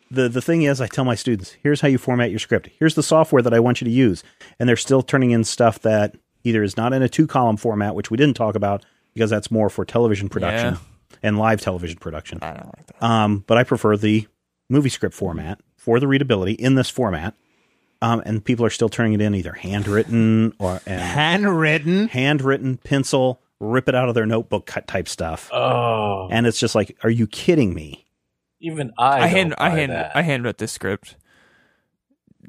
the 0.09 0.29
the 0.29 0.41
thing 0.41 0.63
is, 0.63 0.81
I 0.81 0.87
tell 0.87 1.05
my 1.05 1.15
students, 1.15 1.51
here's 1.51 1.81
how 1.81 1.87
you 1.87 1.97
format 1.97 2.29
your 2.29 2.39
script. 2.39 2.69
Here's 2.79 2.95
the 2.95 3.03
software 3.03 3.41
that 3.41 3.53
I 3.53 3.59
want 3.59 3.81
you 3.81 3.85
to 3.85 3.91
use, 3.91 4.23
and 4.59 4.67
they're 4.67 4.75
still 4.75 5.01
turning 5.01 5.31
in 5.31 5.43
stuff 5.43 5.79
that 5.79 6.15
either 6.43 6.63
is 6.63 6.77
not 6.77 6.93
in 6.93 7.01
a 7.01 7.09
two 7.09 7.27
column 7.27 7.57
format, 7.57 7.95
which 7.95 8.09
we 8.11 8.17
didn't 8.17 8.35
talk 8.35 8.55
about 8.55 8.85
because 9.13 9.29
that's 9.29 9.49
more 9.49 9.69
for 9.69 9.85
television 9.85 10.27
production 10.29 10.77
and 11.23 11.37
live 11.37 11.61
television 11.61 11.97
production. 11.97 12.39
I 12.41 12.53
don't 12.53 12.65
like 12.77 12.87
that. 12.87 13.03
Um, 13.03 13.43
but 13.47 13.57
I 13.57 13.63
prefer 13.63 13.97
the 13.97 14.27
movie 14.69 14.89
script 14.89 15.15
format 15.15 15.59
for 15.77 15.99
the 15.99 16.07
readability 16.07 16.53
in 16.53 16.75
this 16.75 16.89
format. 16.89 17.35
Um, 18.01 18.21
and 18.25 18.43
people 18.43 18.65
are 18.65 18.69
still 18.69 18.89
turning 18.89 19.13
it 19.13 19.21
in 19.21 19.33
either 19.33 19.53
handwritten 19.53 20.53
or 20.59 20.79
Handwritten. 20.85 22.09
handwritten 22.09 22.77
pencil, 22.77 23.41
rip 23.59 23.87
it 23.89 23.95
out 23.95 24.09
of 24.09 24.15
their 24.15 24.25
notebook 24.25 24.65
cut 24.65 24.85
type 24.87 25.07
stuff. 25.07 25.49
Oh, 25.53 26.27
And 26.31 26.45
it's 26.45 26.59
just 26.59 26.75
like, 26.75 26.97
are 27.03 27.09
you 27.09 27.25
kidding 27.27 27.73
me? 27.73 28.05
even 28.59 28.91
I. 28.97 29.21
I 29.21 29.27
hand 29.27 29.49
don't 29.51 29.61
I 29.61 29.69
hand 29.69 29.91
that. 29.91 30.11
I 30.15 30.23
handwrote 30.23 30.57
this 30.57 30.71
script. 30.71 31.15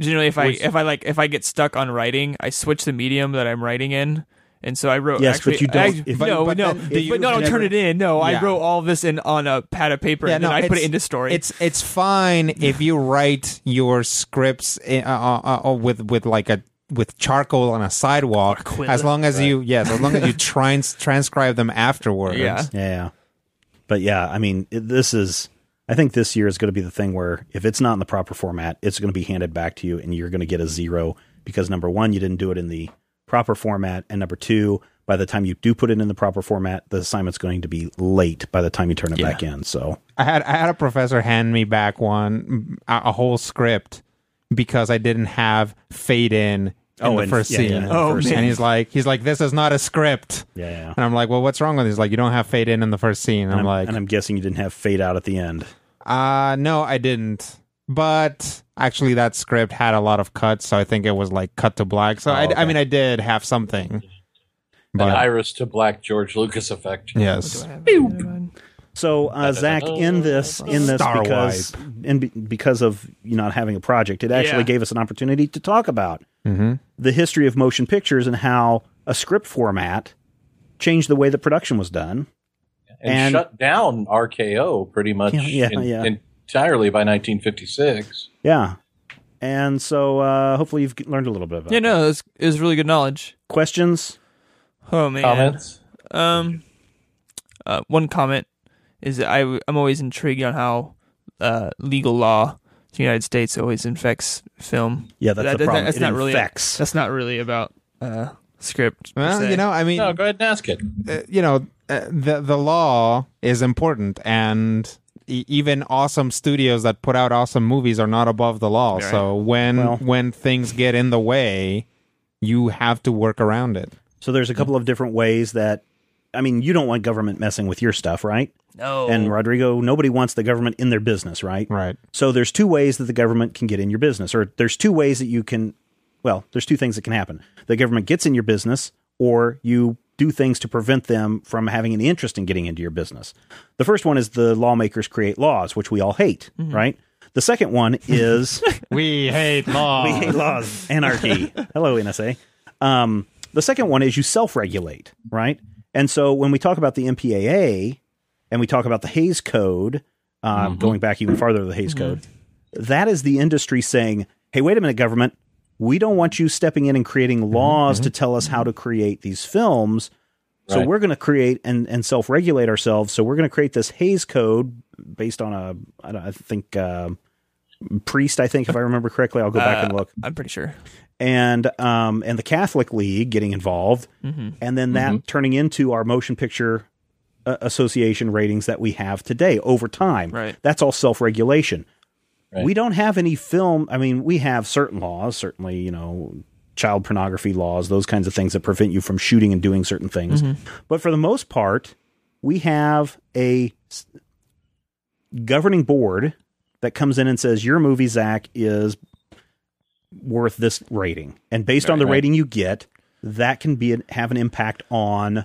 Generally, 0.00 0.26
if 0.28 0.38
I 0.38 0.46
Which- 0.46 0.60
if 0.60 0.74
I 0.76 0.82
like 0.82 1.04
if 1.04 1.18
I 1.18 1.26
get 1.26 1.44
stuck 1.44 1.76
on 1.76 1.90
writing, 1.90 2.36
I 2.40 2.50
switch 2.50 2.84
the 2.84 2.92
medium 2.92 3.32
that 3.32 3.46
I'm 3.46 3.62
writing 3.62 3.92
in, 3.92 4.24
And 4.62 4.76
so 4.76 4.88
I 4.88 4.98
wrote. 4.98 5.20
Yes, 5.20 5.36
actually, 5.36 5.52
but 5.52 5.60
you 5.60 5.66
don't- 5.68 5.82
I- 5.82 6.02
if- 6.06 6.18
no, 6.18 6.44
but 6.44 6.56
no, 6.58 6.72
then 6.72 6.88
but 6.88 7.02
you 7.02 7.18
no, 7.18 7.30
don't 7.32 7.46
turn 7.46 7.62
it 7.62 7.72
in. 7.72 7.98
No, 7.98 8.20
I 8.20 8.40
wrote 8.40 8.58
all 8.58 8.82
this 8.82 9.04
in 9.04 9.18
on 9.20 9.46
a 9.46 9.62
pad 9.62 9.92
of 9.92 10.00
paper, 10.00 10.26
and 10.28 10.42
then 10.42 10.50
I 10.50 10.66
put 10.66 10.78
it 10.78 10.84
into 10.84 11.00
story. 11.00 11.34
It's 11.34 11.52
it's 11.60 11.82
fine 11.82 12.50
if 12.60 12.80
you 12.80 12.96
write 12.96 13.60
your 13.64 14.02
scripts 14.02 14.78
uh, 14.88 15.02
uh, 15.04 15.60
uh, 15.68 15.72
with 15.72 16.10
with 16.10 16.26
like 16.26 16.48
a 16.50 16.62
with 16.90 17.18
charcoal 17.18 17.70
on 17.70 17.82
a 17.82 17.90
sidewalk, 17.90 18.64
quill. 18.64 18.88
as 18.90 19.02
long 19.04 19.24
as 19.24 19.40
you 19.40 19.60
yes, 19.60 19.90
as 19.90 20.00
long 20.00 20.14
as 20.16 20.26
you 20.26 20.32
try 20.52 20.72
and 20.72 20.82
transcribe 20.98 21.56
them 21.56 21.70
afterwards. 21.70 22.38
Yeah. 22.38 22.62
Yeah. 22.72 23.10
But 23.88 24.00
yeah, 24.00 24.28
I 24.28 24.38
mean, 24.38 24.66
it, 24.70 24.88
this 24.88 25.14
is, 25.14 25.48
I 25.88 25.94
think 25.94 26.12
this 26.12 26.34
year 26.34 26.46
is 26.48 26.58
going 26.58 26.68
to 26.68 26.72
be 26.72 26.80
the 26.80 26.90
thing 26.90 27.12
where 27.12 27.46
if 27.52 27.64
it's 27.64 27.80
not 27.80 27.92
in 27.92 27.98
the 28.00 28.04
proper 28.04 28.34
format, 28.34 28.78
it's 28.82 28.98
going 28.98 29.08
to 29.10 29.12
be 29.12 29.22
handed 29.22 29.54
back 29.54 29.76
to 29.76 29.86
you 29.86 29.98
and 29.98 30.12
you're 30.14 30.30
going 30.30 30.40
to 30.40 30.46
get 30.46 30.60
a 30.60 30.66
zero 30.66 31.16
because 31.44 31.70
number 31.70 31.88
one, 31.88 32.12
you 32.12 32.18
didn't 32.20 32.38
do 32.38 32.50
it 32.50 32.58
in 32.58 32.66
the 32.68 32.90
proper 33.26 33.54
format. 33.54 34.04
And 34.08 34.20
number 34.20 34.36
two, 34.36 34.80
by 35.06 35.16
the 35.16 35.26
time 35.26 35.44
you 35.44 35.54
do 35.54 35.74
put 35.74 35.90
it 35.90 36.00
in 36.00 36.08
the 36.08 36.14
proper 36.14 36.42
format, 36.42 36.88
the 36.90 36.98
assignment's 36.98 37.38
going 37.38 37.60
to 37.62 37.68
be 37.68 37.90
late 37.98 38.50
by 38.52 38.60
the 38.62 38.70
time 38.70 38.88
you 38.88 38.94
turn 38.94 39.12
it 39.12 39.20
back 39.20 39.42
in. 39.42 39.62
So, 39.62 39.98
I 40.16 40.24
had 40.24 40.42
I 40.42 40.52
had 40.56 40.68
a 40.68 40.74
professor 40.74 41.20
hand 41.20 41.52
me 41.52 41.64
back 41.64 42.00
one 42.00 42.78
a, 42.88 43.02
a 43.06 43.12
whole 43.12 43.38
script 43.38 44.02
because 44.54 44.90
I 44.90 44.98
didn't 44.98 45.26
have 45.26 45.74
fade 45.90 46.32
in 46.32 46.68
in 46.68 46.74
Oh, 47.02 47.16
the 47.16 47.22
and- 47.22 47.30
first 47.30 47.50
yeah, 47.50 47.56
scene. 47.58 47.70
yeah, 47.72 47.78
in 47.78 47.84
Oh, 47.90 48.14
first 48.14 48.28
man. 48.28 48.38
and 48.38 48.46
he's 48.46 48.58
like 48.58 48.90
he's 48.90 49.06
like 49.06 49.22
this 49.22 49.40
is 49.40 49.52
not 49.52 49.72
a 49.72 49.78
script. 49.78 50.44
yeah, 50.54 50.70
yeah. 50.70 50.94
And 50.96 51.04
I'm 51.04 51.12
like, 51.12 51.28
well, 51.28 51.42
what's 51.42 51.60
wrong 51.60 51.76
with 51.76 51.84
this? 51.86 51.92
He's 51.92 51.98
like, 51.98 52.10
you 52.10 52.16
don't 52.16 52.32
have 52.32 52.46
fade 52.46 52.68
in 52.68 52.82
in 52.82 52.90
the 52.90 52.96
first 52.98 53.22
scene. 53.22 53.44
And 53.44 53.52
I'm, 53.52 53.58
And 53.58 53.66
like, 53.66 53.88
and 53.88 53.96
I'm 53.96 54.06
guessing 54.06 54.36
you 54.36 54.42
didn't 54.42 54.56
have 54.56 54.72
fade 54.72 55.00
out 55.00 55.14
at 55.16 55.24
the 55.24 55.36
end. 55.38 55.66
uh, 56.06 56.56
no, 56.58 56.82
I 56.82 56.98
didn't. 56.98 57.56
But 57.88 58.62
actually, 58.76 59.14
that 59.14 59.34
script 59.34 59.72
had 59.72 59.94
a 59.94 60.00
lot 60.00 60.18
of 60.20 60.34
cuts, 60.34 60.66
so 60.66 60.76
I 60.76 60.84
think 60.84 61.06
it 61.06 61.12
was 61.12 61.30
like 61.32 61.54
cut 61.56 61.76
to 61.76 61.84
black. 61.84 62.20
So 62.20 62.32
I, 62.32 62.46
okay. 62.46 62.54
I 62.56 62.64
mean, 62.64 62.76
I 62.76 62.84
did 62.84 63.20
have 63.20 63.44
something. 63.44 63.92
An 63.94 64.02
But 64.94 65.14
Iris 65.14 65.52
to 65.54 65.66
Black 65.66 66.02
George 66.02 66.36
Lucas 66.36 66.70
effect. 66.70 67.12
yes, 67.14 67.66
So, 68.94 69.28
uh, 69.28 69.52
Zach, 69.52 69.82
in 69.84 70.22
this, 70.22 70.60
in 70.60 70.86
this, 70.86 71.00
Star 71.02 71.22
because 71.22 71.72
in 72.02 72.18
be, 72.20 72.28
because 72.28 72.80
of 72.80 73.06
you 73.22 73.36
not 73.36 73.52
having 73.52 73.76
a 73.76 73.80
project, 73.80 74.24
it 74.24 74.32
actually 74.32 74.58
Yeah. 74.60 74.64
gave 74.64 74.80
us 74.82 74.90
an 74.90 74.96
opportunity 74.98 75.46
to 75.48 75.60
talk 75.60 75.86
about 75.86 76.22
Mm-hmm. 76.46 76.74
the 76.98 77.12
history 77.12 77.46
of 77.46 77.56
motion 77.56 77.86
pictures 77.86 78.26
and 78.26 78.36
how 78.36 78.84
a 79.06 79.14
script 79.14 79.46
format 79.46 80.14
changed 80.78 81.08
the 81.10 81.16
way 81.16 81.28
the 81.28 81.38
production 81.38 81.76
was 81.76 81.90
done. 81.90 82.26
and, 83.00 83.12
And- 83.12 83.32
shut 83.32 83.58
down 83.58 84.06
RKO 84.06 84.90
pretty 84.90 85.12
much 85.12 85.34
Yeah, 85.34 85.40
yeah, 85.42 85.68
in- 85.72 85.82
yeah. 85.82 86.04
Entirely 86.48 86.90
by 86.90 87.00
1956. 87.00 88.28
Yeah, 88.42 88.76
and 89.40 89.80
so 89.82 90.20
uh, 90.20 90.56
hopefully 90.56 90.82
you've 90.82 90.94
learned 91.06 91.26
a 91.26 91.30
little 91.30 91.46
bit 91.46 91.58
about. 91.58 91.72
yeah, 91.72 91.78
that. 91.80 91.82
no, 91.82 92.04
it 92.04 92.06
was, 92.06 92.22
it 92.36 92.46
was 92.46 92.60
really 92.60 92.76
good 92.76 92.86
knowledge. 92.86 93.36
questions. 93.48 94.18
Oh 94.92 95.10
man. 95.10 95.22
Comments? 95.22 95.80
Um, 96.12 96.62
uh, 97.64 97.80
one 97.88 98.06
comment 98.08 98.46
is 99.02 99.16
that 99.16 99.28
I, 99.28 99.40
I'm 99.66 99.76
always 99.76 100.00
intrigued 100.00 100.42
on 100.42 100.54
how 100.54 100.94
uh, 101.40 101.70
legal 101.80 102.16
law 102.16 102.52
in 102.52 102.96
the 102.96 103.02
United 103.02 103.24
States 103.24 103.58
always 103.58 103.84
infects 103.84 104.42
film. 104.58 105.08
Yeah, 105.18 105.32
that's 105.32 105.44
That- 105.44 105.52
the 105.52 105.58
that- 105.58 105.64
problem. 105.64 105.84
That's 105.86 105.96
it 105.96 106.00
not 106.00 106.12
really 106.12 106.30
infects. 106.32 106.78
that's 106.78 106.94
not 106.94 107.10
really 107.10 107.40
about 107.40 107.74
uh, 108.00 108.28
script. 108.60 109.12
well, 109.16 109.40
se. 109.40 109.50
you 109.50 109.56
know, 109.56 109.70
I 109.70 109.82
mean, 109.84 109.96
No, 109.98 110.12
go 110.12 110.22
ahead 110.22 110.36
and 110.36 110.42
ask 110.42 110.68
it. 110.68 110.80
uh, 111.08 111.20
you 111.28 111.42
know, 111.42 111.66
uh, 111.88 112.06
the 112.10 112.40
the 112.40 112.56
law 112.56 113.26
is 113.42 113.60
important, 113.62 114.20
and 114.24 114.96
e- 115.26 115.44
even 115.48 115.82
awesome 115.84 116.30
studios 116.30 116.82
that 116.82 117.02
put 117.02 117.16
out 117.16 117.32
awesome 117.32 117.66
movies 117.66 117.98
are 118.00 118.06
not 118.06 118.28
above 118.28 118.60
the 118.60 118.70
law. 118.70 118.98
So 119.00 119.34
when 119.34 119.76
Well- 119.76 119.96
when 119.98 120.32
things 120.32 120.72
get 120.72 120.94
in 120.94 121.10
the 121.10 121.20
way, 121.20 121.86
you 122.40 122.68
have 122.68 123.02
to 123.04 123.12
work 123.12 123.40
around 123.40 123.76
it. 123.76 123.92
So 124.20 124.32
there's 124.32 124.50
a 124.50 124.54
couple 124.54 124.76
of 124.76 124.84
different 124.84 125.14
ways 125.14 125.52
that. 125.52 125.82
I 126.34 126.42
mean, 126.42 126.60
you 126.60 126.74
don't 126.74 126.86
want 126.86 127.02
government 127.02 127.40
messing 127.40 127.66
with 127.66 127.80
your 127.80 127.92
stuff, 127.94 128.22
right? 128.22 128.52
no. 128.76 129.08
And 129.08 129.32
Rodrigo, 129.32 129.80
nobody 129.80 130.10
wants 130.10 130.34
the 130.34 130.42
government 130.42 130.76
in 130.78 130.90
their 130.90 131.00
business, 131.00 131.42
right? 131.42 131.66
Right. 131.70 131.96
So 132.12 132.30
there's 132.30 132.52
two 132.52 132.66
ways 132.66 132.98
that 132.98 133.04
the 133.04 133.14
government 133.14 133.54
can 133.54 133.66
get 133.66 133.80
in 133.80 133.88
your 133.88 133.98
business, 133.98 134.34
or 134.34 134.52
there's 134.58 134.76
two 134.76 134.92
ways 134.92 135.18
that 135.18 135.26
you 135.26 135.42
can. 135.42 135.72
Well, 136.22 136.44
there's 136.52 136.66
two 136.66 136.76
things 136.76 136.96
that 136.96 137.02
can 137.02 137.14
happen. 137.14 137.40
The 137.68 137.76
government 137.76 138.04
gets 138.04 138.26
in 138.26 138.34
your 138.34 138.42
business, 138.42 138.92
or 139.18 139.58
you 139.62 139.96
do 140.16 140.30
things 140.30 140.58
to 140.60 140.68
prevent 140.68 141.04
them 141.04 141.40
from 141.42 141.66
having 141.66 141.92
any 141.92 142.08
interest 142.08 142.38
in 142.38 142.44
getting 142.46 142.66
into 142.66 142.80
your 142.82 142.90
business. 142.90 143.34
The 143.76 143.84
first 143.84 144.04
one 144.04 144.16
is 144.18 144.30
the 144.30 144.54
lawmakers 144.54 145.08
create 145.08 145.36
laws, 145.38 145.76
which 145.76 145.90
we 145.90 146.00
all 146.00 146.14
hate, 146.14 146.50
right? 146.58 146.98
The 147.34 147.40
second 147.42 147.70
one 147.72 147.98
is 148.08 148.62
We 148.90 149.28
hate 149.28 149.66
law. 149.66 150.04
we 150.04 150.12
hate 150.12 150.34
laws, 150.34 150.86
anarchy. 150.90 151.52
Hello, 151.74 151.96
NSA. 151.96 152.36
Um, 152.80 153.26
the 153.52 153.62
second 153.62 153.88
one 153.88 154.02
is 154.02 154.16
you 154.16 154.22
self-regulate, 154.22 155.12
right? 155.30 155.60
And 155.94 156.08
so 156.10 156.32
when 156.32 156.50
we 156.50 156.58
talk 156.58 156.78
about 156.78 156.94
the 156.94 157.04
MPAA 157.06 158.00
and 158.50 158.60
we 158.60 158.66
talk 158.66 158.84
about 158.86 159.02
the 159.02 159.08
Hays 159.08 159.40
Code, 159.40 160.02
um, 160.42 160.76
going 160.76 161.00
back 161.00 161.20
even 161.22 161.36
farther 161.36 161.58
to 161.60 161.64
the 161.64 161.74
Hays 161.74 161.94
Code, 161.94 162.20
that 162.72 163.08
is 163.08 163.22
the 163.22 163.38
industry 163.38 163.80
saying, 163.80 164.26
"Hey, 164.52 164.60
wait 164.60 164.76
a 164.78 164.80
minute, 164.80 164.96
government, 164.96 165.36
we 165.78 165.98
don't 165.98 166.16
want 166.16 166.38
you 166.38 166.48
stepping 166.48 166.86
in 166.86 166.96
and 166.96 167.04
creating 167.04 167.50
laws 167.50 168.00
to 168.00 168.10
tell 168.10 168.34
us 168.34 168.46
how 168.48 168.64
to 168.64 168.72
create 168.72 169.22
these 169.22 169.44
films." 169.44 170.10
So 170.68 170.78
Right. 170.78 170.88
we're 170.88 170.98
going 170.98 171.10
to 171.10 171.16
create 171.16 171.60
and, 171.64 171.88
and 171.88 172.04
self 172.04 172.28
regulate 172.28 172.68
ourselves. 172.68 173.12
So 173.12 173.22
we're 173.22 173.36
going 173.36 173.48
to 173.48 173.54
create 173.54 173.72
this 173.72 173.90
Hays 173.90 174.24
Code 174.24 174.82
based 175.14 175.40
on 175.40 175.52
a 175.52 175.76
I, 176.06 176.12
don't, 176.12 176.22
I 176.22 176.30
think 176.32 176.74
uh, 176.74 177.10
priest. 178.04 178.40
I 178.40 178.48
think 178.48 178.68
if 178.68 178.76
I 178.76 178.80
remember 178.80 179.08
correctly, 179.10 179.42
I'll 179.42 179.50
go 179.50 179.60
back 179.60 179.84
and 179.84 179.92
look 179.94 180.10
I'm 180.22 180.34
pretty 180.34 180.48
sure. 180.50 180.74
and 181.20 181.70
um, 181.80 182.22
and 182.26 182.38
the 182.38 182.42
Catholic 182.42 182.92
League 182.92 183.30
getting 183.30 183.52
involved, 183.52 184.08
Mm-hmm. 184.24 184.50
and 184.60 184.76
then 184.76 184.94
that 184.94 185.26
turning 185.26 185.52
into 185.52 185.92
our 185.92 186.02
motion 186.04 186.34
picture 186.36 186.86
uh, 187.44 187.58
association 187.60 188.32
ratings 188.32 188.66
that 188.66 188.80
we 188.80 188.92
have 188.92 189.22
today 189.22 189.60
over 189.60 189.86
time. 189.86 190.30
Right. 190.30 190.56
That's 190.62 190.82
all 190.82 190.90
self 190.92 191.20
regulation. 191.20 191.86
Right. 192.52 192.64
We 192.64 192.74
don't 192.74 192.92
have 192.92 193.18
any 193.18 193.34
film. 193.34 193.88
I 193.90 193.98
mean, 193.98 194.22
we 194.24 194.38
have 194.38 194.66
certain 194.66 195.00
laws, 195.00 195.36
certainly, 195.36 195.78
you 195.80 195.90
know, 195.90 196.34
child 196.76 197.04
pornography 197.04 197.52
laws, 197.52 197.88
those 197.88 198.06
kinds 198.06 198.26
of 198.26 198.34
things 198.34 198.52
that 198.52 198.60
prevent 198.60 198.92
you 198.92 199.00
from 199.00 199.18
shooting 199.18 199.52
and 199.52 199.60
doing 199.62 199.82
certain 199.84 200.08
things. 200.08 200.42
Mm-hmm. 200.42 200.62
But 200.88 201.00
for 201.00 201.10
the 201.10 201.16
most 201.16 201.48
part, 201.48 201.94
we 202.42 202.58
have 202.60 203.18
a 203.36 203.72
governing 205.44 205.82
board 205.82 206.34
that 206.80 206.92
comes 206.92 207.18
in 207.18 207.26
and 207.26 207.38
says 207.40 207.64
your 207.64 207.78
movie, 207.80 208.06
Zach, 208.06 208.48
is 208.54 208.96
worth 210.22 210.56
this 210.56 210.82
rating, 210.90 211.38
and 211.50 211.66
based 211.66 211.90
on 211.90 211.98
the 211.98 212.06
Right. 212.06 212.12
rating 212.12 212.34
you 212.34 212.46
get, 212.46 212.86
that 213.22 213.60
can 213.60 213.76
be 213.76 213.96
have 214.10 214.30
an 214.30 214.36
impact 214.36 214.82
on 214.90 215.44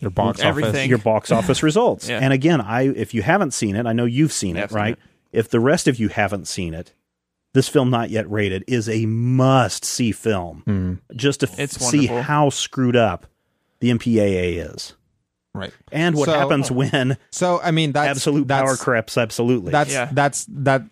Your 0.00 0.10
box 0.10 0.40
Everything. 0.42 0.70
office. 0.74 0.86
your 0.88 0.98
box 0.98 1.30
office 1.30 1.62
results. 1.62 2.08
Yeah. 2.08 2.18
And 2.20 2.32
again, 2.32 2.60
I 2.60 2.82
if 2.88 3.14
you 3.14 3.22
haven't 3.22 3.52
seen 3.52 3.76
it, 3.76 3.86
I 3.86 3.92
know 3.92 4.04
you've 4.04 4.32
seen 4.32 4.56
Yeah, 4.56 4.62
it, 4.62 4.64
I've 4.64 4.70
seen 4.70 4.76
right? 4.80 4.92
it. 4.94 4.98
If 5.32 5.48
the 5.48 5.60
rest 5.60 5.88
of 5.88 5.98
you 5.98 6.08
haven't 6.08 6.46
seen 6.46 6.74
it, 6.74 6.92
this 7.54 7.68
film 7.68 7.90
not 7.90 8.10
yet 8.10 8.30
rated 8.30 8.64
is 8.66 8.88
a 8.88 9.06
must 9.06 9.84
see 9.84 10.12
film. 10.12 10.62
Hmm. 10.64 10.94
Just 11.16 11.40
to 11.40 11.48
f- 11.48 11.58
It's 11.58 11.76
see 11.86 12.06
how 12.06 12.50
screwed 12.50 12.96
up 12.96 13.26
the 13.80 13.90
MPAA 13.90 14.72
is. 14.74 14.94
Right. 15.54 15.72
And 15.90 16.14
what 16.16 16.26
So- 16.26 16.38
happens 16.38 16.70
when 16.70 17.16
So 17.30 17.60
I 17.62 17.70
mean, 17.72 17.92
that's 17.92 18.10
absolute 18.18 18.48
that's, 18.48 18.62
power 18.62 18.76
creeps 18.76 19.18
absolutely. 19.18 19.72
That's 19.72 19.92
Yeah. 19.92 20.08
that's 20.12 20.46
that 20.48 20.82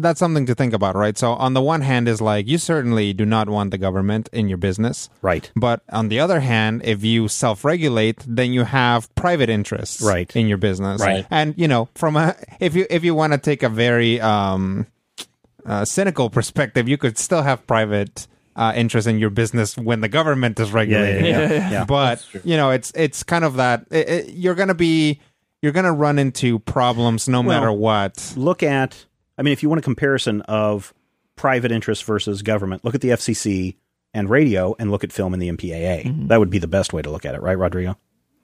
that's 0.00 0.20
something 0.20 0.46
to 0.46 0.54
think 0.54 0.72
about, 0.72 0.94
right? 0.94 1.18
So 1.18 1.32
on 1.32 1.54
the 1.54 1.60
one 1.60 1.80
hand, 1.80 2.06
is 2.08 2.20
like 2.20 2.46
you 2.46 2.56
certainly 2.58 3.12
do 3.12 3.26
not 3.26 3.48
want 3.48 3.72
the 3.72 3.78
government 3.78 4.28
in 4.32 4.48
your 4.48 4.58
business, 4.58 5.10
right. 5.22 5.50
but 5.56 5.82
on 5.90 6.08
the 6.08 6.20
other 6.20 6.38
hand, 6.40 6.82
if 6.84 7.04
you 7.04 7.26
self-regulate, 7.28 8.24
then 8.26 8.52
you 8.52 8.62
have 8.64 9.12
private 9.16 9.50
interests, 9.50 10.00
Right. 10.00 10.34
in 10.36 10.46
your 10.46 10.58
business, 10.58 11.00
Right. 11.00 11.26
And 11.30 11.54
you 11.58 11.66
know, 11.66 11.88
from 11.96 12.16
a 12.16 12.36
if 12.60 12.76
you 12.76 12.86
if 12.88 13.02
you 13.04 13.14
want 13.14 13.32
to 13.32 13.38
take 13.38 13.62
a 13.64 13.68
very 13.68 14.20
um, 14.20 14.86
uh, 15.66 15.84
cynical 15.84 16.30
perspective, 16.30 16.88
you 16.88 16.96
could 16.96 17.18
still 17.18 17.42
have 17.42 17.66
private. 17.66 18.26
Uh, 18.56 18.72
interest 18.74 19.06
in 19.06 19.20
your 19.20 19.30
business 19.30 19.76
when 19.78 20.00
the 20.00 20.08
government 20.08 20.58
is 20.58 20.72
regulating 20.72 21.26
yeah, 21.26 21.38
it. 21.42 21.50
yeah. 21.52 21.70
yeah. 21.70 21.84
but 21.84 22.26
you 22.42 22.56
know 22.56 22.70
it's 22.72 22.90
it's 22.96 23.22
kind 23.22 23.44
of 23.44 23.54
that 23.54 23.86
it, 23.92 24.08
it- 24.08 24.30
you're 24.34 24.56
gonna 24.56 24.74
be 24.74 25.20
you're 25.62 25.70
gonna 25.70 25.92
run 25.92 26.18
into 26.18 26.58
problems 26.58 27.28
no 27.28 27.40
matter 27.40 27.70
what 27.70 28.34
look 28.36 28.64
at 28.64 29.04
I 29.38 29.42
mean, 29.42 29.52
if 29.52 29.62
you 29.62 29.68
want 29.68 29.78
a 29.78 29.82
comparison 29.82 30.42
of 30.42 30.92
private 31.36 31.72
interest 31.72 32.04
versus 32.04 32.42
government, 32.42 32.84
look 32.84 32.94
at 32.94 33.00
the 33.00 33.10
FCC 33.10 33.76
and 34.12 34.28
radio 34.28 34.74
and 34.78 34.90
look 34.90 35.04
at 35.04 35.12
film 35.12 35.32
and 35.32 35.40
the 35.40 35.48
MPAA. 35.48 36.04
Mm-hmm. 36.04 36.26
That 36.26 36.40
would 36.40 36.50
be 36.50 36.58
the 36.58 36.66
best 36.66 36.92
way 36.92 37.02
to 37.02 37.10
look 37.10 37.24
at 37.24 37.34
it, 37.34 37.40
right, 37.40 37.56
Rodrigo? 37.56 37.96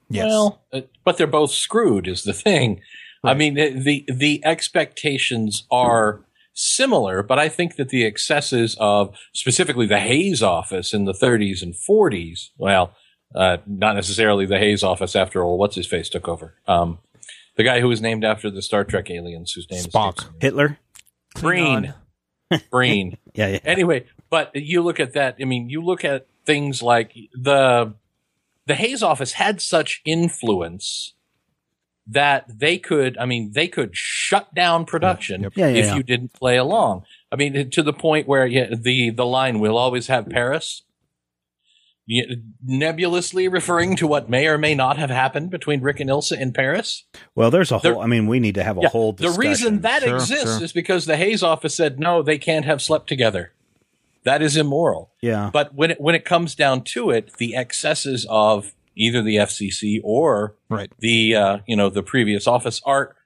yes 0.09 0.27
Well, 0.27 0.63
uh, 0.73 0.83
but 1.05 1.19
they're 1.19 1.27
both 1.27 1.51
screwed 1.51 2.07
is 2.07 2.23
the 2.23 2.33
thing. 2.33 2.81
I 3.27 3.33
mean, 3.33 3.55
the, 3.55 3.71
the 3.71 4.05
the 4.13 4.45
expectations 4.45 5.67
are 5.71 6.27
similar, 6.53 7.23
but 7.23 7.39
I 7.39 7.49
think 7.49 7.77
that 7.77 7.89
the 7.89 8.05
excesses 8.05 8.77
of 8.79 9.17
specifically 9.33 9.87
the 9.87 9.99
Hays 9.99 10.43
office 10.43 10.93
in 10.93 11.07
the 11.07 11.15
30s 11.15 11.63
and 11.63 11.75
40s, 11.75 12.51
well, 12.59 12.95
uh, 13.35 13.57
not 13.67 13.95
necessarily 13.95 14.45
the 14.45 14.59
Hays 14.59 14.83
office 14.83 15.17
after 15.17 15.43
all, 15.43 15.57
what's 15.57 15.75
his 15.75 15.87
face 15.87 16.11
took 16.11 16.29
over. 16.29 16.55
Um, 16.67 16.99
the 17.57 17.65
guy 17.65 17.81
who 17.81 17.89
was 17.89 18.03
named 18.03 18.25
after 18.25 18.51
the 18.51 18.61
Star 18.61 18.85
Trek 18.85 19.11
aliens 19.11 19.53
whose 19.53 19.71
name 19.71 19.81
is 19.81 19.87
Spock. 19.87 20.27
Hitler? 20.41 20.79
Breen. 21.35 21.95
Breen. 22.71 23.19
Yeah, 23.37 23.49
yeah. 23.49 23.59
anyway, 23.65 24.07
but 24.31 24.55
you 24.55 24.81
look 24.81 25.01
at 25.01 25.15
that. 25.15 25.39
I 25.41 25.45
mean, 25.45 25.69
you 25.69 25.83
look 25.83 26.05
at 26.05 26.29
things 26.47 26.81
like 26.83 27.17
the 27.33 27.95
the 28.67 28.75
Hays 28.77 29.03
office 29.03 29.33
had 29.33 29.61
such 29.61 30.01
influence 30.05 31.15
that 32.07 32.45
they 32.49 32.79
could, 32.79 33.19
I 33.19 33.27
mean, 33.27 33.53
they 33.55 33.67
could 33.67 33.97
shut 33.97 34.55
down 34.55 34.85
production 34.85 35.43
Yeah, 35.43 35.51
yeah, 35.57 35.67
if 35.67 35.87
yeah. 35.87 35.97
you 35.97 36.03
didn't 36.05 36.33
play 36.33 36.57
along. 36.57 37.05
I 37.33 37.37
mean, 37.37 37.71
to 37.71 37.83
the 37.83 37.93
point 37.93 38.29
where 38.29 38.47
yeah, 38.47 38.73
the 38.73 39.11
the 39.11 39.27
line 39.27 39.59
"We'll 39.59 39.77
always 39.79 40.07
have 40.07 40.29
Paris," 40.29 40.83
yeah, 40.85 40.94
nebulously 42.63 43.49
referring 43.49 43.97
to 43.97 44.07
what 44.07 44.29
may 44.29 44.47
or 44.47 44.59
may 44.59 44.75
not 44.75 44.99
have 44.99 45.11
happened 45.11 45.51
between 45.51 45.81
Rick 45.81 46.01
and 46.01 46.11
Ilsa 46.11 46.39
in 46.39 46.53
Paris. 46.53 47.05
Well, 47.35 47.51
there's 47.51 47.73
a 47.73 47.81
There- 47.83 47.95
whole. 47.95 48.03
I 48.03 48.07
mean, 48.07 48.27
we 48.27 48.41
need 48.41 48.55
to 48.57 48.65
have 48.65 48.77
a 48.79 48.83
Yeah, 48.83 48.89
whole. 48.89 49.13
the 49.13 49.31
reason 49.31 49.81
that 49.83 50.03
Sure, 50.03 50.15
exists 50.17 50.57
sure. 50.57 50.65
is 50.65 50.73
because 50.73 51.07
the 51.07 51.17
Hays 51.17 51.43
office 51.43 51.75
said 51.75 51.99
no, 51.99 52.23
they 52.23 52.39
can't 52.39 52.65
have 52.65 52.83
slept 52.83 53.09
together. 53.09 53.53
That 54.25 54.41
is 54.43 54.57
immoral. 54.57 55.11
yeah, 55.21 55.51
But 55.53 55.75
when 55.75 55.91
it 55.93 56.01
when 56.01 56.15
it 56.15 56.25
comes 56.25 56.55
down 56.55 56.83
to 56.95 57.11
it, 57.11 57.33
the 57.39 57.55
excesses 57.55 58.27
of 58.31 58.73
either 58.97 59.23
the 59.23 59.37
FCC 59.39 60.01
or 60.03 60.55
Right. 60.71 60.91
the 60.99 61.35
uh, 61.35 61.59
you 61.67 61.77
know 61.77 61.91
the 61.91 62.03
previous 62.03 62.47
office 62.47 62.81
are 62.87 63.17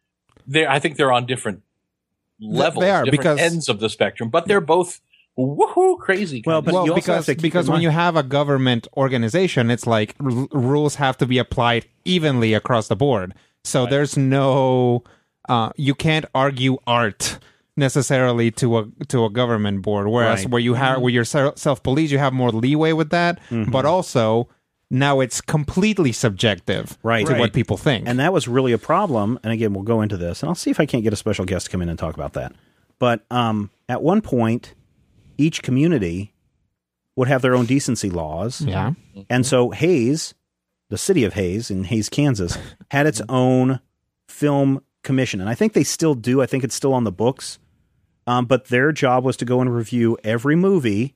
they 0.47 0.67
I 0.67 0.79
think 0.79 0.97
they're 0.97 1.13
on 1.13 1.27
different 1.27 1.63
levels, 2.41 2.83
they 2.83 2.91
are, 2.91 3.05
different 3.05 3.21
because- 3.23 3.39
ends 3.41 3.69
of 3.69 3.79
the 3.81 3.89
spectrum, 3.89 4.29
but 4.31 4.47
they're 4.47 4.61
both 4.61 5.01
woohoo 5.47 5.99
crazy. 5.99 6.43
Well, 6.45 6.63
but 6.63 6.75
well, 6.75 6.87
you 6.87 6.95
because 6.95 7.27
have 7.27 7.37
because 7.39 7.71
when 7.71 7.81
you 7.81 7.91
have 7.91 8.17
a 8.17 8.23
government 8.23 8.89
organization, 8.97 9.71
it's 9.71 9.87
like 9.87 10.15
r- 10.21 10.49
rules 10.53 10.97
have 10.97 11.17
to 11.19 11.27
be 11.27 11.39
applied 11.39 11.87
evenly 12.05 12.55
across 12.55 12.89
the 12.89 12.97
board. 12.97 13.35
So 13.65 13.87
there's 13.87 14.17
no, 14.17 15.05
uh, 15.49 15.71
you 15.77 15.95
can't 15.95 16.25
argue 16.35 16.79
art 16.87 17.39
necessarily 17.77 18.51
to 18.51 18.79
a 18.79 18.87
to 19.09 19.25
a 19.25 19.31
government 19.31 19.83
board. 19.83 20.09
Whereas 20.09 20.41
Right. 20.41 20.51
where 20.51 20.61
you 20.61 20.75
have 20.75 21.01
where 21.01 21.13
you're 21.13 21.25
self 21.25 21.83
police, 21.83 22.11
you 22.11 22.19
have 22.19 22.33
more 22.33 22.51
leeway 22.51 22.93
with 22.93 23.11
that. 23.11 23.39
Mm-hmm. 23.51 23.71
But 23.71 23.85
also 23.85 24.49
now 24.91 25.21
it's 25.21 25.41
completely 25.41 26.13
subjective 26.13 26.97
Right. 27.03 27.27
to 27.27 27.33
Right. 27.33 27.41
what 27.41 27.53
people 27.53 27.77
think. 27.77 28.09
and 28.09 28.19
that 28.19 28.33
was 28.33 28.49
really 28.49 28.73
a 28.73 28.79
problem. 28.79 29.39
And 29.45 29.53
again, 29.53 29.75
we'll 29.75 29.85
go 29.85 30.01
into 30.01 30.17
this, 30.17 30.43
and 30.43 30.49
I'll 30.49 30.55
see 30.55 30.71
if 30.71 30.81
I 30.81 30.87
can't 30.87 31.05
get 31.05 31.13
a 31.13 31.17
special 31.17 31.45
guest 31.45 31.67
to 31.67 31.71
come 31.73 31.83
in 31.83 31.89
and 31.89 31.99
talk 31.99 32.15
about 32.15 32.33
that. 32.33 32.53
But 32.99 33.21
um, 33.31 33.71
at 33.89 34.03
one 34.03 34.23
point, 34.23 34.75
each 35.39 35.63
community 35.63 36.35
would 37.17 37.29
have 37.29 37.43
their 37.43 37.55
own 37.57 37.65
decency 37.67 38.11
laws. 38.11 38.61
yeah. 38.61 38.93
And 39.31 39.45
so 39.47 39.71
Hays, 39.71 40.35
the 40.91 40.99
city 40.99 41.25
of 41.25 41.33
Hays 41.35 41.71
in 41.71 41.85
Hays, 41.85 42.09
Kansas, 42.09 42.57
had 42.91 43.07
its 43.07 43.21
own 43.29 43.81
film 44.29 44.83
commission. 45.03 45.41
And 45.41 45.49
I 45.49 45.55
think 45.55 45.73
they 45.73 45.85
still 45.85 46.15
do. 46.15 46.43
I 46.43 46.47
think 46.47 46.63
it's 46.65 46.75
still 46.75 46.93
on 46.95 47.05
the 47.05 47.13
books. 47.13 47.59
Um, 48.27 48.45
but 48.47 48.67
their 48.67 48.93
job 48.93 49.25
was 49.25 49.37
to 49.39 49.45
go 49.45 49.61
and 49.61 49.75
review 49.75 50.19
every 50.23 50.55
movie. 50.55 51.15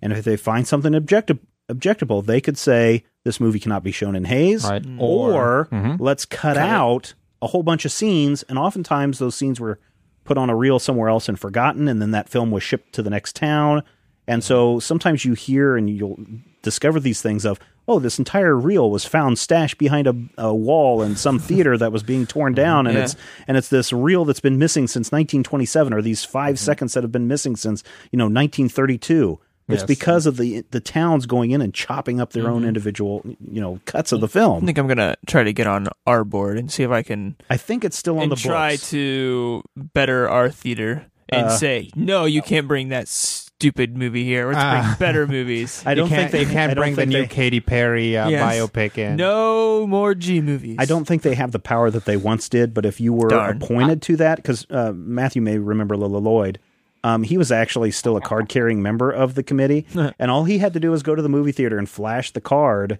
And 0.00 0.12
if 0.12 0.24
they 0.24 0.36
find 0.36 0.66
something 0.66 0.94
objective, 0.94 1.38
objectable, 1.70 2.24
they 2.24 2.40
could 2.40 2.56
say, 2.58 3.04
this 3.24 3.38
movie 3.40 3.60
cannot 3.60 3.82
be 3.82 3.92
shown 3.92 4.16
in 4.16 4.24
Hays. 4.24 4.64
Right. 4.64 4.84
Or, 4.98 5.68
Mhm. 5.72 5.96
let's 6.00 6.24
cut, 6.26 6.56
out 6.58 7.14
a 7.40 7.46
whole 7.46 7.62
bunch 7.62 7.84
of 7.84 7.92
scenes. 7.92 8.42
And 8.44 8.58
oftentimes 8.58 9.18
those 9.18 9.34
scenes 9.34 9.60
were 9.60 9.78
put 10.24 10.38
on 10.38 10.50
a 10.50 10.56
reel 10.56 10.78
somewhere 10.78 11.08
else 11.08 11.28
and 11.28 11.38
forgotten. 11.38 11.88
And 11.88 12.00
then 12.00 12.10
that 12.12 12.28
film 12.28 12.50
was 12.50 12.62
shipped 12.62 12.92
to 12.94 13.02
the 13.02 13.10
next 13.10 13.36
town. 13.36 13.82
And 14.26 14.42
so 14.42 14.78
sometimes 14.80 15.24
you 15.24 15.34
hear 15.34 15.76
and 15.76 15.88
you'll 15.90 16.18
discover 16.62 16.98
these 16.98 17.20
things 17.20 17.44
of, 17.44 17.58
oh, 17.86 17.98
this 17.98 18.18
entire 18.18 18.56
reel 18.56 18.90
was 18.90 19.04
found 19.04 19.38
stashed 19.38 19.76
behind 19.76 20.06
a, 20.06 20.16
a 20.38 20.54
wall 20.54 21.02
in 21.02 21.16
some 21.16 21.38
theater 21.50 21.76
that 21.76 21.92
was 21.92 22.02
being 22.02 22.26
torn 22.26 22.54
down, 22.54 22.86
and 22.86 22.96
Yeah. 22.96 23.04
it's 23.04 23.16
and 23.46 23.58
it's 23.58 23.68
this 23.68 23.92
reel 23.92 24.24
that's 24.24 24.40
been 24.40 24.58
missing 24.58 24.86
since 24.86 25.12
1927, 25.12 25.92
or 25.92 26.00
these 26.00 26.24
5 26.24 26.54
mm-hmm. 26.54 26.56
seconds 26.56 26.94
that 26.94 27.04
have 27.04 27.12
been 27.12 27.28
missing 27.28 27.56
since 27.56 27.82
you 28.10 28.16
know 28.16 28.24
1932. 28.24 29.38
It's 29.68 29.80
Yes. 29.80 29.86
because 29.86 30.26
of 30.26 30.36
the 30.36 30.62
the 30.72 30.80
towns 30.80 31.24
going 31.26 31.50
in 31.52 31.62
and 31.62 31.72
chopping 31.72 32.20
up 32.20 32.32
their 32.34 32.48
own 32.48 32.64
individual 32.64 33.22
you 33.50 33.60
know 33.62 33.80
cuts 33.86 34.12
of 34.12 34.20
the 34.20 34.28
film. 34.28 34.62
I 34.62 34.66
think 34.66 34.76
I'm 34.78 34.86
gonna 34.86 35.16
try 35.26 35.42
to 35.42 35.52
get 35.54 35.66
on 35.66 35.88
our 36.06 36.22
board 36.24 36.58
and 36.58 36.70
see 36.70 36.82
if 36.82 36.90
I 36.90 37.02
can 37.02 37.36
I 37.48 37.56
think 37.56 37.82
it's 37.84 37.96
still 37.96 38.16
on 38.18 38.24
and 38.24 38.32
the 38.32 38.36
try 38.36 38.72
books. 38.74 38.90
to 38.90 39.62
better 39.76 40.28
our 40.28 40.50
theater 40.50 41.06
and 41.30 41.46
Uh, 41.46 41.50
say 41.56 41.90
no, 41.96 42.26
you 42.26 42.42
can't 42.42 42.68
bring 42.68 42.90
that 42.90 43.08
stupid 43.08 43.96
movie 43.96 44.24
here. 44.24 44.46
Let's 44.48 44.58
Ah. 44.60 44.82
bring 44.82 44.96
better 45.08 45.26
movies. 45.26 45.82
I 45.86 45.94
don't 45.94 46.10
think 46.10 46.30
they 46.30 46.40
you 46.42 46.46
can't 46.46 46.76
bring 46.76 46.94
the 46.96 47.06
new 47.06 47.22
they- 47.22 47.26
Katy 47.26 47.60
Perry 47.60 48.18
uh, 48.18 48.28
Yes. 48.28 48.42
biopic 48.58 48.98
in. 48.98 49.16
No 49.16 49.86
more 49.86 50.14
G 50.14 50.42
movies. 50.42 50.76
I 50.78 50.84
don't 50.84 51.06
think 51.06 51.22
they 51.22 51.34
have 51.34 51.52
the 51.52 51.58
power 51.58 51.90
that 51.90 52.04
they 52.04 52.18
once 52.18 52.50
did, 52.50 52.74
but 52.74 52.84
if 52.84 53.00
you 53.00 53.14
were 53.14 53.28
Darn. 53.28 53.62
appointed 53.62 54.02
to 54.02 54.16
that, 54.16 54.36
because 54.36 54.66
uh, 54.70 54.92
Matthew 54.94 55.40
may 55.40 55.56
remember 55.56 55.96
Lila 55.96 56.18
Lloyd, 56.18 56.58
um, 57.04 57.22
he 57.22 57.38
was 57.38 57.52
actually 57.52 57.92
still 57.92 58.16
a 58.16 58.20
card 58.20 58.48
carrying 58.48 58.82
member 58.82 59.10
of 59.10 59.36
the 59.36 59.42
committee, 59.44 59.86
and 60.18 60.30
all 60.30 60.42
he 60.44 60.58
had 60.58 60.72
to 60.72 60.80
do 60.80 60.90
was 60.90 61.02
go 61.04 61.14
to 61.14 61.22
the 61.22 61.28
movie 61.28 61.52
theater 61.52 61.78
and 61.78 61.88
flash 61.88 62.32
the 62.32 62.40
card. 62.40 62.98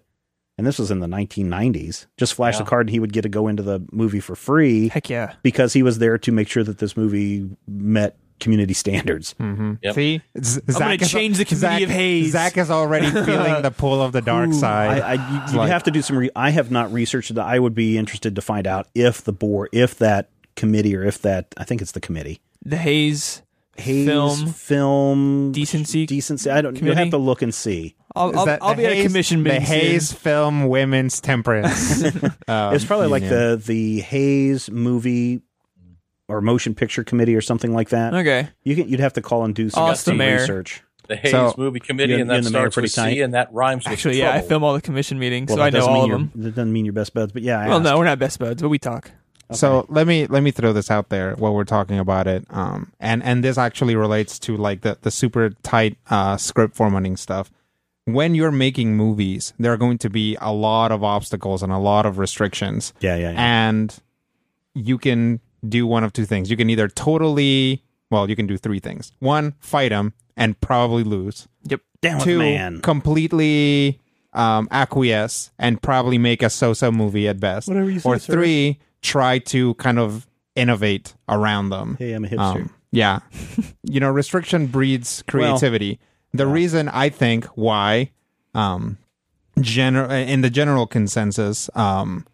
And 0.57 0.65
this 0.65 0.79
was 0.79 0.93
in 0.93 1.01
the 1.01 1.09
1990s. 1.09 2.07
Just 2.17 2.35
flash 2.35 2.59
the 2.59 2.65
card, 2.65 2.87
and 2.87 2.91
he 2.91 3.01
would 3.01 3.13
get 3.13 3.23
to 3.23 3.29
go 3.29 3.49
into 3.49 3.65
the 3.65 3.81
movie 3.91 4.21
for 4.21 4.37
free 4.37 4.89
Heck 4.89 5.11
yeah. 5.11 5.35
because 5.43 5.73
he 5.73 5.83
was 5.83 5.99
there 5.99 6.17
to 6.19 6.31
make 6.31 6.47
sure 6.49 6.63
that 6.63 6.79
this 6.79 6.97
movie 6.97 7.51
met 7.67 8.17
community 8.39 8.75
standards. 8.75 9.35
Mm-hmm. 9.41 9.75
Yep. 9.83 9.95
See, 9.97 10.21
Z- 10.41 10.61
I'm 10.69 10.75
gonna 10.75 10.95
is- 10.95 11.11
change 11.11 11.39
the 11.39 11.45
community 11.45 11.81
Zach- 11.81 11.83
of 11.83 11.91
Hays. 11.91 12.33
Zach 12.33 12.57
is 12.57 12.71
already 12.71 13.11
feeling 13.25 13.63
the 13.63 13.73
pull 13.77 14.01
of 14.01 14.13
the 14.13 14.21
dark 14.21 14.53
side. 14.53 15.01
I, 15.01 15.15
I, 15.15 15.51
you, 15.51 15.59
like- 15.59 15.71
have 15.71 15.83
to 15.85 15.91
do 15.91 16.03
some. 16.03 16.19
Re- 16.19 16.31
I 16.37 16.51
have 16.51 16.71
not 16.71 16.93
researched 16.93 17.35
that. 17.35 17.45
I 17.45 17.59
would 17.59 17.75
be 17.75 17.99
interested 17.99 18.37
to 18.37 18.43
find 18.43 18.67
out 18.69 18.87
if 18.95 19.23
the 19.23 19.33
board, 19.33 19.71
if 19.73 19.97
that 19.99 20.31
committee, 20.55 20.95
or 20.95 21.03
if 21.05 21.21
that, 21.23 21.53
I 21.57 21.65
think 21.65 21.83
it's 21.83 21.93
the 21.93 22.01
committee, 22.01 22.41
The 22.65 22.77
Hays 22.77 23.43
Hays 23.77 24.07
Film 24.07 24.47
film 24.47 25.53
Decency 25.53 26.07
decency. 26.07 26.51
I 26.51 26.61
don't. 26.61 26.75
You 26.75 26.81
Committee? 26.81 26.99
have 26.99 27.11
to 27.11 27.19
look 27.19 27.43
and 27.43 27.55
see. 27.55 27.97
I'll, 28.17 28.31
Is 28.31 28.37
I'll, 28.37 28.47
that 28.47 28.63
I'll 28.63 28.71
the 28.71 28.83
be 28.83 28.87
at 28.87 28.93
a 28.93 28.95
Hays- 28.95 29.07
commission 29.09 29.43
The 29.43 29.49
meeting 29.51 29.67
soon. 29.67 29.77
Hays 29.81 30.13
Film 30.13 30.69
Women's 30.69 31.21
Temperance. 31.21 32.05
um, 32.05 32.13
it's 32.75 32.85
probably 32.85 33.09
like 33.09 33.23
union. 33.25 33.41
the 33.41 33.57
the 33.67 34.01
Hays 34.03 34.71
movie 34.71 35.43
or 36.29 36.41
motion 36.41 36.75
picture 36.75 37.03
committee 37.05 37.35
or 37.35 37.41
something 37.41 37.73
like 37.75 37.89
that. 37.91 38.15
Okay. 38.15 38.49
You 38.63 38.77
can, 38.77 38.89
you'd 38.89 39.01
have 39.01 39.13
to 39.15 39.23
call 39.23 39.45
and 39.45 39.55
do 39.55 39.69
some, 39.69 39.91
Ask 39.91 40.05
some 40.05 40.21
research. 40.21 40.83
the 41.09 41.17
Hays 41.17 41.33
So- 41.33 41.55
movie 41.59 41.81
committee, 41.81 42.13
and 42.15 42.21
you 42.21 42.25
that 42.27 42.37
and 42.37 42.47
starts 42.47 42.75
pretty 42.75 42.87
with 42.87 42.95
tight? 42.95 43.15
C, 43.15 43.21
and 43.21 43.35
that 43.35 43.53
rhymes 43.53 43.85
with 43.85 43.93
Actually, 43.93 44.19
yeah, 44.21 44.33
I 44.33 44.41
film 44.41 44.63
all 44.65 44.73
the 44.75 44.81
commission 44.81 45.19
meetings, 45.19 45.49
Well, 45.51 45.59
so 45.59 45.63
I 45.63 45.71
that 45.71 45.73
know 45.75 45.79
doesn't 45.81 45.93
all 45.93 46.05
of 46.05 46.09
mean 46.11 46.19
them. 46.19 46.31
your- 46.37 46.45
That 46.45 46.55
doesn't 46.57 46.73
mean 46.73 46.85
your 46.87 46.95
best 46.95 47.13
buds, 47.13 47.33
but 47.33 47.43
yeah. 47.43 47.59
I 47.61 47.67
Well, 47.69 47.77
asked. 47.77 47.85
no, 47.85 47.99
we're 47.99 48.05
not 48.05 48.19
best 48.19 48.39
buds, 48.39 48.63
but 48.63 48.69
we 48.71 48.79
talk. 48.79 49.11
So 49.53 49.87
let 49.89 50.07
me 50.07 50.27
let 50.27 50.43
me 50.43 50.51
throw 50.51 50.73
this 50.73 50.91
out 50.91 51.09
there 51.11 51.35
while 51.35 51.55
we're 51.55 51.65
talking 51.65 51.99
about 51.99 52.27
it. 52.27 52.45
Um, 52.51 52.93
and 53.01 53.23
and 53.23 53.45
this 53.45 53.59
actually 53.59 53.97
relates 53.97 54.39
to 54.41 54.57
like 54.57 54.81
the 54.83 54.99
the 55.03 55.11
super 55.11 55.51
tight 55.63 55.99
uh, 56.11 56.37
script 56.37 56.75
formatting 56.75 57.17
stuff. 57.17 57.51
When 58.07 58.35
you're 58.35 58.51
making 58.53 58.97
movies, 58.97 59.55
there 59.59 59.73
are 59.73 59.77
going 59.79 59.99
to 59.99 60.11
be 60.11 60.37
a 60.41 60.53
lot 60.53 60.93
of 60.93 61.03
obstacles 61.03 61.63
and 61.63 61.73
a 61.73 61.79
lot 61.79 62.05
of 62.05 62.19
restrictions. 62.19 62.93
Yeah, 63.01 63.17
yeah, 63.17 63.33
yeah. 63.33 63.69
And 63.69 63.99
you 64.75 64.99
can 64.99 65.41
do 65.67 65.87
one 65.87 66.05
of 66.05 66.13
two 66.13 66.27
things. 66.27 66.51
You 66.51 66.57
can 66.57 66.69
either 66.69 66.89
totally 66.89 67.83
well, 68.11 68.29
you 68.29 68.37
can 68.37 68.47
do 68.47 68.57
three 68.57 68.79
things. 68.79 69.13
One, 69.19 69.55
fight 69.61 69.89
them 69.89 70.13
and 70.37 70.61
probably 70.61 71.03
lose. 71.05 71.49
Yep. 71.65 71.81
Down 72.01 72.17
with 72.17 72.25
Two, 72.25 72.39
man. 72.39 72.81
completely 72.83 74.01
um, 74.35 74.69
acquiesce 74.71 75.51
and 75.59 75.81
probably 75.81 76.19
make 76.19 76.43
a 76.43 76.51
so-so 76.51 76.91
movie 76.91 77.29
at 77.29 77.41
best. 77.41 77.69
Whatever 77.69 77.91
you 77.91 78.01
say, 78.01 78.09
or 78.09 78.19
sir. 78.19 78.33
three, 78.33 78.79
try 79.03 79.39
to 79.39 79.75
kind 79.75 79.99
of 79.99 80.27
innovate 80.55 81.15
around 81.29 81.71
them. 81.71 81.97
Hey, 81.99 82.13
I'm 82.13 82.25
a 82.25 82.29
hipster. 82.29 82.39
Um, 82.39 82.75
yeah, 82.91 83.21
you 83.83 84.01
know, 84.01 84.11
restriction 84.11 84.67
breeds 84.67 85.23
creativity. 85.27 85.99
the 86.33 86.47
reason 86.47 86.89
I 86.89 87.09
think 87.09 87.47
why, 87.57 88.11
um, 88.55 88.99
gener- 89.59 90.27
in 90.27 90.43
the 90.43 90.51
general 90.51 90.87
consensus, 90.87 91.69
um, 91.75 92.27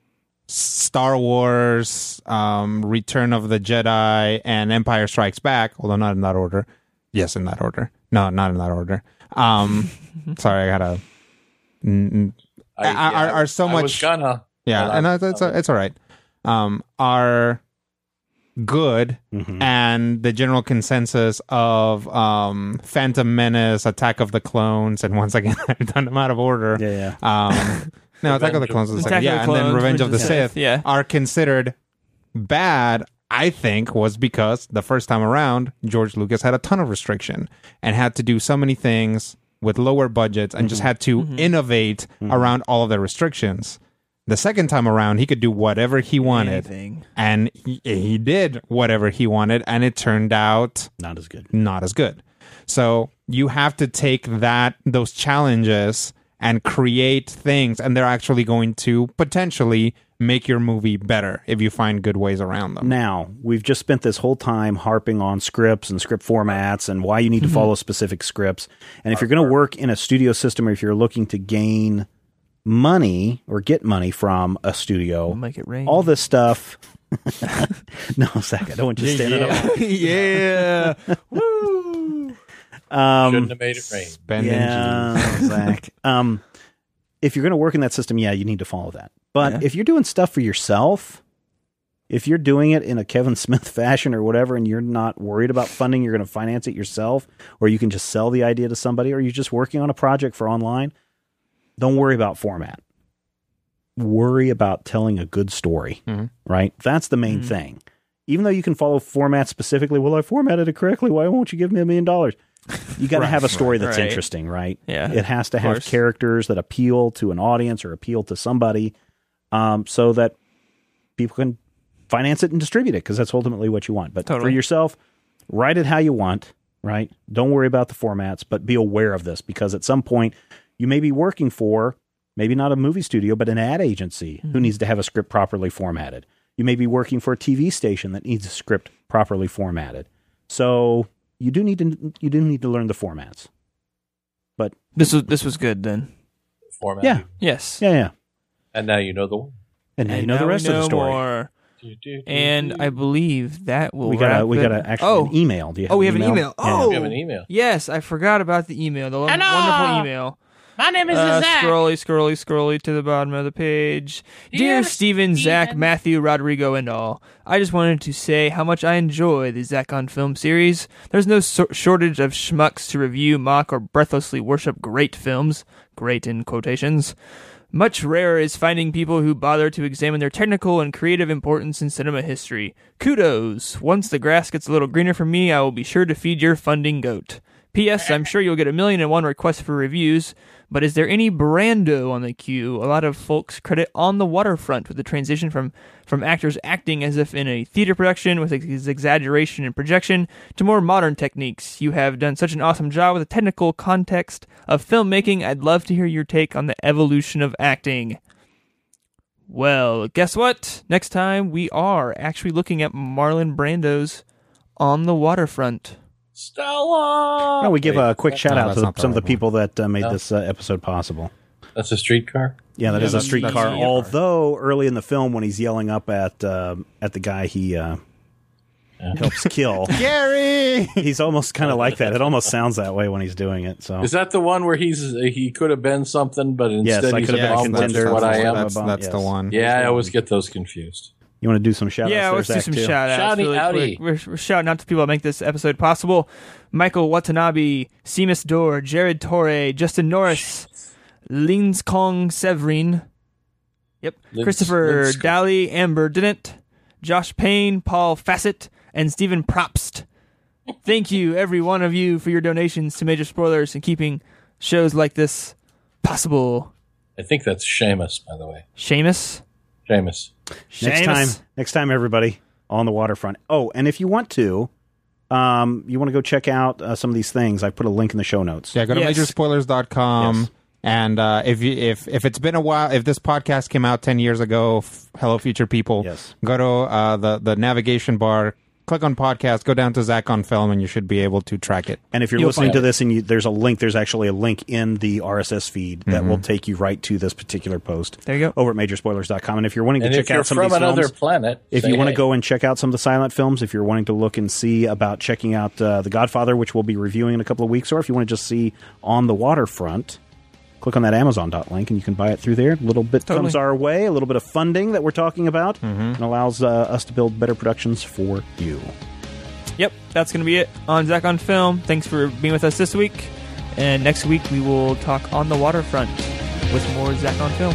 Star 0.46 1.16
Wars, 1.16 2.20
um, 2.26 2.84
Return 2.84 3.32
of 3.32 3.48
the 3.48 3.61
Jedi, 3.61 4.40
and 4.44 4.72
Empire 4.72 5.07
Strikes 5.07 5.38
Back, 5.38 5.72
although 5.78 5.96
not 5.96 6.12
in 6.12 6.22
that 6.22 6.34
order. 6.36 6.66
Yes, 7.12 7.36
in 7.36 7.44
that 7.44 7.61
order. 7.62 7.90
No, 8.11 8.30
not 8.30 8.51
in 8.51 8.59
that 8.59 8.70
order. 8.70 9.03
Um, 9.32 9.88
sorry, 10.38 10.64
I 10.64 10.66
gotta. 10.78 11.01
N- 11.85 12.11
n- 12.12 12.35
I- 12.78 12.93
are- 12.93 13.14
are- 13.14 13.31
are 13.43 13.47
so 13.47 13.66
I 13.68 13.74
was 13.74 13.83
much- 13.85 14.01
gonna. 14.01 14.45
yeah, 14.66 14.97
and 14.97 15.07
I- 15.07 15.14
it's, 15.20 15.41
it's 15.43 15.68
all 15.68 15.74
right. 15.76 15.93
Um, 16.45 16.83
are 16.99 17.61
good, 18.64 19.18
Mhm. 19.33 19.62
and 19.62 20.22
the 20.22 20.33
general 20.33 20.62
consensus 20.62 21.41
of 21.49 22.09
um, 22.14 22.78
Phantom 22.83 23.35
Menace, 23.35 23.87
Attack 23.87 24.20
of 24.20 24.33
the 24.33 24.41
Clones, 24.41 25.05
and 25.05 25.16
once 25.16 25.35
again 25.35 25.57
I've 25.68 25.78
done 25.95 26.05
them 26.07 26.16
out 26.16 26.31
of 26.31 26.39
order. 26.39 26.76
Yeah, 26.81 27.16
yeah. 27.22 27.49
Um, 27.49 27.93
no, 28.22 28.37
Attack 28.37 28.55
of 28.55 28.61
the 28.61 28.68
Clones 28.68 28.91
is 28.91 28.97
the 29.03 29.09
Attack 29.09 29.22
second. 29.22 29.28
of 29.28 29.35
Yeah, 29.41 29.47
the 29.47 29.53
and 29.53 29.66
then 29.66 29.74
Revenge 29.74 30.01
of 30.01 30.11
the 30.11 30.18
Revenge 30.18 30.51
Sith. 30.51 30.57
yeah. 30.57 30.83
are 30.85 31.05
considered 31.05 31.74
bad. 32.35 33.05
I 33.33 33.51
think 33.51 33.95
was 33.95 34.16
because 34.16 34.66
the 34.72 34.83
first 34.83 35.09
time 35.09 35.22
around 35.22 35.70
George 35.85 36.16
Lucas 36.16 36.43
had 36.43 36.53
a 36.53 36.59
ton 36.59 36.81
of 36.81 36.89
restriction 36.91 37.49
and 37.81 37.95
had 37.95 38.16
to 38.16 38.24
do 38.24 38.41
so 38.41 38.57
many 38.57 38.74
things 38.74 39.37
with 39.63 39.79
lower 39.79 40.09
budgets 40.09 40.55
and 40.55 40.69
just 40.69 40.81
mm-hmm. 40.81 40.87
had 40.87 41.01
to 41.01 41.23
mm-hmm. 41.23 41.39
innovate 41.39 42.07
mm-hmm. 42.21 42.33
around 42.33 42.63
all 42.67 42.85
of 42.85 42.91
the 42.91 43.01
restrictions. 43.01 43.79
The 44.27 44.37
second 44.37 44.69
time 44.69 44.87
around, 44.87 45.19
he 45.19 45.27
could 45.27 45.41
do 45.41 45.51
whatever 45.51 46.01
he 46.01 46.21
wanted, 46.21 46.53
Anything. 46.53 47.05
and 47.17 47.51
he, 47.53 47.81
he 47.83 48.19
did 48.19 48.61
whatever 48.69 49.11
he 49.11 49.27
wanted, 49.27 49.65
and 49.67 49.83
it 49.83 49.97
turned 49.97 50.33
out 50.33 50.89
Not 51.01 51.19
as 51.19 51.27
good. 51.27 51.53
not 51.53 51.83
as 51.83 51.93
good. 51.93 52.23
So 52.67 53.11
you 53.27 53.49
have 53.49 53.77
to 53.79 53.89
take 53.89 54.27
that 54.27 54.77
those 54.87 55.11
challenges 55.11 56.13
and 56.39 56.63
create 56.63 57.29
things, 57.29 57.81
and 57.81 57.97
they're 57.97 58.05
actually 58.05 58.45
going 58.45 58.75
to 58.75 59.09
potentially 59.17 59.95
make 60.21 60.47
your 60.47 60.61
movie 60.61 60.97
better 60.99 61.43
if 61.47 61.61
you 61.61 61.71
find 61.71 62.03
good 62.03 62.16
ways 62.16 62.41
around 62.41 62.75
them. 62.75 62.89
Now, 62.89 63.31
we've 63.43 63.62
just 63.62 63.81
spent 63.81 64.03
this 64.03 64.18
whole 64.18 64.37
time 64.37 64.77
harping 64.77 65.21
on 65.21 65.41
scripts 65.41 65.89
and 65.91 66.01
script 66.01 66.25
formats 66.25 66.89
and 66.89 67.03
why 67.03 67.18
you 67.21 67.31
need 67.31 67.43
to 67.43 67.49
follow 67.49 67.75
specific 67.75 68.23
scripts. 68.23 68.68
And 69.03 69.14
if 69.14 69.21
you're 69.21 69.29
going 69.29 69.43
to 69.43 69.51
work 69.51 69.77
in 69.77 69.89
a 69.91 69.97
studio 69.97 70.33
system 70.33 70.68
or 70.68 70.73
if 70.73 70.83
you're 70.83 70.95
looking 70.95 71.27
to 71.29 71.39
gain 71.39 72.07
money 72.64 73.43
or 73.47 73.61
get 73.62 73.83
money 73.83 74.11
from 74.11 74.59
a 74.62 74.75
studio, 74.75 75.29
We'll 75.29 75.37
make 75.37 75.57
it 75.59 75.66
rain. 75.66 75.89
all 75.89 76.03
this 76.03 76.21
stuff. 76.21 76.77
no, 78.16 78.27
Zach, 78.41 78.71
I 78.71 78.75
don't 78.75 78.87
want 78.87 79.01
you 79.01 79.09
standing 79.09 79.43
up. 79.43 79.73
yeah. 79.79 80.95
Woo. 81.31 82.37
Um, 82.91 83.33
Shouldn't 83.33 83.51
have 83.51 83.59
made 83.61 83.77
it 83.77 83.91
rain. 83.93 84.07
Spending 84.07 84.53
yeah, 84.53 85.39
Zach. 85.47 85.91
Um, 86.05 86.43
if 87.23 87.37
you're 87.37 87.43
going 87.43 87.51
to 87.51 87.57
work 87.57 87.75
in 87.75 87.81
that 87.83 87.93
system, 87.93 88.18
yeah, 88.18 88.33
you 88.33 88.45
need 88.45 88.59
to 88.61 88.64
follow 88.64 88.91
that. 88.93 89.12
But 89.33 89.53
Yeah. 89.55 89.59
if 89.62 89.75
you're 89.75 89.85
doing 89.85 90.05
stuff 90.05 90.31
for 90.33 90.41
yourself, 90.41 91.23
if 92.09 92.27
you're 92.27 92.39
doing 92.39 92.71
it 92.73 92.83
in 92.83 92.99
a 92.99 93.05
Kevin 93.05 93.37
Smith 93.45 93.68
fashion 93.68 94.14
or 94.14 94.23
whatever, 94.23 94.57
and 94.57 94.66
you're 94.66 94.81
not 94.81 95.21
worried 95.21 95.51
about 95.51 95.68
funding, 95.68 96.03
you're 96.03 96.12
going 96.12 96.25
to 96.27 96.31
finance 96.31 96.66
it 96.66 96.75
yourself, 96.75 97.29
or 97.61 97.68
you 97.68 97.79
can 97.79 97.91
just 97.91 98.07
sell 98.09 98.31
the 98.31 98.43
idea 98.43 98.68
to 98.68 98.77
somebody, 98.77 99.12
or 99.12 99.21
you're 99.21 99.31
just 99.33 99.53
working 99.53 99.81
on 99.81 99.91
a 99.91 99.95
project 99.95 100.35
for 100.35 100.49
online, 100.49 100.93
don't 101.79 101.97
worry 101.97 102.14
about 102.14 102.37
format. 102.39 102.81
Worry 103.97 104.49
about 104.51 104.85
telling 104.85 105.18
a 105.18 105.27
good 105.27 105.51
story, 105.51 106.03
Mhm. 106.07 106.31
right? 106.47 106.73
That's 106.83 107.09
the 107.09 107.16
main 107.16 107.43
thing. 107.43 107.83
Even 108.27 108.45
though 108.45 108.51
you 108.51 108.62
can 108.62 108.75
follow 108.75 108.99
format 108.99 109.49
specifically, 109.49 109.99
well, 109.99 110.14
I 110.14 110.23
formatted 110.23 110.68
it 110.68 110.77
correctly. 110.77 111.11
Why 111.11 111.27
won't 111.29 111.53
you 111.53 111.59
give 111.59 111.73
me 111.73 111.81
a 111.81 111.85
million 111.85 112.05
dollars? 112.05 112.35
You 112.99 113.09
got 113.09 113.21
to 113.21 113.27
have 113.27 113.45
a 113.45 113.49
story 113.49 113.79
that's 113.79 113.97
right. 113.97 114.07
interesting, 114.07 114.49
right? 114.49 114.79
Yeah, 114.87 115.11
It 115.13 115.25
has 115.25 115.51
to 115.51 115.59
have 115.59 115.77
course. 115.77 115.89
characters 115.89 116.47
that 116.49 116.59
appeal 116.59 117.11
to 117.13 117.31
an 117.31 117.39
audience 117.39 117.85
or 117.85 117.93
appeal 117.93 118.23
to 118.25 118.37
somebody 118.37 118.95
um, 119.53 119.87
so 119.87 120.13
that 120.13 120.37
people 121.17 121.35
can 121.37 121.59
finance 122.09 122.43
it 122.43 122.51
and 122.51 122.61
distribute 122.61 122.95
it 122.95 122.99
because 123.03 123.17
that's 123.17 123.35
ultimately 123.35 123.69
what 123.69 123.89
you 123.89 123.95
want. 123.95 124.13
But 124.15 124.27
for 124.29 124.49
yourself, 124.49 124.97
write 125.49 125.79
it 125.79 125.87
how 125.87 125.99
you 125.99 126.13
want, 126.13 126.53
right? 126.83 127.11
Don't 127.33 127.51
worry 127.51 127.67
about 127.67 127.89
the 127.89 127.95
formats, 127.95 128.45
but 128.49 128.67
be 128.67 128.75
aware 128.75 129.15
of 129.15 129.25
this 129.25 129.41
because 129.41 129.75
at 129.75 129.83
some 129.85 130.03
point 130.03 130.35
you 130.79 130.87
may 130.87 131.01
be 131.01 131.11
working 131.13 131.51
for 131.51 131.97
maybe 132.37 132.55
not 132.55 132.71
a 132.73 132.77
movie 132.77 133.03
studio, 133.03 133.35
but 133.35 133.49
an 133.49 133.59
ad 133.59 133.81
agency 133.81 134.37
Mm-hmm. 134.39 134.53
who 134.53 134.61
needs 134.61 134.79
to 134.79 134.87
have 134.87 134.99
a 134.99 135.03
script 135.03 135.29
properly 135.31 135.71
formatted. 135.71 136.27
You 136.57 136.65
may 136.65 136.75
be 136.77 136.87
working 136.87 137.21
for 137.21 137.33
a 137.33 137.37
TV 137.37 137.73
station 137.73 138.13
that 138.13 138.25
needs 138.25 138.45
a 138.47 138.51
script 138.51 138.91
properly 139.09 139.47
formatted. 139.47 140.07
So 140.49 141.07
you 141.41 141.51
do 141.51 141.64
need 141.64 141.78
to 141.78 142.12
you 142.20 142.28
do 142.30 142.41
need 142.41 142.62
to 142.62 142.68
learn 142.68 142.86
the 142.86 142.95
formats. 142.95 143.49
But 144.57 144.74
This 144.95 145.12
was 145.12 145.24
this 145.24 145.43
was 145.45 145.57
good 145.57 145.82
then. 145.82 146.12
Format. 146.78 147.03
yeah, 147.05 147.20
Yes. 147.41 147.80
yeah, 147.82 147.93
yeah. 147.93 148.11
And 148.72 148.86
now 148.86 148.99
you 148.99 149.12
know 149.12 149.26
the 149.26 149.36
one. 149.36 149.53
And 149.99 150.09
now 150.09 150.16
you 150.16 150.26
know 150.26 150.34
the 150.34 150.41
now 150.41 150.47
we 150.47 150.53
rest 150.53 150.68
of 150.68 150.74
the 150.76 150.84
story. 150.84 151.11
more. 151.11 151.51
And. 152.26 152.76
I 152.78 152.91
believe 152.91 153.64
that 153.64 153.95
will 153.95 154.11
We 154.11 154.16
got 154.18 154.43
a 154.43 154.47
we 154.47 154.59
got 154.61 154.70
a 154.72 154.86
actually 154.86 155.09
oh. 155.09 155.26
an 155.26 155.34
email. 155.34 155.72
Do 155.72 155.80
you 155.80 155.88
have 155.88 155.95
Oh, 155.95 155.99
we 155.99 156.09
an 156.09 156.14
have 156.14 156.22
an 156.22 156.28
email. 156.28 156.55
Yeah. 156.59 156.64
Oh. 156.76 156.88
We 156.88 156.95
have 156.95 157.03
oh. 157.03 157.07
an 157.07 157.12
email. 157.12 157.45
Yes, 157.49 157.88
I 157.88 158.01
forgot 158.01 158.41
about 158.41 158.66
the 158.68 158.76
email. 158.84 159.09
The 159.11 159.18
lo- 159.18 159.28
Hello. 159.28 159.55
wonderful 159.55 160.01
email. 160.01 160.38
My 160.81 160.89
name 160.89 161.11
is 161.11 161.18
Uh, 161.18 161.43
Zach. 161.43 161.62
scrolly, 161.62 161.93
scrolly, 161.93 162.33
scrolly 162.43 162.81
to 162.81 162.93
the 162.95 163.03
bottom 163.03 163.35
of 163.35 163.45
the 163.45 163.53
page. 163.53 164.22
Dear, 164.51 164.59
Dear 164.81 164.83
Steven, 164.83 165.37
Zach, 165.37 165.76
Matthew, 165.76 166.20
Rodrigo, 166.20 166.72
and 166.72 166.89
all, 166.89 167.22
I 167.45 167.59
just 167.59 167.74
wanted 167.74 168.01
to 168.01 168.14
say 168.14 168.49
how 168.49 168.64
much 168.64 168.83
I 168.83 168.95
enjoy 168.95 169.53
the 169.53 169.62
Zach 169.62 169.93
on 169.93 170.09
Film 170.09 170.37
series. 170.37 170.89
There's 171.11 171.26
no 171.26 171.41
so- 171.41 171.66
shortage 171.70 172.18
of 172.18 172.33
schmucks 172.33 172.89
to 172.93 172.99
review, 172.99 173.37
mock, 173.39 173.74
or 173.74 173.78
breathlessly 173.78 174.41
worship 174.41 174.81
great 174.81 175.14
films. 175.14 175.66
Great 175.97 176.26
in 176.26 176.45
quotations. 176.45 177.14
Much 177.70 178.03
rarer 178.03 178.39
is 178.39 178.57
finding 178.57 178.91
people 178.91 179.20
who 179.20 179.35
bother 179.35 179.68
to 179.68 179.85
examine 179.85 180.18
their 180.18 180.31
technical 180.31 180.81
and 180.81 180.95
creative 180.95 181.28
importance 181.28 181.83
in 181.83 181.91
cinema 181.91 182.22
history. 182.22 182.74
Kudos! 182.99 183.83
Once 183.83 184.09
the 184.09 184.18
grass 184.18 184.51
gets 184.51 184.66
a 184.66 184.72
little 184.72 184.89
greener 184.89 185.12
for 185.12 185.26
me, 185.26 185.53
I 185.53 185.61
will 185.61 185.72
be 185.72 185.85
sure 185.85 186.07
to 186.07 186.14
feed 186.14 186.41
your 186.41 186.57
funding 186.57 187.03
goat. 187.03 187.41
P.S. 187.72 188.11
I'm 188.11 188.24
sure 188.24 188.41
you'll 188.41 188.57
get 188.57 188.66
a 188.66 188.72
million 188.72 189.01
and 189.01 189.09
one 189.11 189.22
requests 189.22 189.61
for 189.61 189.76
reviews, 189.76 190.35
but 190.71 190.85
is 190.85 190.95
there 190.95 191.09
any 191.09 191.31
Brando 191.31 192.11
on 192.12 192.23
the 192.23 192.33
queue? 192.33 192.77
A 192.77 192.87
lot 192.87 193.03
of 193.03 193.16
folks 193.16 193.59
credit 193.59 193.91
On 193.95 194.18
the 194.18 194.27
Waterfront 194.27 194.89
with 194.89 194.97
the 194.97 195.03
transition 195.03 195.51
from, 195.51 195.73
from 196.07 196.23
actors 196.23 196.57
acting 196.62 197.03
as 197.03 197.16
if 197.16 197.35
in 197.35 197.49
a 197.49 197.64
theater 197.64 197.95
production 197.95 198.39
with 198.39 198.53
ex- 198.53 198.87
exaggeration 198.87 199.64
and 199.64 199.75
projection 199.75 200.29
to 200.57 200.64
more 200.64 200.81
modern 200.81 201.16
techniques. 201.16 201.81
You 201.81 201.91
have 201.91 202.21
done 202.21 202.37
such 202.37 202.53
an 202.53 202.61
awesome 202.61 202.91
job 202.91 203.14
with 203.14 203.23
the 203.23 203.35
technical 203.35 203.73
context 203.73 204.47
of 204.68 204.87
filmmaking. 204.87 205.45
I'd 205.45 205.64
love 205.64 205.85
to 205.87 205.95
hear 205.95 206.07
your 206.07 206.25
take 206.25 206.55
on 206.55 206.66
the 206.66 206.85
evolution 206.85 207.43
of 207.43 207.57
acting. 207.59 208.18
Well, 209.49 210.07
guess 210.07 210.37
what? 210.37 210.85
Next 210.89 211.09
time 211.09 211.51
we 211.51 211.68
are 211.71 212.14
actually 212.16 212.53
looking 212.53 212.81
at 212.83 212.93
Marlon 212.93 213.57
Brando's 213.57 214.23
On 214.77 215.03
the 215.03 215.14
Waterfront. 215.16 215.97
Stella. 216.41 217.62
Oh, 217.66 217.70
we 217.70 217.80
give 217.80 217.97
a 217.97 218.14
quick 218.14 218.36
shout 218.36 218.57
out 218.57 218.74
to 218.74 218.80
not 218.82 218.95
the 218.97 219.03
some 219.03 219.11
of 219.11 219.14
the 219.14 219.20
right 219.20 219.26
people 219.28 219.51
that 219.53 219.78
uh, 219.78 219.88
made 219.88 220.01
No. 220.03 220.12
this 220.12 220.32
uh, 220.32 220.36
episode 220.38 220.82
possible. 220.82 221.30
That's 221.74 221.93
a 221.93 221.97
streetcar. 221.97 222.57
Yeah, 222.76 222.93
that 222.93 223.01
Yeah, 223.01 223.07
is 223.07 223.12
a 223.12 223.16
that's- 223.18 223.26
streetcar. 223.26 223.53
that's 223.53 223.64
a 223.66 223.68
streetcar. 223.70 223.86
Although 223.86 224.57
early 224.57 224.86
in 224.86 224.95
the 224.95 225.03
film, 225.03 225.32
when 225.32 225.45
he's 225.45 225.61
yelling 225.61 225.91
up 225.91 226.09
at 226.09 226.43
uh, 226.43 226.76
at 227.03 227.12
the 227.12 227.20
guy 227.20 227.47
he 227.47 227.76
uh, 227.76 227.97
helps 229.18 229.45
kill, 229.45 229.86
Gary! 229.99 230.84
he's 230.95 231.20
almost 231.20 231.53
kind 231.55 231.70
of 231.70 231.76
like 231.76 231.99
that. 231.99 232.14
It 232.14 232.22
almost 232.22 232.49
sounds 232.49 232.76
that 232.76 232.95
way 232.95 233.09
when 233.09 233.20
he's 233.20 233.34
doing 233.34 233.64
it. 233.64 233.82
So 233.82 234.03
Is 234.03 234.12
that 234.12 234.30
the 234.30 234.41
one 234.41 234.64
where 234.64 234.76
he's 234.76 235.11
he 235.12 235.51
could 235.51 235.70
have 235.70 235.82
been 235.82 236.05
something, 236.05 236.55
but 236.57 236.70
instead 236.72 237.05
Yes, 237.05 237.12
I 237.12 237.18
he's 237.20 237.28
could 237.30 237.38
have 237.38 237.51
a 237.51 237.62
been 237.62 237.72
a 237.72 237.72
bomb, 237.72 237.72
which 237.72 237.91
is 237.91 237.93
contender. 237.97 238.12
what 238.14 238.24
I 238.24 238.36
am. 238.38 238.55
That's, 238.55 238.74
that's 238.74 239.09
the 239.09 239.20
one. 239.20 239.53
Yeah, 239.53 239.78
I 239.78 239.84
always 239.84 240.09
get 240.11 240.28
those 240.28 240.49
confused. 240.49 241.12
You 241.41 241.49
want 241.49 241.57
to 241.57 241.68
do 241.68 241.72
some 241.72 241.88
shout 241.88 242.11
yeah, 242.11 242.30
outs? 242.30 242.49
let's 242.49 242.66
do 242.66 242.72
some 242.72 242.84
shout 242.84 243.11
outs 243.11 243.34
Shouty 243.41 243.45
really 243.45 243.57
outy. 243.59 243.97
quick. 243.97 244.26
We're, 244.26 244.32
we're 244.32 244.36
shouting 244.36 244.68
out 244.68 244.78
to 244.78 244.86
people 244.86 245.03
that 245.03 245.07
make 245.09 245.22
this 245.22 245.41
episode 245.41 245.78
possible. 245.78 246.28
Michael 246.70 247.09
Watanabe, 247.09 247.86
Seamus 248.05 248.45
Dorr, 248.45 248.80
Jared 248.80 249.20
Torre, 249.20 249.72
Justin 249.72 250.09
Norris, 250.09 250.95
Lins 251.30 251.84
Kong 251.84 252.30
Severin, 252.30 253.03
yep, 254.03 254.16
Lins- 254.32 254.45
Christopher 254.45 255.05
Lins- 255.05 255.20
Daly, 255.20 255.70
Amber 255.70 256.09
Didn't, 256.09 256.55
Josh 257.03 257.34
Payne, 257.36 257.80
Paul 257.80 258.16
Fassett, 258.16 258.68
and 258.93 259.11
Stephen 259.11 259.43
Propst. 259.43 260.05
Thank 260.84 261.11
you, 261.11 261.34
every 261.34 261.61
one 261.61 261.82
of 261.82 261.95
you, 261.95 262.18
for 262.18 262.30
your 262.30 262.41
donations 262.41 262.97
to 262.99 263.05
Major 263.05 263.24
Spoilers 263.24 263.74
and 263.74 263.82
keeping 263.82 264.20
shows 264.59 264.95
like 264.95 265.14
this 265.14 265.55
possible. 266.03 266.72
I 267.18 267.22
think 267.22 267.45
that's 267.45 267.64
Seamus, 267.64 268.24
by 268.24 268.36
the 268.36 268.47
way. 268.47 268.66
Seamus? 268.76 269.43
Seamus. 269.88 270.30
Next 270.82 271.05
time, 271.05 271.28
next 271.57 271.72
time, 271.72 271.90
everybody 271.90 272.38
on 272.68 272.86
the 272.86 272.92
waterfront. 272.92 273.36
Oh, 273.48 273.70
and 273.74 273.86
if 273.88 274.01
you 274.01 274.09
want 274.09 274.30
to, 274.30 274.68
um, 275.30 275.84
you 275.86 275.98
want 275.98 276.09
to 276.09 276.12
go 276.12 276.20
check 276.20 276.48
out 276.48 276.80
uh, 276.82 276.94
some 276.96 277.11
of 277.11 277.14
these 277.14 277.30
things. 277.32 277.62
I 277.62 277.70
put 277.70 277.86
a 277.86 277.90
link 277.90 278.12
in 278.12 278.18
the 278.18 278.24
show 278.24 278.42
notes. 278.42 278.74
Yeah, 278.74 278.84
go 278.84 278.94
to 278.94 279.01
Yes. 279.01 279.16
majorspoilers.com. 279.18 280.36
Yes. 280.40 280.51
And 280.82 281.18
uh, 281.18 281.42
if 281.44 281.62
you, 281.62 281.72
if 281.72 282.09
if 282.09 282.24
it's 282.24 282.38
been 282.38 282.55
a 282.55 282.61
while, 282.61 282.90
if 282.90 283.05
this 283.05 283.18
podcast 283.18 283.68
came 283.68 283.84
out 283.84 284.01
ten 284.01 284.18
years 284.18 284.40
ago, 284.40 284.78
f- 284.78 285.09
hello 285.18 285.36
future 285.36 285.66
people, 285.66 286.03
Yes. 286.07 286.34
go 286.44 286.57
to 286.57 286.64
uh, 286.64 287.16
the 287.18 287.38
the 287.38 287.55
navigation 287.55 288.16
bar, 288.16 288.55
click 288.91 289.05
on 289.05 289.14
podcast, 289.14 289.62
go 289.62 289.72
down 289.72 289.93
to 289.93 290.03
Zach 290.03 290.28
on 290.28 290.43
film, 290.43 290.72
and 290.72 290.80
you 290.80 290.88
should 290.88 291.07
be 291.07 291.20
able 291.20 291.41
to 291.43 291.57
track 291.57 291.88
it. 291.88 292.01
And 292.12 292.24
if 292.24 292.32
you're 292.32 292.41
You'll 292.41 292.49
listening 292.49 292.72
to 292.72 292.80
this 292.80 293.01
and 293.01 293.12
you, 293.12 293.22
there's 293.22 293.45
a 293.45 293.51
link, 293.51 293.78
there's 293.78 293.95
actually 293.95 294.26
a 294.26 294.32
link 294.32 294.64
in 294.66 294.97
the 294.97 295.18
RSS 295.18 295.70
feed 295.70 296.01
that 296.03 296.20
Mm-hmm. 296.20 296.28
will 296.28 296.38
take 296.38 296.66
you 296.66 296.74
right 296.74 297.01
to 297.05 297.16
this 297.16 297.32
particular 297.32 297.78
post. 297.78 298.20
There 298.26 298.34
you 298.36 298.49
go. 298.49 298.53
Over 298.57 298.72
at 298.72 298.76
majorspoilers.com. 298.76 299.59
And 299.59 299.64
if 299.64 299.76
you're 299.76 299.84
wanting 299.84 300.03
to 300.03 300.09
And 300.09 300.16
check 300.16 300.30
out 300.32 300.45
some 300.45 300.57
from 300.57 300.64
of 300.66 300.70
these 300.72 300.76
another 300.78 301.03
films, 301.03 301.18
planet, 301.18 301.62
if 301.70 301.84
say 301.84 301.91
you 301.91 301.97
want 301.97 302.09
to 302.09 302.14
go 302.16 302.32
and 302.32 302.43
check 302.43 302.64
out 302.64 302.78
some 302.78 302.91
of 302.91 302.93
the 302.93 302.99
silent 302.99 303.32
films, 303.32 303.62
if 303.62 303.72
you're 303.72 303.84
wanting 303.84 304.07
to 304.07 304.12
look 304.12 304.36
and 304.36 304.51
see 304.51 304.86
about 304.86 305.20
checking 305.20 305.55
out 305.55 305.80
uh, 305.80 306.03
The 306.03 306.11
Godfather, 306.11 306.57
which 306.57 306.74
we'll 306.74 306.82
be 306.82 306.97
reviewing 306.97 307.34
in 307.34 307.41
a 307.41 307.45
couple 307.45 307.64
of 307.64 307.70
weeks, 307.70 307.93
or 307.93 308.01
if 308.01 308.09
you 308.09 308.14
want 308.16 308.28
to 308.28 308.32
just 308.32 308.45
see 308.47 308.72
On 309.05 309.28
the 309.28 309.34
Waterfront, 309.34 310.18
click 310.81 310.97
on 310.97 311.03
that 311.03 311.14
Amazon 311.14 311.51
dot 311.51 311.70
link 311.70 311.91
and 311.91 311.99
you 311.99 312.03
can 312.05 312.14
buy 312.14 312.31
it 312.31 312.39
through 312.39 312.55
there. 312.57 312.72
A 312.72 312.76
little 312.76 313.03
bit 313.05 313.22
Totally. 313.26 313.45
comes 313.47 313.57
our 313.57 313.74
way, 313.74 314.07
a 314.07 314.12
little 314.12 314.26
bit 314.26 314.37
of 314.37 314.43
funding 314.43 314.93
that 314.93 315.03
we're 315.03 315.11
talking 315.11 315.47
about, 315.49 315.76
Mm-hmm. 315.81 316.01
and 316.01 316.20
allows 316.20 316.62
uh, 316.62 316.68
us 316.68 317.05
to 317.07 317.12
build 317.12 317.39
better 317.39 317.55
productions 317.55 318.03
for 318.03 318.43
you. 318.59 318.81
Yep, 319.78 319.93
that's 320.12 320.33
going 320.33 320.41
to 320.41 320.45
be 320.47 320.57
it 320.57 320.68
on 320.89 321.07
Zach 321.07 321.24
on 321.24 321.39
Film. 321.39 321.78
Thanks 321.81 322.07
for 322.07 322.28
being 322.28 322.53
with 322.53 322.64
us 322.64 322.76
this 322.76 322.95
week. 322.95 323.28
And 323.76 324.03
next 324.05 324.26
week 324.26 324.43
we 324.51 324.61
will 324.61 324.97
talk 324.97 325.33
on 325.33 325.49
the 325.49 325.57
waterfront 325.57 326.11
with 326.72 326.95
more 326.97 327.14
Zach 327.14 327.41
on 327.41 327.51
Film. 327.53 327.74